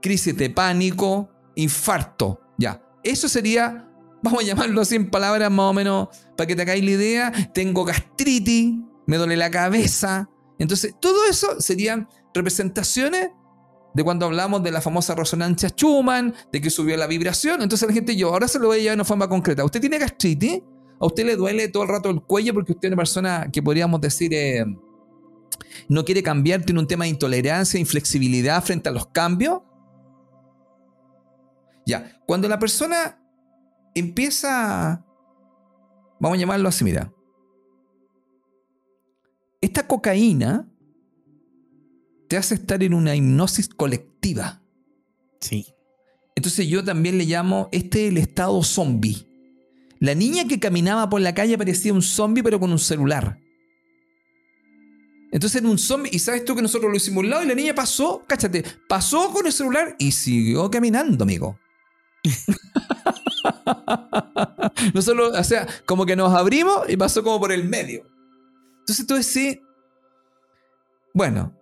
[0.00, 2.40] crisis de pánico, infarto.
[2.56, 3.86] Ya, eso sería,
[4.22, 7.32] vamos a llamarlo así en palabras más o menos para que te hagáis la idea.
[7.52, 8.76] Tengo gastritis,
[9.06, 10.28] me duele la cabeza.
[10.58, 13.30] Entonces, todo eso serían representaciones
[13.94, 17.62] de cuando hablamos de la famosa resonancia Schumann, de que subió la vibración.
[17.62, 19.64] Entonces la gente, yo ahora se lo voy a llevar de una forma concreta.
[19.64, 20.60] ¿Usted tiene gastritis?
[21.00, 23.62] ¿A usted le duele todo el rato el cuello porque usted es una persona que
[23.62, 24.64] podríamos decir eh,
[25.88, 29.60] no quiere cambiar, tiene un tema de intolerancia, inflexibilidad frente a los cambios?
[31.84, 33.20] Ya, cuando la persona
[33.94, 35.04] empieza,
[36.20, 37.12] vamos a llamarlo así, mira,
[39.62, 40.68] esta cocaína
[42.28, 44.60] te hace estar en una hipnosis colectiva.
[45.40, 45.74] Sí.
[46.36, 49.26] Entonces yo también le llamo este el estado zombie.
[50.00, 53.38] La niña que caminaba por la calle parecía un zombie pero con un celular.
[55.30, 57.54] Entonces era un zombie y sabes tú que nosotros lo hicimos un lado y la
[57.54, 61.58] niña pasó, cáchate, pasó con el celular y siguió caminando, amigo.
[64.94, 68.11] nosotros, o sea, como que nos abrimos y pasó como por el medio.
[68.82, 69.60] Entonces tú decís,
[71.14, 71.54] bueno,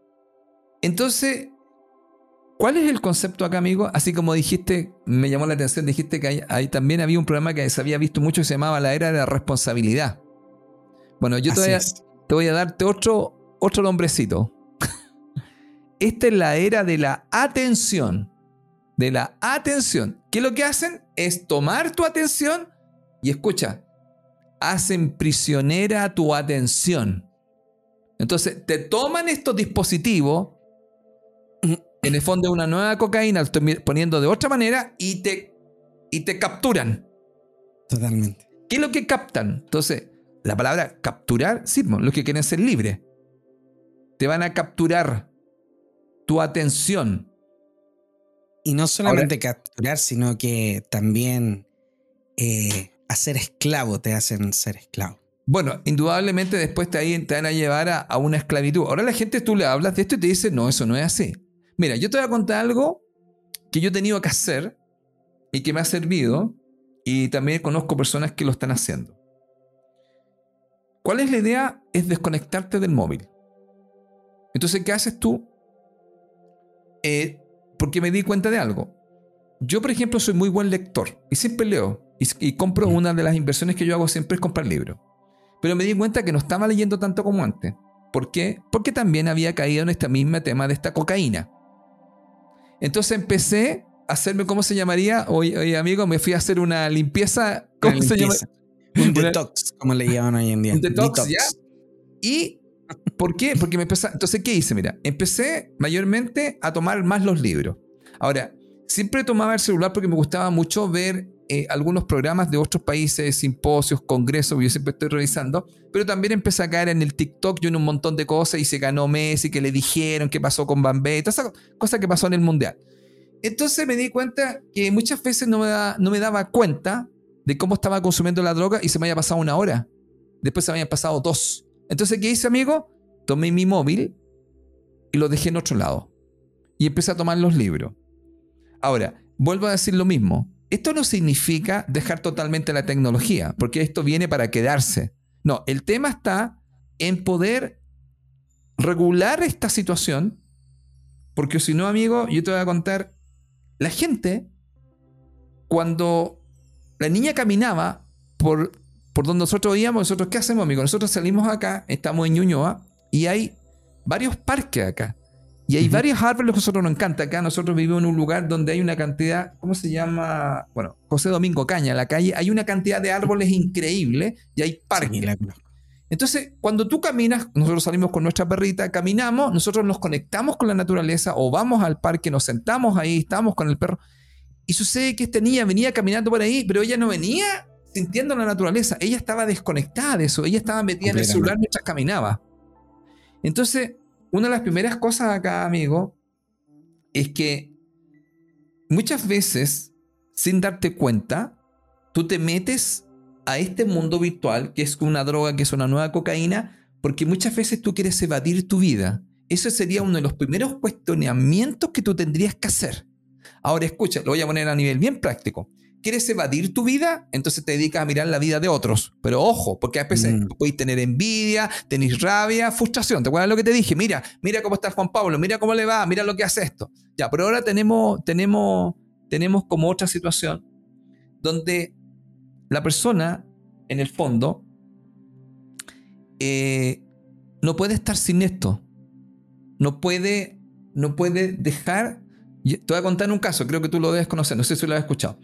[0.80, 1.48] entonces,
[2.58, 3.90] ¿cuál es el concepto acá, amigo?
[3.92, 7.68] Así como dijiste, me llamó la atención, dijiste que ahí también había un programa que
[7.68, 10.20] se había visto mucho que se llamaba la era de la responsabilidad.
[11.20, 11.60] Bueno, yo te
[12.34, 14.54] voy, a, darte otro, otro nombrecito.
[16.00, 18.32] Esta es la era de la atención.
[18.96, 20.22] De la atención.
[20.30, 21.02] ¿Qué es lo que hacen?
[21.16, 22.68] Es tomar tu atención
[23.22, 23.84] y escucha,
[24.60, 27.26] hacen prisionera tu atención.
[28.18, 30.50] Entonces, te toman estos dispositivos,
[31.62, 35.54] en el fondo de una nueva cocaína, lo estoy poniendo de otra manera, y te,
[36.10, 37.08] y te capturan.
[37.88, 38.46] Totalmente.
[38.68, 39.62] ¿Qué es lo que captan?
[39.64, 40.08] Entonces,
[40.44, 43.00] la palabra capturar, sí, los que quieren ser libres.
[44.18, 45.30] Te van a capturar
[46.26, 47.32] tu atención.
[48.62, 51.66] Y no solamente capturar, sino que también
[52.36, 55.18] eh, hacer esclavo te hacen ser esclavo.
[55.44, 58.82] Bueno, indudablemente después te, te van a llevar a, una esclavitud.
[58.86, 61.04] Ahora la gente tú le hablas de esto y te dice, no, eso no es
[61.04, 61.34] así.
[61.76, 63.02] Mira, yo te voy a contar algo
[63.72, 64.78] que yo he tenido que hacer
[65.50, 66.54] y que me ha servido
[67.04, 69.18] y también conozco personas que lo están haciendo.
[71.02, 71.82] ¿Cuál es la idea?
[71.92, 73.28] Es desconectarte del móvil.
[74.54, 75.48] Entonces, ¿qué haces tú?
[77.02, 77.40] Eh,
[77.76, 78.99] porque me di cuenta de algo.
[79.60, 82.06] Yo, por ejemplo, soy muy buen lector y siempre leo.
[82.18, 84.98] Y, compro una de las inversiones que yo hago siempre es comprar libros.
[85.62, 87.74] Pero me di cuenta que no estaba leyendo tanto como antes.
[88.12, 88.60] ¿Por qué?
[88.70, 91.50] Porque también había caído en este mismo tema de esta cocaína.
[92.80, 95.24] Entonces empecé a hacerme, ¿cómo se llamaría?
[95.28, 97.68] Oye, amigo, me fui a hacer una limpieza.
[97.80, 98.34] ¿Cómo se llama?
[98.96, 100.74] Un detox, como le llaman hoy en día.
[100.74, 101.38] Un detox, ¿ya?
[102.20, 102.60] ¿Y
[103.16, 103.54] por qué?
[103.58, 104.08] Porque me empecé.
[104.12, 104.74] Entonces, ¿qué hice?
[104.74, 107.76] Mira, empecé mayormente a tomar más los libros.
[108.18, 108.52] Ahora,
[108.90, 113.36] siempre tomaba el celular porque me gustaba mucho ver eh, algunos programas de otros países,
[113.36, 117.60] simposios, congresos, que yo siempre estoy revisando, pero también empecé a caer en el TikTok
[117.60, 120.66] yo en un montón de cosas y se ganó Messi, que le dijeron qué pasó
[120.66, 122.76] con Bambé, todas esas cosas que pasó en el Mundial.
[123.42, 125.68] Entonces me di cuenta que muchas veces no me,
[125.98, 127.08] no me daba cuenta
[127.44, 129.86] de cómo estaba consumiendo la droga y se me había pasado una hora.
[130.42, 131.64] Después se me habían pasado dos.
[131.88, 132.90] Entonces, ¿qué hice, amigo?
[133.24, 134.16] Tomé mi móvil
[135.12, 136.10] y lo dejé en otro lado.
[136.76, 137.92] Y empecé a tomar los libros.
[138.80, 140.50] Ahora, vuelvo a decir lo mismo.
[140.70, 145.12] Esto no significa dejar totalmente la tecnología, porque esto viene para quedarse.
[145.42, 146.60] No, el tema está
[146.98, 147.80] en poder
[148.78, 150.40] regular esta situación,
[151.34, 153.14] porque si no, amigo, yo te voy a contar,
[153.78, 154.48] la gente,
[155.66, 156.40] cuando
[156.98, 158.06] la niña caminaba
[158.36, 158.72] por,
[159.12, 160.82] por donde nosotros íbamos, nosotros, ¿qué hacemos, amigo?
[160.82, 163.54] Nosotros salimos acá, estamos en Ñuñoa, y hay
[164.04, 165.16] varios parques acá.
[165.70, 167.22] Y hay varios árboles que a nosotros nos encanta.
[167.22, 170.66] Acá nosotros vivimos en un lugar donde hay una cantidad, ¿cómo se llama?
[170.74, 175.24] Bueno, José Domingo Caña, la calle, hay una cantidad de árboles increíble y hay parques.
[176.08, 180.74] Entonces, cuando tú caminas, nosotros salimos con nuestra perrita, caminamos, nosotros nos conectamos con la
[180.74, 184.00] naturaleza o vamos al parque, nos sentamos ahí, estamos con el perro.
[184.66, 188.44] Y sucede que esta niña venía caminando por ahí, pero ella no venía sintiendo la
[188.44, 192.40] naturaleza, ella estaba desconectada de eso, ella estaba metida en el celular mientras caminaba.
[193.44, 193.92] Entonces,
[194.32, 196.16] una de las primeras cosas acá, amigo,
[197.12, 197.72] es que
[198.88, 199.92] muchas veces,
[200.32, 201.58] sin darte cuenta,
[202.12, 203.06] tú te metes
[203.46, 207.56] a este mundo virtual, que es una droga, que es una nueva cocaína, porque muchas
[207.56, 209.24] veces tú quieres evadir tu vida.
[209.48, 213.06] Ese sería uno de los primeros cuestionamientos que tú tendrías que hacer.
[213.62, 215.68] Ahora escucha, lo voy a poner a nivel bien práctico.
[216.02, 217.28] ¿Quieres evadir tu vida?
[217.32, 219.14] Entonces te dedicas a mirar la vida de otros.
[219.22, 220.48] Pero ojo, porque a veces mm.
[220.58, 223.22] puedes tener envidia, tenés rabia, frustración.
[223.22, 223.94] ¿Te acuerdas lo que te dije?
[223.94, 226.90] Mira, mira cómo está Juan Pablo, mira cómo le va, mira lo que hace esto.
[227.16, 228.94] Ya, pero ahora tenemos, tenemos,
[229.28, 230.64] tenemos como otra situación
[231.42, 231.94] donde
[232.68, 233.44] la persona,
[233.88, 234.64] en el fondo,
[236.38, 237.02] eh,
[237.62, 238.82] no puede estar sin esto.
[239.78, 240.60] No puede
[240.94, 242.20] no puede dejar...
[242.62, 244.86] Te voy a contar un caso, creo que tú lo debes conocer, no sé si
[244.86, 245.38] lo has escuchado.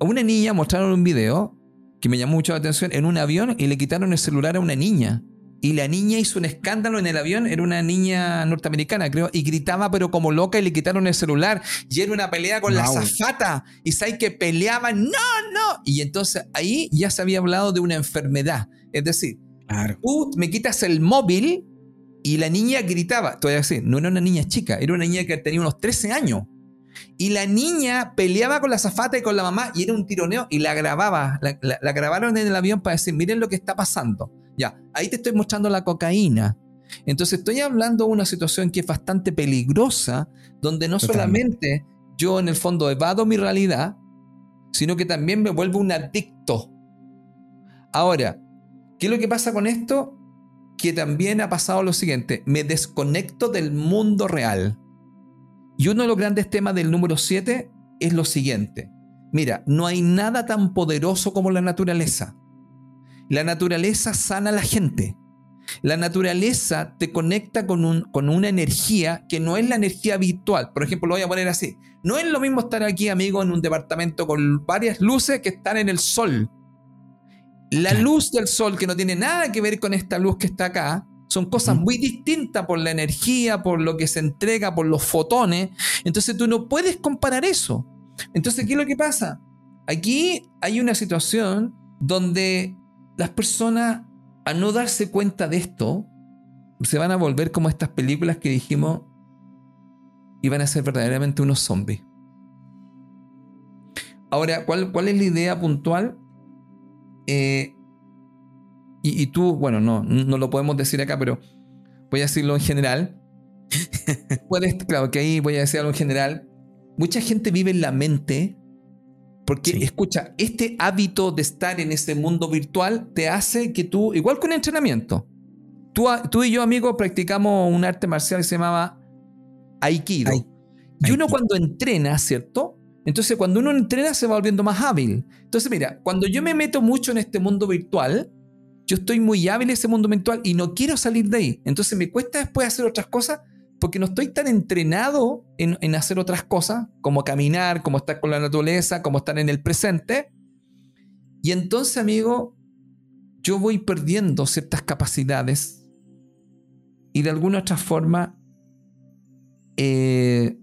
[0.00, 1.56] A una niña mostraron un video
[2.00, 4.60] que me llamó mucho la atención en un avión y le quitaron el celular a
[4.60, 5.22] una niña.
[5.60, 9.42] Y la niña hizo un escándalo en el avión, era una niña norteamericana, creo, y
[9.42, 11.62] gritaba pero como loca y le quitaron el celular.
[11.90, 13.64] Y era una pelea con la zafata.
[13.82, 15.10] Y sabes que peleaban, no,
[15.52, 15.82] no.
[15.84, 18.68] Y entonces ahí ya se había hablado de una enfermedad.
[18.92, 19.38] Es decir,
[20.00, 21.64] tú me quitas el móvil
[22.22, 23.40] y la niña gritaba.
[23.40, 26.42] Todavía así, no era una niña chica, era una niña que tenía unos 13 años.
[27.18, 30.46] Y la niña peleaba con la zafata y con la mamá y era un tironeo
[30.48, 31.40] y la grababa.
[31.42, 34.32] la grabaron en el avión para decir, miren lo que está pasando.
[34.56, 36.56] Ya, ahí te estoy mostrando la cocaína.
[37.06, 40.28] Entonces estoy hablando de una situación que es bastante peligrosa,
[40.60, 41.84] donde no solamente
[42.16, 43.96] yo en el fondo evado mi realidad,
[44.72, 46.72] sino que también me vuelvo un adicto.
[47.92, 48.40] Ahora,
[48.98, 50.18] ¿qué es lo que pasa con esto?
[50.76, 54.78] Que también ha pasado lo siguiente, me desconecto del mundo real.
[55.78, 57.70] Y uno de los grandes temas del número 7
[58.00, 58.90] es lo siguiente.
[59.32, 62.36] Mira, no hay nada tan poderoso como la naturaleza.
[63.30, 65.16] La naturaleza sana a la gente.
[65.82, 70.72] La naturaleza te conecta con, un, con, una energía que no es la energía habitual.
[70.72, 71.76] Por ejemplo, lo voy a poner así.
[72.02, 75.76] No es lo mismo estar aquí, amigo, en un departamento con varias luces que estar
[75.76, 76.50] en el sol.
[77.70, 80.66] La luz del sol, que no tiene nada que ver con esta luz que está
[80.66, 85.04] acá, son cosas muy distintas por la energía, por lo que se entrega, por los
[85.04, 85.70] fotones.
[86.04, 87.86] Entonces tú no puedes comparar eso.
[88.34, 89.40] Entonces, ¿qué es lo que pasa?
[89.86, 92.76] Aquí hay una situación donde
[93.16, 94.02] las personas,
[94.44, 96.06] a no darse cuenta de esto,
[96.82, 99.02] se van a volver como estas películas que dijimos
[100.42, 102.04] y van a ser verdaderamente unos zombies.
[104.30, 106.18] Ahora, ¿cuál, cuál es la idea puntual?
[107.26, 107.77] Eh,
[109.02, 111.38] y, tú, bueno, no, no lo podemos decir acá, pero
[112.10, 113.20] voy a decirlo en general.
[114.48, 116.48] Puedes, claro, que ahí voy a decir algo en general.
[116.96, 118.58] Mucha gente vive en la mente
[119.48, 124.38] porque escucha, este hábito de estar en ese mundo virtual te hace que tú, igual
[124.38, 125.26] con entrenamiento,
[125.94, 129.00] tú, tú y yo, amigo, practicamos un arte marcial que se llamaba
[129.80, 130.32] Aikido.
[131.00, 132.78] Y uno cuando entrena, ¿cierto?
[133.06, 135.24] Entonces cuando uno entrena se va volviendo más hábil.
[135.44, 138.30] Entonces mira, cuando yo me meto mucho en este mundo virtual,
[138.88, 141.62] yo estoy muy hábil en ese mundo virtual y no quiero salir de ahí.
[141.66, 143.40] Entonces me cuesta después hacer otras cosas
[143.78, 148.40] porque no estoy tan entrenado en, hacer otras cosas, como caminar, como estar con la
[148.40, 150.32] naturaleza, como estar en el presente.
[151.42, 152.56] Y entonces, amigo,
[153.42, 155.86] yo voy perdiendo ciertas capacidades
[157.12, 158.38] y de alguna otra forma
[159.76, 160.58] eh,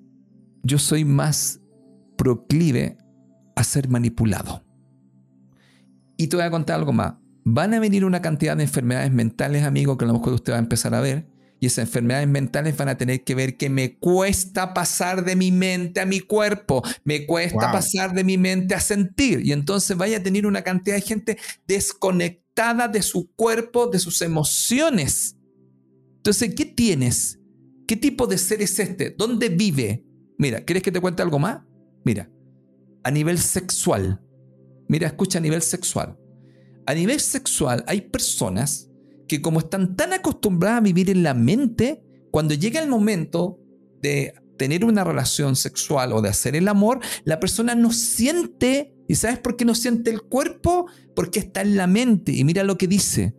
[0.63, 1.61] yo soy más
[2.17, 2.97] proclive
[3.55, 4.63] a ser manipulado.
[6.17, 7.13] Y te voy a contar algo más.
[7.47, 10.57] Van a venir una cantidad de enfermedades mentales, amigo, que a lo mejor usted va
[10.57, 11.27] a empezar a ver,
[11.59, 15.51] y esas enfermedades mentales van a tener que ver que me cuesta pasar de mi
[15.51, 19.45] mente a mi cuerpo, me cuesta pasar de mi mente a sentir.
[19.45, 21.37] Y entonces vaya a tener una cantidad de gente
[21.67, 25.37] desconectada de su cuerpo, de sus emociones.
[26.17, 27.39] Entonces, ¿qué tienes?
[27.87, 29.11] ¿Qué tipo de ser es este?
[29.11, 30.03] ¿Dónde vive?
[30.39, 31.61] Mira, ¿quieres que te cuente algo más?
[32.03, 32.27] Mira,
[33.03, 34.19] a nivel sexual.
[34.89, 36.17] Mira, escucha a nivel sexual.
[36.85, 38.89] A nivel sexual hay personas
[39.27, 43.59] que como están tan acostumbradas a vivir en la mente, cuando llega el momento
[44.01, 49.15] de tener una relación sexual o de hacer el amor, la persona no siente, ¿y
[49.15, 50.85] sabes por qué no siente el cuerpo?
[51.15, 53.35] Porque está en la mente y mira lo que dice,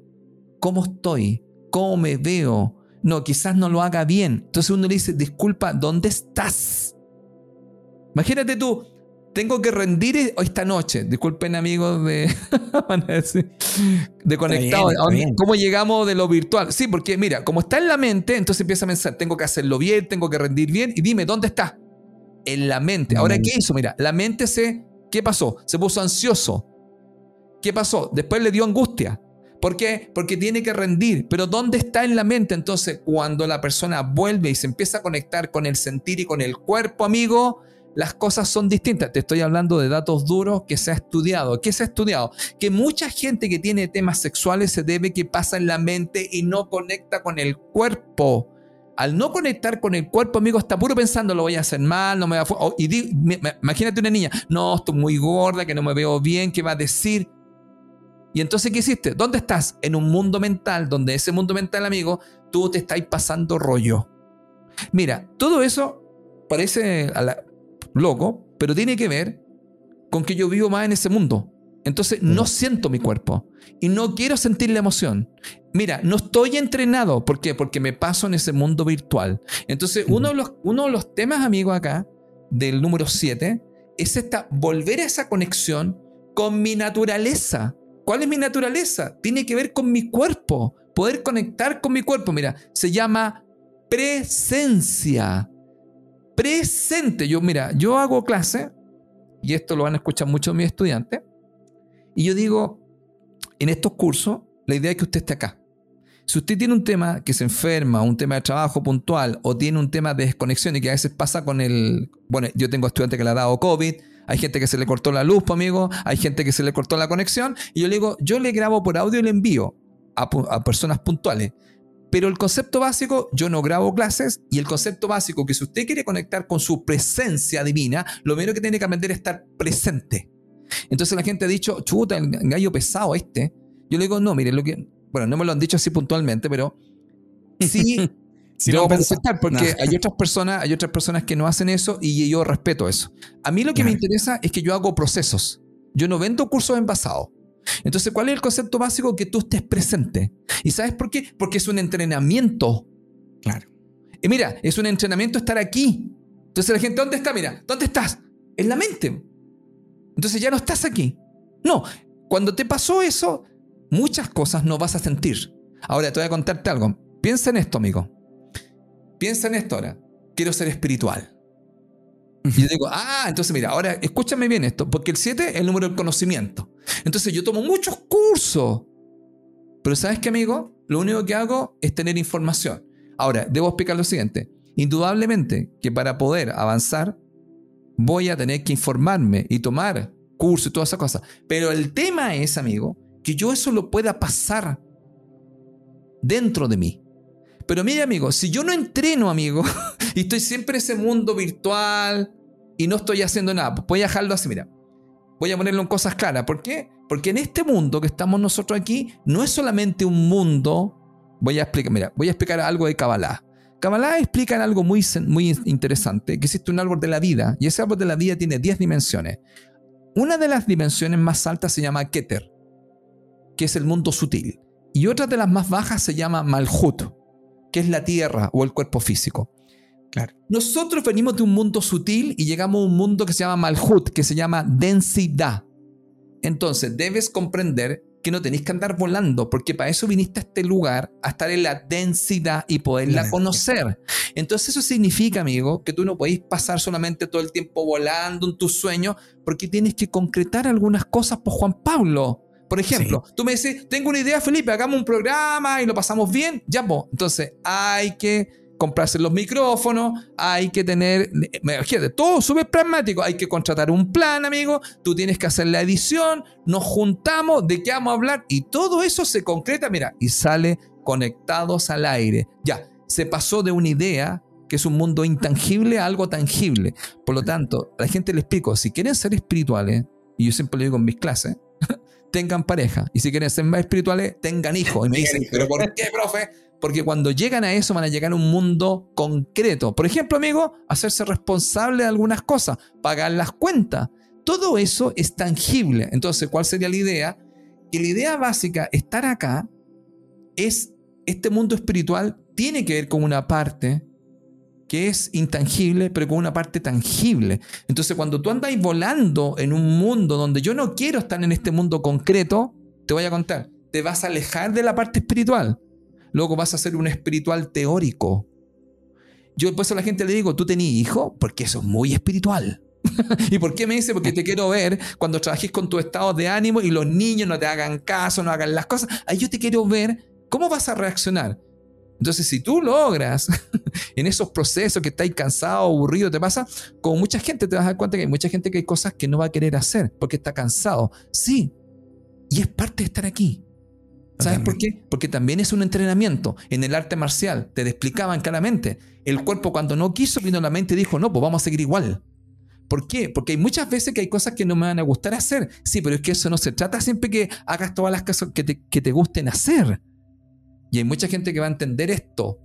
[0.60, 1.44] ¿cómo estoy?
[1.70, 2.76] ¿Cómo me veo?
[3.02, 4.42] No, quizás no lo haga bien.
[4.46, 6.96] Entonces uno le dice, disculpa, ¿dónde estás?
[8.14, 8.84] Imagínate tú,
[9.36, 11.04] tengo que rendir esta noche.
[11.04, 12.26] Disculpen amigos de,
[14.24, 14.94] de conectados.
[15.36, 16.72] ¿Cómo llegamos de lo virtual?
[16.72, 19.76] Sí, porque mira, como está en la mente, entonces empieza a pensar, tengo que hacerlo
[19.76, 20.94] bien, tengo que rendir bien.
[20.96, 21.78] Y dime, ¿dónde está?
[22.46, 23.18] En la mente.
[23.18, 23.74] Ahora, ¿qué hizo?
[23.74, 24.86] Mira, la mente se...
[25.10, 25.58] ¿Qué pasó?
[25.66, 26.66] Se puso ansioso.
[27.60, 28.10] ¿Qué pasó?
[28.14, 29.20] Después le dio angustia.
[29.60, 30.10] ¿Por qué?
[30.14, 31.28] Porque tiene que rendir.
[31.28, 32.54] Pero ¿dónde está en la mente?
[32.54, 36.40] Entonces, cuando la persona vuelve y se empieza a conectar con el sentir y con
[36.40, 37.65] el cuerpo, amigo,
[37.96, 39.10] las cosas son distintas.
[39.10, 41.62] Te estoy hablando de datos duros que se ha estudiado.
[41.62, 42.30] ¿Qué se ha estudiado?
[42.60, 46.42] Que mucha gente que tiene temas sexuales se debe que pasa en la mente y
[46.42, 48.52] no conecta con el cuerpo.
[48.98, 52.18] Al no conectar con el cuerpo, amigo, está puro pensando, lo voy a hacer mal,
[52.18, 52.74] no me va a...
[52.78, 53.10] y
[53.62, 56.76] imagínate una niña, no, estoy muy gorda, que no me veo bien, ¿qué va a
[56.76, 57.28] decir?
[58.32, 59.14] Y entonces, ¿qué hiciste?
[59.14, 59.78] ¿Dónde estás?
[59.80, 62.20] En un mundo mental, donde ese mundo mental, amigo,
[62.50, 64.08] tú te estás pasando rollo.
[64.92, 66.02] Mira, todo eso
[66.48, 67.45] parece a la,
[68.00, 69.42] loco, pero tiene que ver
[70.10, 71.52] con que yo vivo más en ese mundo.
[71.84, 73.48] Entonces no siento mi cuerpo
[73.80, 75.30] y no quiero sentir la emoción.
[75.72, 77.24] Mira, no estoy entrenado.
[77.24, 77.54] ¿Por qué?
[77.54, 79.40] Porque me paso en ese mundo virtual.
[79.68, 82.06] Entonces, uno, de los, uno de los temas, amigo, acá,
[82.50, 83.62] del número 7,
[83.98, 86.00] es esta, volver a esa conexión
[86.34, 87.76] con mi naturaleza.
[88.04, 89.18] ¿Cuál es mi naturaleza?
[89.22, 90.74] Tiene que ver con mi cuerpo.
[90.94, 92.32] Poder conectar con mi cuerpo.
[92.32, 93.44] Mira, se llama
[93.88, 95.48] presencia.
[96.36, 97.26] Presente.
[97.26, 98.70] Yo, mira, yo hago clase,
[99.42, 101.22] y esto lo van a escuchar muchos mis estudiantes,
[102.14, 102.80] y yo digo,
[103.58, 105.58] en estos cursos, la idea es que usted esté acá.
[106.26, 109.78] Si usted tiene un tema que se enferma, un tema de trabajo puntual, o tiene
[109.78, 112.10] un tema de desconexión y que a veces pasa con el...
[112.28, 113.94] Bueno, yo tengo estudiantes que le ha dado COVID,
[114.26, 116.72] hay gente que se le cortó la luz, pues, amigo, hay gente que se le
[116.72, 119.76] cortó la conexión, y yo le digo, yo le grabo por audio y le envío
[120.16, 121.52] a personas puntuales.
[122.10, 125.86] Pero el concepto básico, yo no grabo clases, y el concepto básico, que si usted
[125.86, 130.30] quiere conectar con su presencia divina, lo primero que tiene que aprender es estar presente.
[130.90, 133.52] Entonces la gente ha dicho, chuta, el gallo pesado este.
[133.90, 136.48] Yo le digo, no, mire, lo que, bueno, no me lo han dicho así puntualmente,
[136.48, 136.78] pero
[137.60, 138.10] sí,
[138.56, 141.98] sí lo puedo aceptar porque hay otras personas, hay otras personas que no hacen eso
[142.00, 143.12] y yo respeto eso.
[143.42, 145.60] A mí lo que me interesa es que yo hago procesos.
[145.94, 147.28] Yo no vendo cursos envasados.
[147.84, 149.14] Entonces, ¿cuál es el concepto básico?
[149.16, 150.32] Que tú estés presente.
[150.62, 151.28] ¿Y sabes por qué?
[151.38, 152.86] Porque es un entrenamiento.
[153.42, 153.68] Claro.
[154.22, 156.12] Y mira, es un entrenamiento estar aquí.
[156.48, 157.32] Entonces la gente, ¿dónde está?
[157.32, 158.18] Mira, ¿dónde estás?
[158.56, 159.22] En la mente.
[160.16, 161.18] Entonces ya no estás aquí.
[161.62, 161.84] No,
[162.28, 163.44] cuando te pasó eso,
[163.90, 165.54] muchas cosas no vas a sentir.
[165.82, 166.98] Ahora te voy a contarte algo.
[167.20, 168.10] Piensa en esto, amigo.
[169.18, 169.98] Piensa en esto ahora.
[170.34, 171.35] Quiero ser espiritual.
[172.56, 175.66] Y yo digo, ah, entonces mira, ahora escúchame bien esto, porque el 7 es el
[175.66, 176.70] número del conocimiento.
[177.04, 178.82] Entonces yo tomo muchos cursos.
[179.82, 180.74] Pero ¿sabes qué, amigo?
[180.88, 182.84] Lo único que hago es tener información.
[183.18, 184.50] Ahora, debo explicar lo siguiente.
[184.76, 187.18] Indudablemente que para poder avanzar,
[187.96, 191.22] voy a tener que informarme y tomar cursos y todas esas cosas.
[191.48, 194.80] Pero el tema es, amigo, que yo eso lo pueda pasar
[196.22, 197.02] dentro de mí.
[197.66, 199.64] Pero mire, amigo, si yo no entreno, amigo,
[200.14, 202.35] y estoy siempre en ese mundo virtual
[202.76, 204.68] y no estoy haciendo nada, voy a dejarlo así, mira.
[205.38, 206.44] Voy a ponerlo en cosas claras.
[206.44, 206.88] ¿Por qué?
[207.08, 211.36] Porque en este mundo que estamos nosotros aquí, no es solamente un mundo.
[211.40, 213.42] Voy a explicar, mira, voy a explicar algo de Kabbalah.
[213.80, 217.82] Kabbalah explica algo muy, muy interesante, que existe un árbol de la vida, y ese
[217.82, 219.38] árbol de la vida tiene 10 dimensiones.
[220.14, 222.50] Una de las dimensiones más altas se llama Keter,
[223.56, 224.60] que es el mundo sutil.
[224.94, 227.12] Y otra de las más bajas se llama Malhut,
[227.70, 229.50] que es la tierra o el cuerpo físico.
[230.10, 230.34] Claro.
[230.48, 234.10] Nosotros venimos de un mundo sutil y llegamos a un mundo que se llama Malhut,
[234.10, 235.64] que se llama densidad.
[236.42, 240.64] Entonces debes comprender que no tenéis que andar volando, porque para eso viniste a este
[240.64, 244.00] lugar, a estar en la densidad y poderla conocer.
[244.34, 248.58] Entonces eso significa, amigo, que tú no podéis pasar solamente todo el tiempo volando en
[248.58, 249.14] tus sueños,
[249.44, 252.42] porque tienes que concretar algunas cosas por Juan Pablo.
[252.68, 256.28] Por ejemplo, tú me dices, tengo una idea, Felipe, hagamos un programa y lo pasamos
[256.28, 256.64] bien.
[256.66, 257.02] Ya, pues.
[257.12, 261.30] Entonces, hay que comprarse los micrófonos, hay que tener,
[261.62, 265.80] imagínate, todo súper pragmático, hay que contratar un plan, amigo, tú tienes que hacer la
[265.80, 270.28] edición, nos juntamos, de qué vamos a hablar y todo eso se concreta, mira, y
[270.28, 272.48] sale conectados al aire.
[272.64, 276.94] Ya, se pasó de una idea que es un mundo intangible a algo tangible.
[277.24, 280.04] Por lo tanto, a la gente le explico, si quieren ser espirituales,
[280.36, 281.56] y yo siempre lo digo en mis clases,
[282.32, 283.06] tengan pareja.
[283.12, 285.06] Y si quieren ser más espirituales, tengan hijos.
[285.06, 286.50] Y me dicen, ¿pero por qué, profe?
[286.80, 289.94] Porque cuando llegan a eso van a llegar a un mundo concreto.
[289.94, 294.08] Por ejemplo, amigo, hacerse responsable de algunas cosas, pagar las cuentas.
[294.44, 296.08] Todo eso es tangible.
[296.12, 297.38] Entonces, ¿cuál sería la idea?
[297.90, 299.68] Que la idea básica, estar acá,
[300.56, 300.92] es
[301.26, 304.02] este mundo espiritual tiene que ver con una parte
[304.88, 307.60] que es intangible, pero con una parte tangible.
[307.88, 311.70] Entonces, cuando tú andas volando en un mundo donde yo no quiero estar en este
[311.72, 312.72] mundo concreto,
[313.06, 315.78] te voy a contar, te vas a alejar de la parte espiritual.
[316.36, 318.46] Luego vas a ser un espiritual teórico.
[319.56, 321.34] Yo después a la gente le digo, ¿tú tenías hijo?
[321.40, 322.82] Porque eso es muy espiritual.
[323.50, 324.12] ¿Y por qué me dice?
[324.12, 327.58] Porque te quiero ver cuando trabajes con tu estado de ánimo y los niños no
[327.58, 329.08] te hagan caso, no hagan las cosas.
[329.26, 331.58] Ahí yo te quiero ver cómo vas a reaccionar.
[332.18, 333.48] Entonces, si tú logras
[334.14, 336.66] en esos procesos que estáis cansado, aburrido, te pasa,
[337.00, 339.14] con mucha gente te vas a dar cuenta que hay mucha gente que hay cosas
[339.14, 341.10] que no va a querer hacer porque está cansado.
[341.32, 341.72] Sí,
[342.50, 343.65] y es parte de estar aquí.
[344.38, 345.04] ¿Sabes por qué?
[345.10, 346.56] Porque también es un entrenamiento.
[346.68, 348.98] En el arte marcial te explicaban claramente.
[349.24, 351.80] El cuerpo cuando no quiso, vino la mente y dijo, no, pues vamos a seguir
[351.80, 352.22] igual.
[352.88, 353.28] ¿Por qué?
[353.28, 355.70] Porque hay muchas veces que hay cosas que no me van a gustar hacer.
[355.84, 358.62] Sí, pero es que eso no se trata siempre que hagas todas las cosas que
[358.62, 360.00] te, que te gusten hacer.
[360.92, 362.60] Y hay mucha gente que va a entender esto.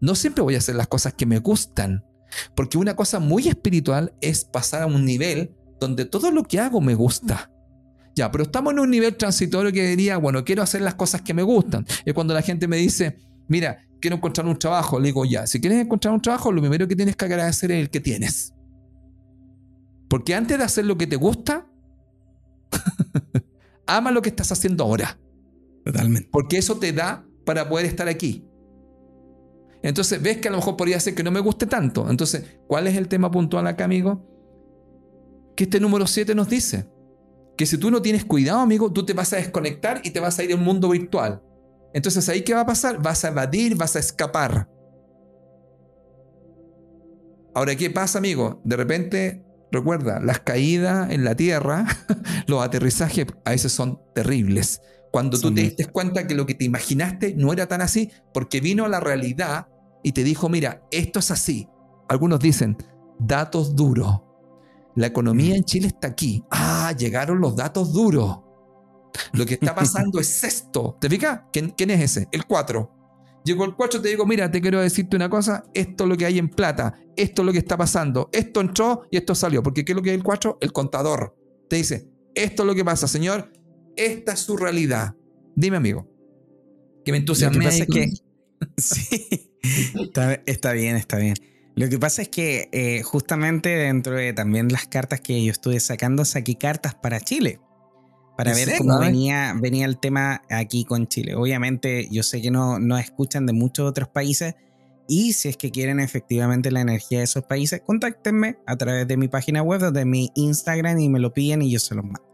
[0.00, 2.04] No siempre voy a hacer las cosas que me gustan.
[2.56, 6.80] Porque una cosa muy espiritual es pasar a un nivel donde todo lo que hago
[6.80, 7.51] me gusta.
[8.14, 11.32] Ya, pero estamos en un nivel transitorio que diría, bueno, quiero hacer las cosas que
[11.32, 11.86] me gustan.
[12.04, 13.16] Es cuando la gente me dice,
[13.48, 15.00] mira, quiero encontrar un trabajo.
[15.00, 17.80] Le digo, ya, si quieres encontrar un trabajo, lo primero que tienes que agradecer es
[17.80, 18.54] el que tienes.
[20.08, 21.66] Porque antes de hacer lo que te gusta,
[23.86, 25.18] ama lo que estás haciendo ahora.
[25.84, 26.28] Totalmente.
[26.30, 28.46] Porque eso te da para poder estar aquí.
[29.82, 32.08] Entonces, ves que a lo mejor podría ser que no me guste tanto.
[32.08, 34.28] Entonces, ¿cuál es el tema puntual acá, amigo?
[35.56, 36.91] Que este número 7 nos dice
[37.62, 40.36] que si tú no tienes cuidado, amigo, tú te vas a desconectar y te vas
[40.36, 41.40] a ir a un mundo virtual.
[41.94, 43.00] Entonces, ¿ahí qué va a pasar?
[43.00, 44.68] Vas a evadir, vas a escapar.
[47.54, 48.60] Ahora, ¿qué pasa, amigo?
[48.64, 51.86] De repente, recuerda, las caídas en la tierra,
[52.48, 54.80] los aterrizajes a veces son terribles.
[55.12, 58.60] Cuando tú te diste cuenta que lo que te imaginaste no era tan así, porque
[58.60, 59.68] vino a la realidad
[60.02, 61.68] y te dijo, mira, esto es así.
[62.08, 62.76] Algunos dicen,
[63.20, 64.20] datos duros.
[64.94, 66.44] La economía en Chile está aquí.
[66.50, 68.40] Ah, llegaron los datos duros.
[69.32, 70.96] Lo que está pasando es esto.
[71.00, 71.42] ¿Te fijas?
[71.52, 72.28] ¿Quién, es ese?
[72.32, 72.90] El 4.
[73.44, 76.26] Llegó el 4, te digo, mira, te quiero decirte una cosa, esto es lo que
[76.26, 79.84] hay en plata, esto es lo que está pasando, esto entró y esto salió, porque
[79.84, 80.58] ¿qué es lo que es el 4?
[80.60, 81.36] El contador.
[81.68, 83.52] Te dice, esto es lo que pasa, señor,
[83.96, 85.16] esta es su realidad.
[85.56, 86.08] Dime, amigo.
[87.04, 87.68] Que me entusiasme.
[87.86, 88.12] que
[88.76, 89.50] sí,
[90.46, 91.34] está, bien, está bien.
[91.74, 95.80] Lo que pasa es que eh, justamente dentro de también las cartas que yo estuve
[95.80, 97.60] sacando, saqué cartas para Chile.
[98.36, 101.34] Para ver cómo venía, venía el tema aquí con Chile.
[101.34, 104.54] Obviamente, yo sé que no, no escuchan de muchos otros países.
[105.08, 109.16] Y si es que quieren efectivamente la energía de esos países, contáctenme a través de
[109.16, 112.04] mi página web o de mi Instagram y me lo piden y yo se los
[112.04, 112.24] mando.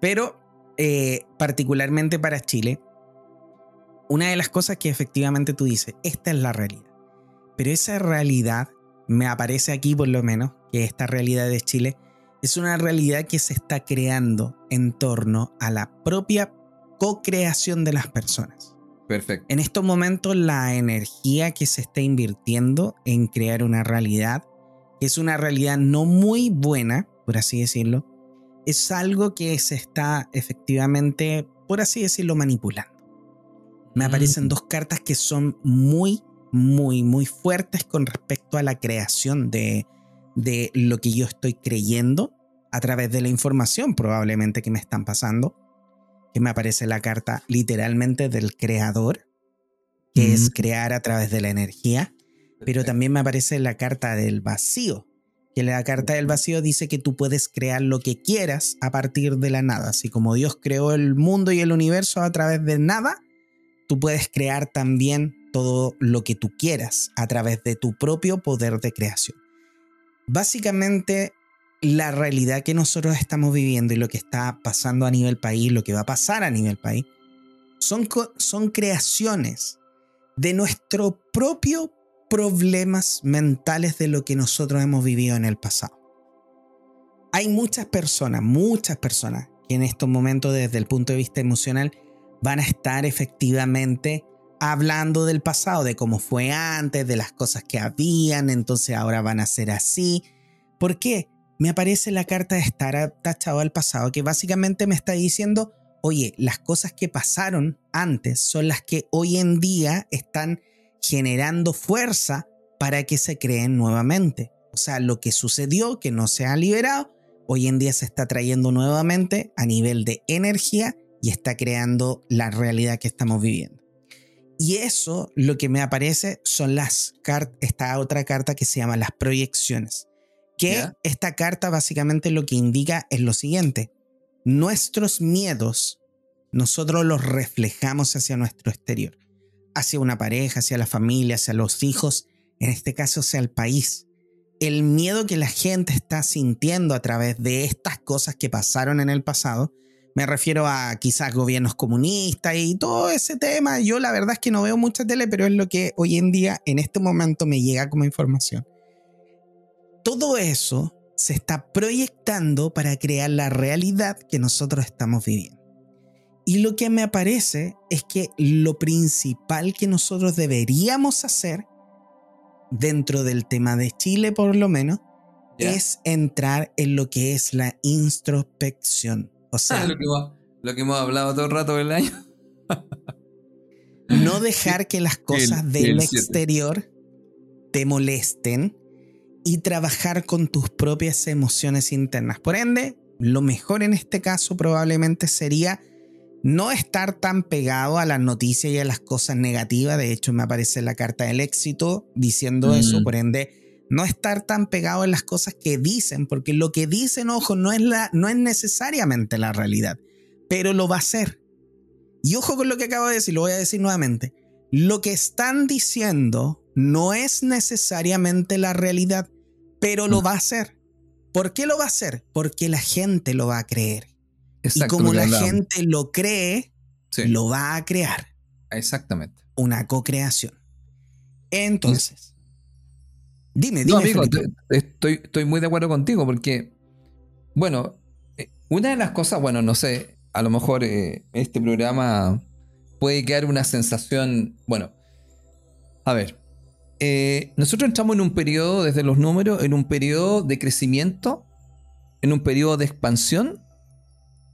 [0.00, 0.40] Pero
[0.78, 2.80] eh, particularmente para Chile,
[4.08, 6.91] una de las cosas que efectivamente tú dices, esta es la realidad.
[7.62, 8.70] Pero esa realidad,
[9.06, 11.96] me aparece aquí por lo menos, que esta realidad de Chile
[12.42, 16.52] es una realidad que se está creando en torno a la propia
[16.98, 18.74] co-creación de las personas.
[19.06, 19.46] Perfecto.
[19.48, 24.42] En estos momentos la energía que se está invirtiendo en crear una realidad,
[24.98, 28.04] que es una realidad no muy buena, por así decirlo,
[28.66, 32.90] es algo que se está efectivamente, por así decirlo, manipulando.
[33.94, 34.48] Me aparecen mm.
[34.48, 39.86] dos cartas que son muy, muy, muy fuertes con respecto a la creación de,
[40.36, 42.34] de lo que yo estoy creyendo
[42.70, 45.56] a través de la información probablemente que me están pasando.
[46.32, 49.26] Que me aparece la carta literalmente del creador,
[50.14, 52.14] que es crear a través de la energía.
[52.64, 55.06] Pero también me aparece la carta del vacío,
[55.54, 59.36] que la carta del vacío dice que tú puedes crear lo que quieras a partir
[59.38, 59.90] de la nada.
[59.90, 63.18] Así como Dios creó el mundo y el universo a través de nada,
[63.88, 68.80] tú puedes crear también todo lo que tú quieras a través de tu propio poder
[68.80, 69.36] de creación.
[70.26, 71.32] Básicamente,
[71.80, 75.84] la realidad que nosotros estamos viviendo y lo que está pasando a nivel país, lo
[75.84, 77.04] que va a pasar a nivel país,
[77.78, 79.78] son, son creaciones
[80.36, 81.92] de nuestro propio
[82.30, 86.00] problemas mentales de lo que nosotros hemos vivido en el pasado.
[87.32, 91.92] Hay muchas personas, muchas personas que en estos momentos desde el punto de vista emocional
[92.40, 94.24] van a estar efectivamente
[94.70, 99.40] hablando del pasado, de cómo fue antes, de las cosas que habían, entonces ahora van
[99.40, 100.22] a ser así.
[100.78, 101.28] ¿Por qué?
[101.58, 106.32] Me aparece la carta de estar atachado al pasado, que básicamente me está diciendo, oye,
[106.36, 110.60] las cosas que pasaron antes son las que hoy en día están
[111.00, 112.46] generando fuerza
[112.78, 114.52] para que se creen nuevamente.
[114.72, 117.12] O sea, lo que sucedió, que no se ha liberado,
[117.48, 122.52] hoy en día se está trayendo nuevamente a nivel de energía y está creando la
[122.52, 123.81] realidad que estamos viviendo.
[124.58, 128.96] Y eso lo que me aparece son las cartas, esta otra carta que se llama
[128.96, 130.08] las proyecciones.
[130.58, 133.90] Que esta carta básicamente lo que indica es lo siguiente.
[134.44, 135.98] Nuestros miedos,
[136.52, 139.16] nosotros los reflejamos hacia nuestro exterior
[139.74, 142.26] hacia una pareja, hacia la familia, hacia los hijos,
[142.58, 144.06] en este caso hacia el país.
[144.60, 149.10] El miedo que la gente está sintiendo a través de estas cosas que pasaron en
[149.10, 149.72] el pasado,
[150.14, 153.80] me refiero a quizás gobiernos comunistas y todo ese tema.
[153.80, 156.32] Yo la verdad es que no veo mucha tele, pero es lo que hoy en
[156.32, 158.66] día, en este momento, me llega como información.
[160.04, 165.62] Todo eso se está proyectando para crear la realidad que nosotros estamos viviendo.
[166.44, 171.66] Y lo que me aparece es que lo principal que nosotros deberíamos hacer,
[172.70, 174.98] dentro del tema de Chile por lo menos,
[175.58, 179.30] es entrar en lo que es la introspección.
[179.54, 182.10] O sea, lo, que hemos, hablado todo el rato del año.
[184.08, 186.90] no dejar que las cosas del exterior
[187.70, 188.74] te molesten
[189.44, 192.40] y trabajar con tus propias emociones internas.
[192.40, 195.82] Por ende, lo mejor en este caso probablemente sería
[196.42, 199.98] no estar tan pegado a las noticias y a las cosas negativas.
[199.98, 203.04] De hecho, me aparece la carta del éxito diciendo eso, mm.
[203.04, 203.61] por ende,
[203.92, 207.72] no estar tan pegado en las cosas que dicen, porque lo que dicen, ojo, no
[207.72, 209.98] es, la, no es necesariamente la realidad,
[210.48, 211.42] pero lo va a ser.
[212.22, 214.32] Y ojo con lo que acabo de decir, lo voy a decir nuevamente.
[214.70, 219.28] Lo que están diciendo no es necesariamente la realidad,
[219.78, 220.26] pero lo mm.
[220.26, 220.74] va a ser.
[221.30, 222.24] ¿Por qué lo va a hacer?
[222.32, 224.06] Porque la gente lo va a creer.
[224.62, 226.72] y como la gente lo cree,
[227.26, 228.28] lo va a crear.
[228.70, 229.44] Exactamente.
[229.54, 230.58] Una co-creación.
[231.50, 232.31] Entonces,
[233.54, 233.92] dime, dime.
[233.92, 234.22] No, amigo,
[234.70, 236.72] estoy, estoy muy de acuerdo contigo porque,
[237.54, 237.96] bueno,
[238.36, 242.42] eh, una de las cosas, bueno, no sé, a lo mejor eh, este programa
[242.98, 244.92] puede quedar una sensación, bueno,
[246.04, 246.38] a ver,
[247.00, 251.44] eh, nosotros entramos en un periodo, desde los números, en un periodo de crecimiento,
[252.20, 253.60] en un periodo de expansión,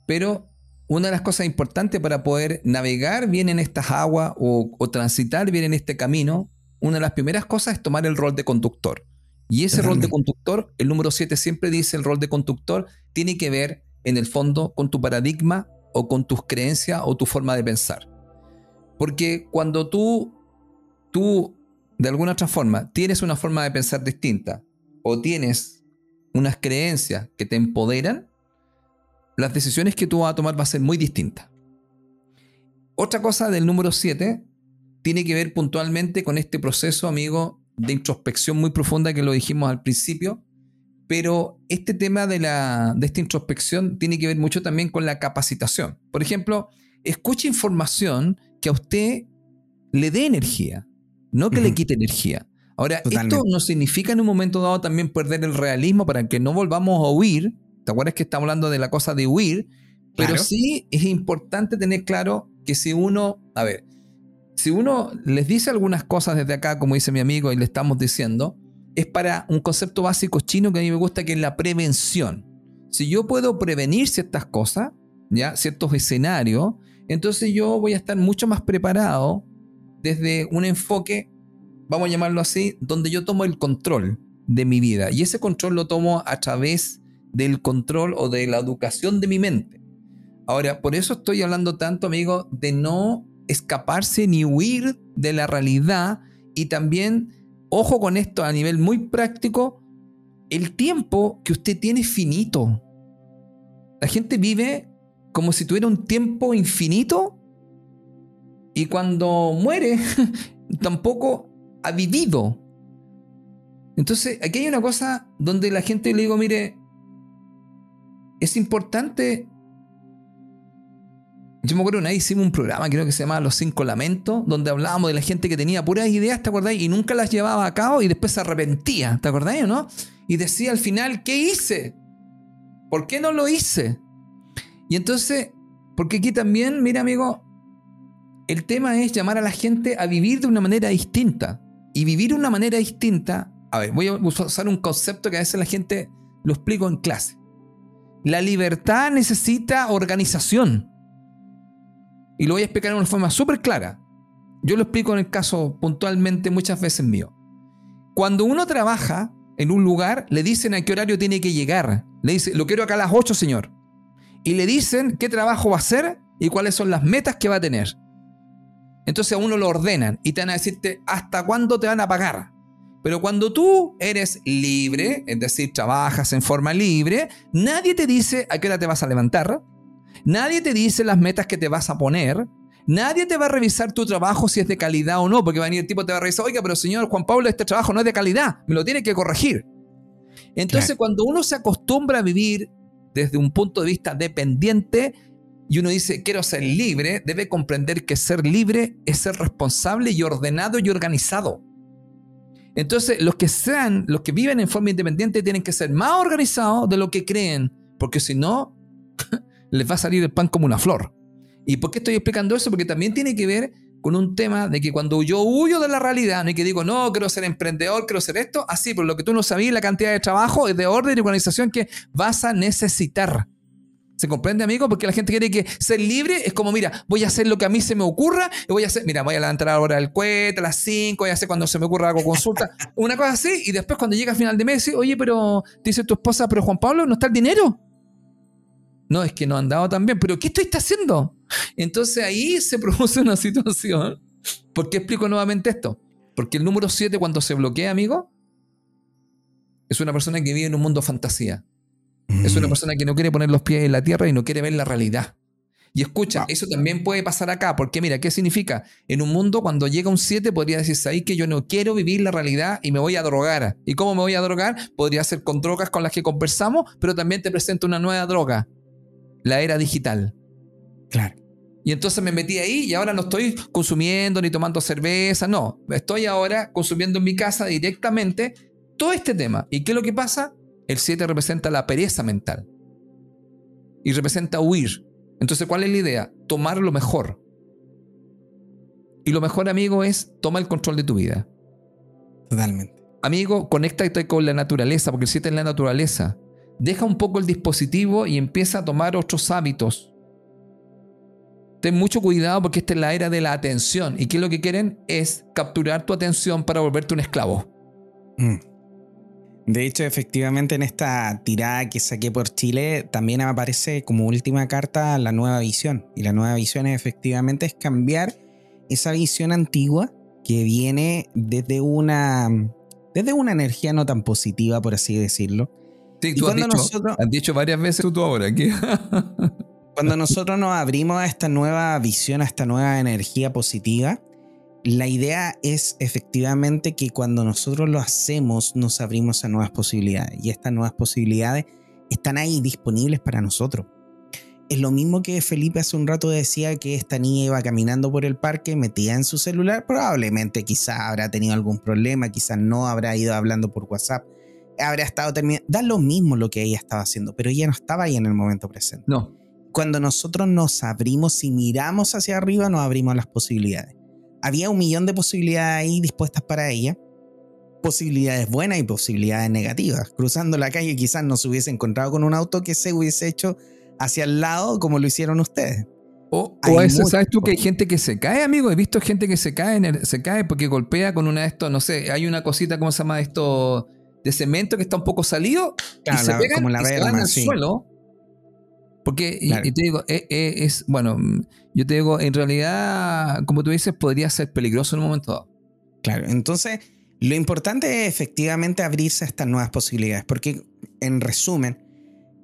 [0.07, 0.49] pero
[0.87, 5.65] una de las cosas importantes para poder navegar bien en estas aguas o, transitar bien
[5.65, 6.51] en este camino,
[6.81, 9.05] una de las primeras cosas es tomar el rol de conductor.
[9.51, 13.39] Y ese rol de conductor, el número 7 siempre dice, el rol de conductor tiene
[13.39, 17.57] que ver en el fondo con tu paradigma o con tus creencias o tu forma
[17.57, 18.07] de pensar.
[18.99, 20.35] Porque cuando tú,
[21.11, 21.57] tú
[21.99, 24.63] de alguna otra forma tienes una forma de pensar distinta
[25.03, 25.85] o tienes
[26.35, 28.29] unas creencias que te empoderan,
[29.37, 31.49] las decisiones que tú vas a tomar va a ser muy distintas.
[32.97, 34.45] Otra cosa del número 7
[35.03, 39.71] tiene que ver puntualmente con este proceso, amigo, de introspección muy profunda que lo dijimos
[39.71, 40.43] al principio,
[41.07, 45.19] pero este tema de, la, de esta introspección tiene que ver mucho también con la
[45.19, 45.99] capacitación.
[46.11, 46.69] Por ejemplo,
[47.05, 49.23] escuche información que a usted
[49.93, 50.87] le dé energía,
[51.33, 52.47] no que le quite energía.
[52.77, 56.53] Ahora, esto no significa en un momento dado también perder el realismo para que no
[56.53, 57.55] volvamos a huir.
[57.85, 59.67] ¿Te acuerdas que estamos hablando de la cosa de huir?
[60.17, 63.85] Pero sí es importante tener claro que si uno, a ver,
[64.59, 67.97] si uno les dice algunas cosas desde acá, como dice mi amigo, y le estamos
[67.97, 68.59] diciendo,
[68.97, 72.45] es para un concepto básico chino que a mí me gusta, que es la prevención.
[72.91, 74.91] Si yo puedo prevenir ciertas cosas,
[75.31, 76.75] ya ciertos escenarios,
[77.07, 79.45] entonces yo voy a estar mucho más preparado
[80.03, 81.31] desde un enfoque,
[81.89, 84.19] vamos a llamarlo así, donde yo tomo el control
[84.49, 85.13] de mi vida.
[85.13, 87.01] Y ese control lo tomo a través
[87.33, 89.81] del control o de la educación de mi mente.
[90.49, 96.21] Ahora, por eso estoy hablando tanto, amigo, de no escaparse ni huir de la realidad
[96.55, 97.33] y también
[97.71, 99.83] ojo con esto a nivel muy práctico,
[100.51, 102.83] el tiempo que usted tiene es finito.
[104.01, 104.89] La gente vive
[105.33, 107.39] como si tuviera un tiempo infinito
[108.75, 109.99] y cuando muere
[110.81, 111.51] tampoco
[111.83, 112.59] ha vivido.
[113.97, 116.79] Entonces, aquí hay una cosa donde la gente le digo, mire,
[118.41, 119.49] es importante
[121.63, 124.45] yo me acuerdo una vez hicimos un programa, creo que se llamaba Los Cinco Lamentos,
[124.47, 126.81] donde hablábamos de la gente que tenía puras ideas, ¿te acordáis?
[126.81, 129.89] Y nunca las llevaba a cabo y después se arrepentía, ¿te acordáis o no?
[130.29, 131.97] Y decía al final, ¿qué hice?
[132.91, 133.99] ¿Por qué no lo hice?
[134.89, 135.51] Y entonces,
[135.97, 137.43] porque aquí también, mira amigo,
[138.47, 141.61] el tema es llamar a la gente a vivir de una manera distinta.
[141.93, 145.41] Y vivir de una manera distinta, a ver, voy a usar un concepto que a
[145.41, 146.11] veces la gente
[146.45, 147.37] lo explico en clase.
[148.25, 150.91] La libertad necesita organización.
[152.39, 154.01] Y lo voy a explicar de una forma súper clara.
[154.63, 157.35] Yo lo explico en el caso puntualmente muchas veces mío.
[158.15, 162.05] Cuando uno trabaja en un lugar, le dicen a qué horario tiene que llegar.
[162.23, 163.73] Le dicen, lo quiero acá a las 8, señor.
[164.45, 167.57] Y le dicen qué trabajo va a hacer y cuáles son las metas que va
[167.57, 167.97] a tener.
[169.07, 172.09] Entonces a uno lo ordenan y te van a decirte hasta cuándo te van a
[172.09, 172.53] pagar.
[173.03, 178.59] Pero cuando tú eres libre, es decir, trabajas en forma libre, nadie te dice a
[178.59, 179.63] qué hora te vas a levantar,
[180.29, 182.47] Nadie te dice las metas que te vas a poner.
[182.87, 185.65] Nadie te va a revisar tu trabajo si es de calidad o no, porque va
[185.65, 187.95] a venir el tipo te va a revisar, oiga, pero señor Juan Pablo, este trabajo
[187.95, 189.65] no es de calidad, me lo tiene que corregir.
[190.55, 192.69] Entonces, cuando uno se acostumbra a vivir
[193.15, 195.15] desde un punto de vista dependiente
[195.67, 200.23] y uno dice, quiero ser libre, debe comprender que ser libre es ser responsable y
[200.23, 201.63] ordenado y organizado.
[202.75, 206.87] Entonces, los que sean, los que viven en forma independiente tienen que ser más organizados
[206.87, 208.77] de lo que creen, porque si no,
[209.71, 211.13] les va a salir el pan como una flor.
[211.67, 212.71] ¿Y por qué estoy explicando eso?
[212.71, 215.99] Porque también tiene que ver con un tema de que cuando yo huyo de la
[215.99, 219.17] realidad, no es que digo, no, quiero ser emprendedor, quiero ser esto, así, por lo
[219.17, 222.53] que tú no sabías, la cantidad de trabajo, de orden y organización que vas a
[222.53, 223.49] necesitar.
[224.17, 224.89] ¿Se comprende, amigo?
[224.89, 227.65] Porque la gente quiere que ser libre es como, mira, voy a hacer lo que
[227.67, 230.13] a mí se me ocurra, y voy a hacer, mira, voy a levantar ahora el
[230.13, 233.33] cohete a las 5, voy a hacer cuando se me ocurra algo consulta, una cosa
[233.33, 236.63] así, y después cuando llega a final de mes, oye, pero dice tu esposa, pero
[236.63, 237.79] Juan Pablo, ¿no está el dinero?
[239.09, 241.35] No, es que no han dado tan bien, pero ¿qué estoy haciendo?
[241.77, 244.21] Entonces ahí se produce una situación.
[244.75, 245.99] ¿Por qué explico nuevamente esto?
[246.37, 248.31] Porque el número 7 cuando se bloquea, amigo,
[249.89, 251.65] es una persona que vive en un mundo fantasía.
[252.45, 252.71] Es una mm.
[252.71, 254.85] persona que no quiere poner los pies en la tierra y no quiere ver la
[254.85, 255.35] realidad.
[255.95, 258.85] Y escucha, eso también puede pasar acá, porque mira, ¿qué significa?
[259.09, 262.21] En un mundo cuando llega un 7 podría decirse ahí que yo no quiero vivir
[262.21, 263.77] la realidad y me voy a drogar.
[263.87, 264.77] ¿Y cómo me voy a drogar?
[264.97, 268.69] Podría ser con drogas con las que conversamos, pero también te presento una nueva droga,
[269.45, 270.35] la era digital.
[271.11, 271.37] Claro.
[271.85, 276.27] Y entonces me metí ahí y ahora no estoy consumiendo ni tomando cerveza, no, estoy
[276.27, 278.53] ahora consumiendo en mi casa directamente
[278.99, 279.67] todo este tema.
[279.71, 280.53] ¿Y qué es lo que pasa?
[280.87, 282.67] El 7 representa la pereza mental.
[284.05, 285.05] Y representa huir.
[285.41, 286.33] Entonces, ¿cuál es la idea?
[286.47, 287.41] Tomar lo mejor.
[289.25, 291.49] Y lo mejor, amigo, es toma el control de tu vida.
[292.51, 293.03] Totalmente.
[293.23, 296.39] Amigo, conéctate con la naturaleza, porque el 7 es la naturaleza.
[296.79, 300.13] Deja un poco el dispositivo y empieza a tomar otros hábitos.
[301.81, 304.17] Ten mucho cuidado porque esta es la era de la atención.
[304.19, 304.99] ¿Y qué es lo que quieren?
[305.07, 307.69] Es capturar tu atención para volverte un esclavo.
[308.37, 308.57] Mm.
[309.67, 315.19] De hecho, efectivamente, en esta tirada que saqué por Chile, también aparece como última carta
[315.19, 316.07] la nueva visión.
[316.17, 318.35] Y la nueva visión efectivamente es cambiar
[318.89, 320.11] esa visión antigua
[320.43, 322.49] que viene desde una,
[323.15, 325.71] desde una energía no tan positiva, por así decirlo.
[326.21, 328.47] Sí, tú has dicho, has dicho, varias veces tú, ahora
[329.95, 334.21] cuando nosotros nos abrimos a esta nueva visión, a esta nueva energía positiva,
[334.85, 340.39] la idea es efectivamente que cuando nosotros lo hacemos nos abrimos a nuevas posibilidades.
[340.43, 341.67] Y estas nuevas posibilidades
[342.11, 343.87] están ahí disponibles para nosotros.
[344.69, 348.25] Es lo mismo que Felipe hace un rato decía que esta niña iba caminando por
[348.25, 353.17] el parque metida en su celular, probablemente quizás habrá tenido algún problema, quizás no habrá
[353.17, 354.27] ido hablando por WhatsApp,
[354.79, 358.05] habrá estado terminando, da lo mismo lo que ella estaba haciendo, pero ella no estaba
[358.05, 359.05] ahí en el momento presente.
[359.09, 359.37] No.
[359.73, 363.99] Cuando nosotros nos abrimos y miramos hacia arriba, nos abrimos las posibilidades
[364.43, 366.97] había un millón de posibilidades ahí dispuestas para ella.
[367.83, 370.11] Posibilidades buenas y posibilidades negativas.
[370.17, 373.57] Cruzando la calle quizás no se hubiese encontrado con un auto que se hubiese hecho
[373.99, 375.87] hacia el lado como lo hicieron ustedes.
[376.31, 378.71] O, eso, ¿sabes tú que hay gente que se cae, amigo?
[378.71, 381.81] He visto gente que se cae, se cae porque golpea con una de estos, no
[381.81, 383.89] sé, hay una cosita, ¿cómo se llama esto?
[384.29, 385.75] De cemento que está un poco salido
[386.05, 387.87] y se como la y se suelo.
[389.03, 391.17] Porque, y, te digo, eh, eh, es, bueno,
[391.73, 395.49] yo te digo, en realidad, como tú dices, podría ser peligroso en un momento dado.
[396.03, 396.81] Claro, entonces,
[397.19, 400.61] lo importante es efectivamente abrirse a estas nuevas posibilidades, porque,
[401.01, 401.79] en resumen,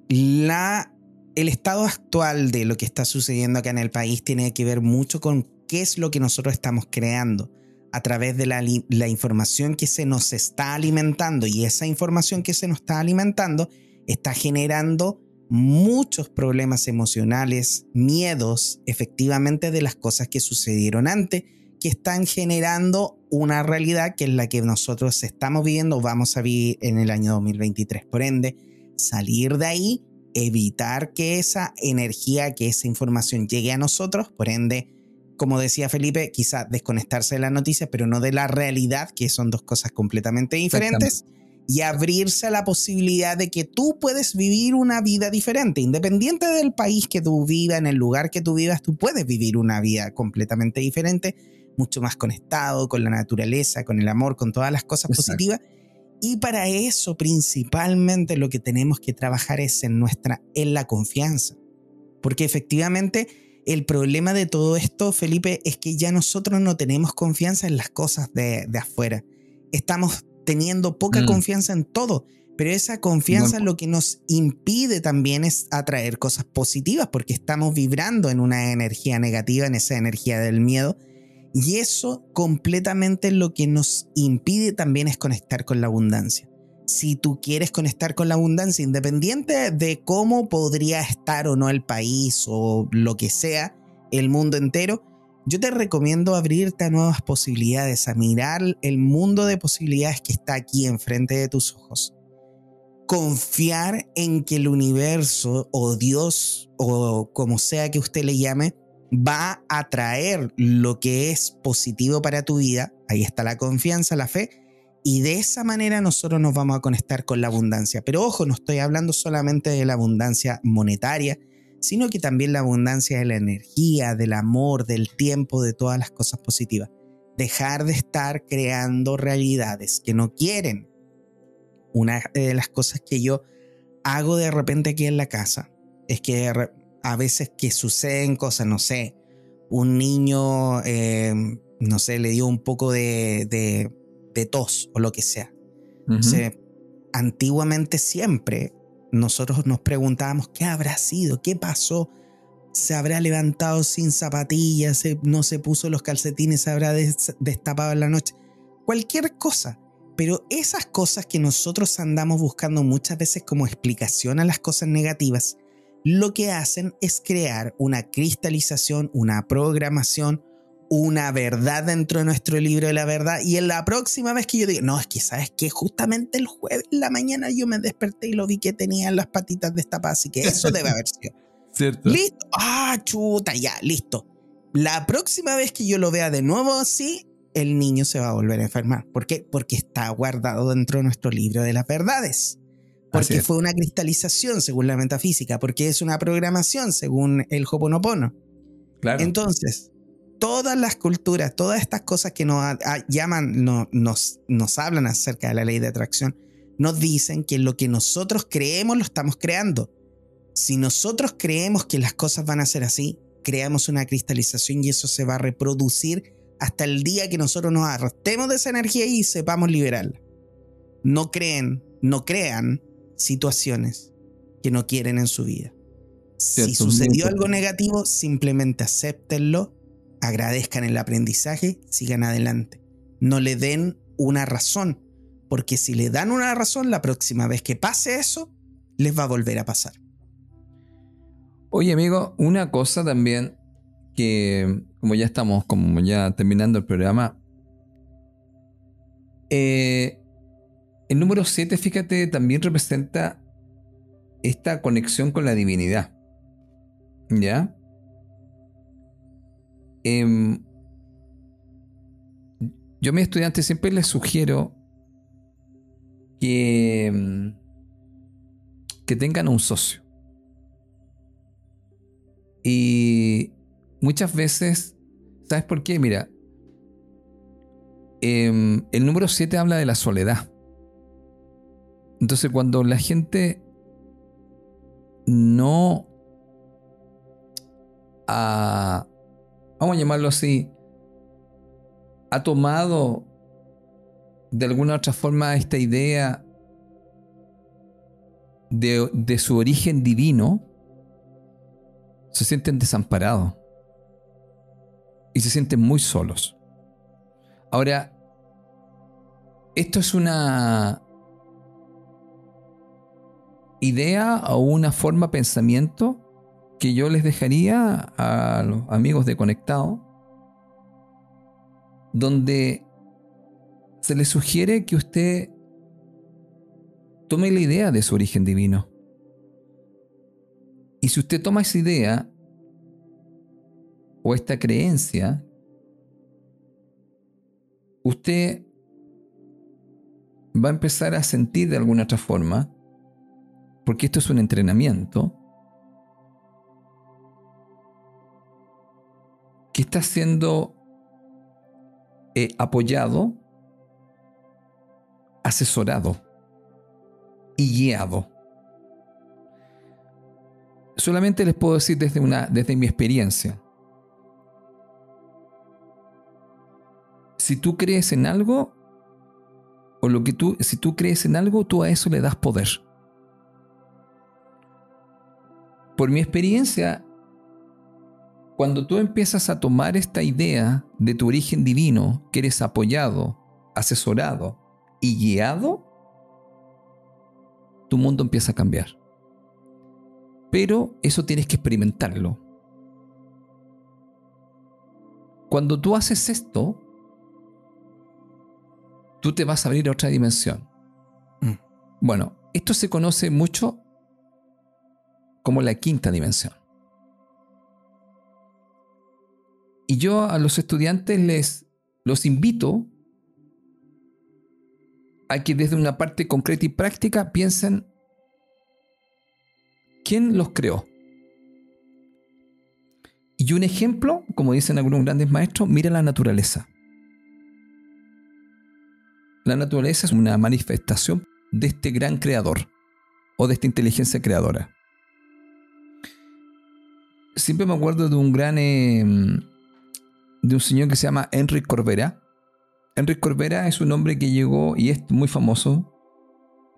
[0.09, 0.90] la,
[1.35, 4.81] el estado actual de lo que está sucediendo acá en el país tiene que ver
[4.81, 7.51] mucho con qué es lo que nosotros estamos creando
[7.95, 12.53] a través de la, la información que se nos está alimentando y esa información que
[12.53, 13.69] se nos está alimentando
[14.09, 21.45] está generando muchos problemas emocionales, miedos, efectivamente, de las cosas que sucedieron antes,
[21.79, 26.79] que están generando una realidad que es la que nosotros estamos viviendo, vamos a vivir
[26.81, 28.07] en el año 2023.
[28.07, 28.57] Por ende,
[28.97, 30.05] salir de ahí,
[30.35, 34.94] evitar que esa energía, que esa información llegue a nosotros, por ende,
[35.36, 39.51] como decía Felipe, quizá desconectarse de las noticias, pero no de la realidad, que son
[39.51, 41.24] dos cosas completamente diferentes
[41.66, 45.81] y abrirse a la posibilidad de que tú puedes vivir una vida diferente.
[45.81, 49.56] Independiente del país que tú vivas, en el lugar que tú vivas, tú puedes vivir
[49.56, 51.35] una vida completamente diferente,
[51.77, 55.61] mucho más conectado con la naturaleza, con el amor, con todas las cosas positivas.
[56.20, 61.56] Y para eso principalmente lo que tenemos que trabajar es en nuestra en la confianza.
[62.23, 67.66] Porque efectivamente el problema de todo esto, Felipe, es que ya nosotros no tenemos confianza
[67.66, 69.24] en las cosas de, de afuera.
[69.73, 71.27] Estamos teniendo poca mm.
[71.27, 72.27] confianza en todo.
[72.57, 78.31] Pero esa confianza lo que nos impide también es atraer cosas positivas porque estamos vibrando
[78.31, 80.97] en una energía negativa, en esa energía del miedo.
[81.53, 86.49] Y eso completamente lo que nos impide también es conectar con la abundancia.
[86.86, 91.82] Si tú quieres conectar con la abundancia, independiente de cómo podría estar o no el
[91.82, 93.77] país o lo que sea,
[94.11, 95.02] el mundo entero,
[95.47, 100.55] yo te recomiendo abrirte a nuevas posibilidades, a mirar el mundo de posibilidades que está
[100.55, 102.15] aquí enfrente de tus ojos.
[103.06, 108.74] Confiar en que el universo o Dios o como sea que usted le llame
[109.12, 112.94] va a traer lo que es positivo para tu vida.
[113.09, 114.64] Ahí está la confianza, la fe.
[115.06, 118.02] Y de esa manera nosotros nos vamos a conectar con la abundancia.
[118.02, 121.39] Pero ojo, no estoy hablando solamente de la abundancia monetaria,
[121.81, 126.10] sino que también la abundancia de la energía, del amor, del tiempo, de todas las
[126.10, 126.90] cosas positivas.
[127.36, 130.89] Dejar de estar creando realidades que no quieren.
[131.93, 133.43] Una de las cosas que yo
[134.05, 135.70] hago de repente aquí en la casa
[136.09, 136.51] es que
[137.02, 139.14] a veces que suceden cosas, no sé,
[139.68, 143.90] un niño, em, no sé, le dio un poco de,
[144.51, 145.52] tos o lo que sea.
[147.12, 148.74] antiguamente siempre
[149.12, 152.11] nosotros nos preguntábamos qué habrá sido, qué pasó,
[152.73, 158.09] se habrá levantado sin zapatillas, no se puso los calcetines, se habrá destapado en la
[158.09, 158.35] noche,
[158.85, 159.81] cualquier cosa.
[160.16, 165.56] Pero esas cosas que nosotros andamos buscando muchas veces como explicación a las cosas negativas,
[166.05, 170.44] lo que hacen es crear una cristalización, una programación,
[170.90, 173.40] una verdad dentro de nuestro libro de la verdad.
[173.44, 176.47] Y en la próxima vez que yo diga, no, es que sabes que justamente el
[176.47, 180.20] jueves en la mañana yo me desperté y lo vi que tenía las patitas destapadas,
[180.20, 181.35] así que eso debe haber sido.
[181.73, 182.09] ¿Cierto?
[182.09, 182.47] Listo.
[182.52, 184.27] Ah, chuta, ya, listo.
[184.73, 188.32] La próxima vez que yo lo vea de nuevo así, el niño se va a
[188.32, 189.06] volver a enfermar.
[189.12, 189.47] ¿Por qué?
[189.51, 192.59] Porque está guardado dentro de nuestro libro de las verdades
[193.15, 198.35] porque fue una cristalización según la metafísica, porque es una programación según el Hoponopono.
[199.01, 199.23] Claro.
[199.23, 199.93] Entonces,
[200.39, 202.77] todas las culturas, todas estas cosas que nos
[203.09, 206.36] llaman, nos, nos hablan acerca de la ley de atracción,
[206.78, 209.90] nos dicen que lo que nosotros creemos lo estamos creando.
[210.55, 215.09] Si nosotros creemos que las cosas van a ser así, creamos una cristalización y eso
[215.09, 219.24] se va a reproducir hasta el día que nosotros nos arrastemos de esa energía y
[219.24, 220.20] sepamos liberarla.
[221.02, 222.82] No creen, no crean
[223.16, 224.12] situaciones
[224.62, 225.74] que no quieren en su vida.
[226.39, 229.73] si sucedió algo negativo, simplemente acéptenlo,
[230.28, 232.80] agradezcan el aprendizaje, sigan adelante.
[233.20, 235.01] No le den una razón,
[235.48, 238.52] porque si le dan una razón, la próxima vez que pase eso,
[238.96, 239.94] les va a volver a pasar.
[241.70, 243.56] Oye, amigo, una cosa también
[244.14, 247.36] que, como ya estamos, como ya terminando el programa,
[249.51, 250.20] eh,
[251.09, 253.40] el número 7, fíjate, también representa
[254.42, 256.12] esta conexión con la divinidad.
[257.30, 257.74] ¿Ya?
[260.05, 260.62] Em,
[263.01, 264.74] yo a mis estudiantes siempre les sugiero
[266.40, 267.56] que, em,
[269.06, 270.02] que tengan un socio.
[272.62, 273.52] Y
[274.01, 274.97] muchas veces,
[275.48, 275.98] ¿sabes por qué?
[275.98, 276.28] Mira,
[278.22, 280.51] em, el número 7 habla de la soledad.
[282.20, 283.62] Entonces cuando la gente
[285.26, 286.09] no...
[289.85, 290.70] vamos a llamarlo así,
[292.31, 293.24] ha tomado
[294.51, 296.43] de alguna otra forma esta idea
[298.70, 300.62] de, de, su origen divino,
[302.31, 303.55] se sienten desamparados
[305.35, 306.56] y se sienten muy solos.
[307.70, 308.11] Ahora,
[309.74, 311.02] esto es una,
[313.85, 316.23] idea o una forma pensamiento
[316.85, 320.05] que yo les dejaría a los amigos de Conectado,
[322.12, 322.85] donde
[324.02, 325.48] se les sugiere que usted
[327.27, 328.86] tome la idea de su origen divino.
[331.01, 332.31] Y si usted toma esa idea
[334.23, 335.43] o esta creencia,
[338.02, 338.62] usted
[340.55, 342.70] va a empezar a sentir de alguna otra forma
[343.86, 345.40] porque esto es un entrenamiento
[349.74, 350.72] que está siendo
[352.36, 353.34] eh, apoyado,
[355.42, 356.16] asesorado
[357.56, 358.28] y guiado.
[360.96, 363.60] Solamente les puedo decir desde, una, desde mi experiencia.
[367.36, 368.72] Si tú crees en algo,
[370.01, 372.68] o lo que tú, si tú crees en algo, tú a eso le das poder.
[375.96, 377.03] Por mi experiencia,
[378.56, 383.39] cuando tú empiezas a tomar esta idea de tu origen divino, que eres apoyado,
[383.74, 384.59] asesorado
[385.01, 385.85] y guiado,
[387.90, 388.98] tu mundo empieza a cambiar.
[390.51, 392.39] Pero eso tienes que experimentarlo.
[395.48, 396.81] Cuando tú haces esto,
[399.20, 400.68] tú te vas a abrir a otra dimensión.
[401.40, 401.55] Mm.
[402.01, 403.81] Bueno, esto se conoce mucho
[405.43, 406.52] como la quinta dimensión.
[409.95, 411.66] Y yo a los estudiantes les
[412.03, 412.85] los invito
[415.29, 417.87] a que desde una parte concreta y práctica piensen
[420.05, 420.85] quién los creó.
[423.37, 426.66] Y un ejemplo, como dicen algunos grandes maestros, mira la naturaleza.
[429.45, 432.69] La naturaleza es una manifestación de este gran creador
[433.37, 434.75] o de esta inteligencia creadora.
[437.37, 438.59] siempre me acuerdo de un gran.
[438.59, 439.53] Em,
[440.45, 442.21] de un señor que se llama Enrique Corbera.
[442.97, 445.91] Enrique Corbera es un hombre que llegó y es muy famoso.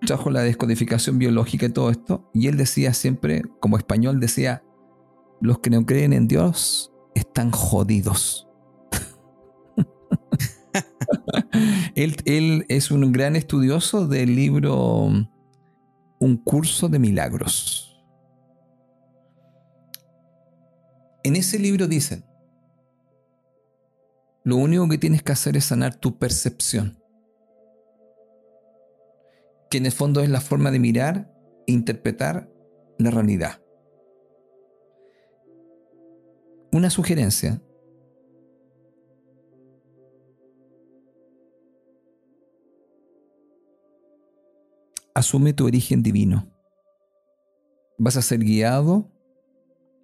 [0.06, 2.30] Trajo la descodificación biológica y todo esto.
[2.32, 4.62] Y él decía siempre, como español, decía:
[5.40, 8.48] Los que no creen en Dios están jodidos.
[11.96, 15.10] él, él es un gran estudioso del libro
[16.20, 17.82] Un curso de milagros.
[21.24, 22.25] En ese libro dicen,
[24.46, 27.02] lo único que tienes que hacer es sanar tu percepción,
[29.68, 31.34] que en el fondo es la forma de mirar
[31.66, 32.48] e interpretar
[32.96, 33.60] la realidad.
[36.70, 37.60] Una sugerencia.
[45.12, 46.46] Asume tu origen divino.
[47.98, 49.10] Vas a ser guiado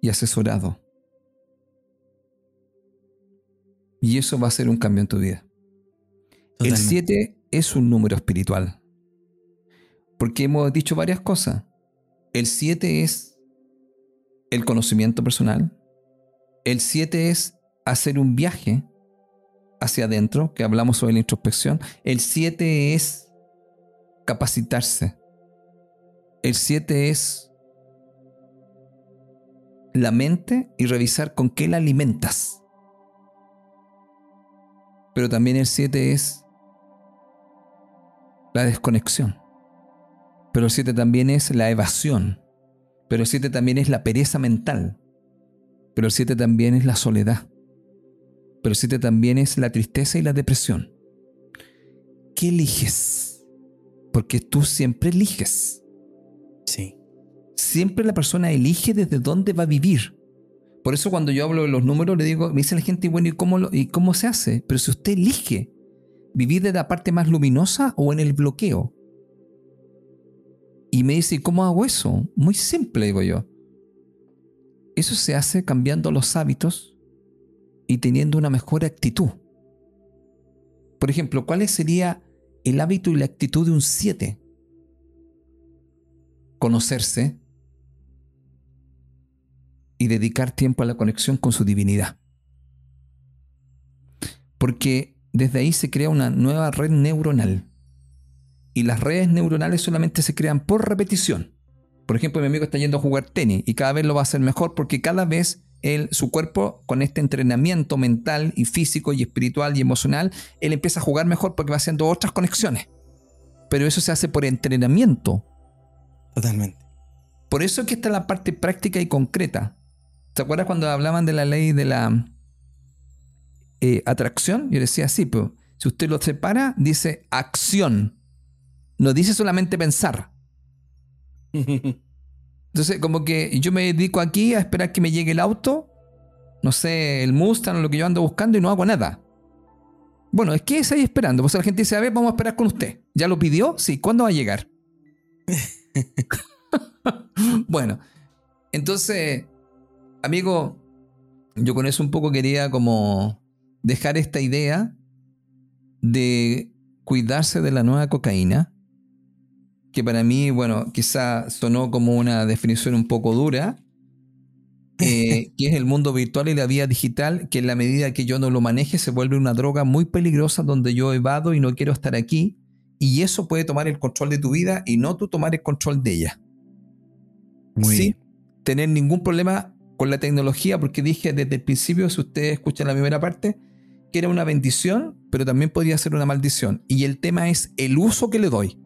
[0.01, 0.82] y asesorado.
[4.03, 5.45] Y eso va a ser un cambio en tu vida.
[6.59, 8.81] El 7 es un número espiritual.
[10.19, 11.63] Porque hemos dicho varias cosas.
[12.33, 13.39] El 7 es
[14.51, 15.71] el conocimiento personal.
[16.65, 17.53] El 7 es
[17.85, 18.83] hacer un viaje
[19.79, 21.79] hacia adentro, que hablamos sobre la introspección.
[22.03, 23.31] El 7 es
[24.25, 25.15] capacitarse.
[26.43, 27.53] El 7 es
[29.93, 32.62] la mente y revisar con qué la alimentas.
[35.13, 36.43] Pero también el 7 es
[38.53, 39.35] la desconexión.
[40.53, 42.39] Pero el 7 también es la evasión.
[43.09, 44.99] Pero el 7 también es la pereza mental.
[45.95, 47.47] Pero el 7 también es la soledad.
[48.61, 50.91] Pero el 7 también es la tristeza y la depresión.
[52.35, 53.45] ¿Qué eliges?
[54.11, 55.83] Porque tú siempre eliges.
[56.65, 56.95] Sí.
[57.55, 60.17] Siempre la persona elige desde dónde va a vivir.
[60.83, 63.29] Por eso cuando yo hablo de los números le digo, me dice la gente, bueno,
[63.29, 64.63] ¿y cómo, ¿y cómo se hace?
[64.67, 65.73] Pero si usted elige
[66.33, 68.93] vivir de la parte más luminosa o en el bloqueo.
[70.91, 72.27] Y me dice, ¿cómo hago eso?
[72.35, 73.45] Muy simple, digo yo.
[74.95, 76.97] Eso se hace cambiando los hábitos
[77.87, 79.29] y teniendo una mejor actitud.
[80.99, 82.23] Por ejemplo, ¿cuál sería
[82.63, 84.39] el hábito y la actitud de un 7?
[86.59, 87.39] Conocerse,
[89.97, 92.17] y dedicar tiempo a la conexión con su divinidad.
[94.57, 97.67] Porque desde ahí se crea una nueva red neuronal.
[98.73, 101.53] Y las redes neuronales solamente se crean por repetición.
[102.05, 104.23] Por ejemplo, mi amigo está yendo a jugar tenis y cada vez lo va a
[104.23, 109.21] hacer mejor porque cada vez él, su cuerpo, con este entrenamiento mental y físico y
[109.21, 112.87] espiritual y emocional, él empieza a jugar mejor porque va haciendo otras conexiones.
[113.69, 115.45] Pero eso se hace por entrenamiento.
[116.35, 116.77] Totalmente.
[117.49, 119.77] Por eso es que está la parte práctica y concreta.
[120.33, 122.25] ¿Te acuerdas cuando hablaban de la ley de la
[123.81, 124.69] eh, atracción?
[124.71, 128.17] Yo decía, sí, pero si usted lo separa, dice acción.
[128.97, 130.31] No dice solamente pensar.
[131.53, 135.91] Entonces, como que yo me dedico aquí a esperar que me llegue el auto,
[136.63, 139.19] no sé, el Mustang o lo que yo ando buscando y no hago nada.
[140.31, 141.43] Bueno, es que es ahí esperando.
[141.43, 143.01] Pues la gente dice, a ver, vamos a esperar con usted.
[143.13, 143.75] ¿Ya lo pidió?
[143.77, 144.67] Sí, ¿cuándo va a llegar?
[147.67, 147.99] bueno,
[148.71, 149.45] entonces
[150.23, 150.79] amigo,
[151.55, 153.39] yo con eso un poco quería como
[153.83, 154.95] dejar esta idea
[156.01, 156.71] de
[157.03, 158.73] cuidarse de la nueva cocaína,
[159.91, 163.77] que para mí, bueno, quizá sonó como una definición un poco dura,
[164.99, 168.25] eh, que es el mundo virtual y la vida digital, que en la medida que
[168.25, 171.75] yo no lo maneje se vuelve una droga muy peligrosa donde yo evado y no
[171.75, 172.57] quiero estar aquí,
[172.97, 176.01] y eso puede tomar el control de tu vida y no tú tomar el control
[176.01, 176.39] de ella.
[177.75, 178.15] Muy Sin
[178.63, 179.72] tener ningún problema
[180.03, 183.57] con la tecnología, porque dije desde el principio, si ustedes escuchan la primera parte,
[184.11, 186.83] que era una bendición, pero también podía ser una maldición.
[186.89, 188.77] Y el tema es el uso que le doy.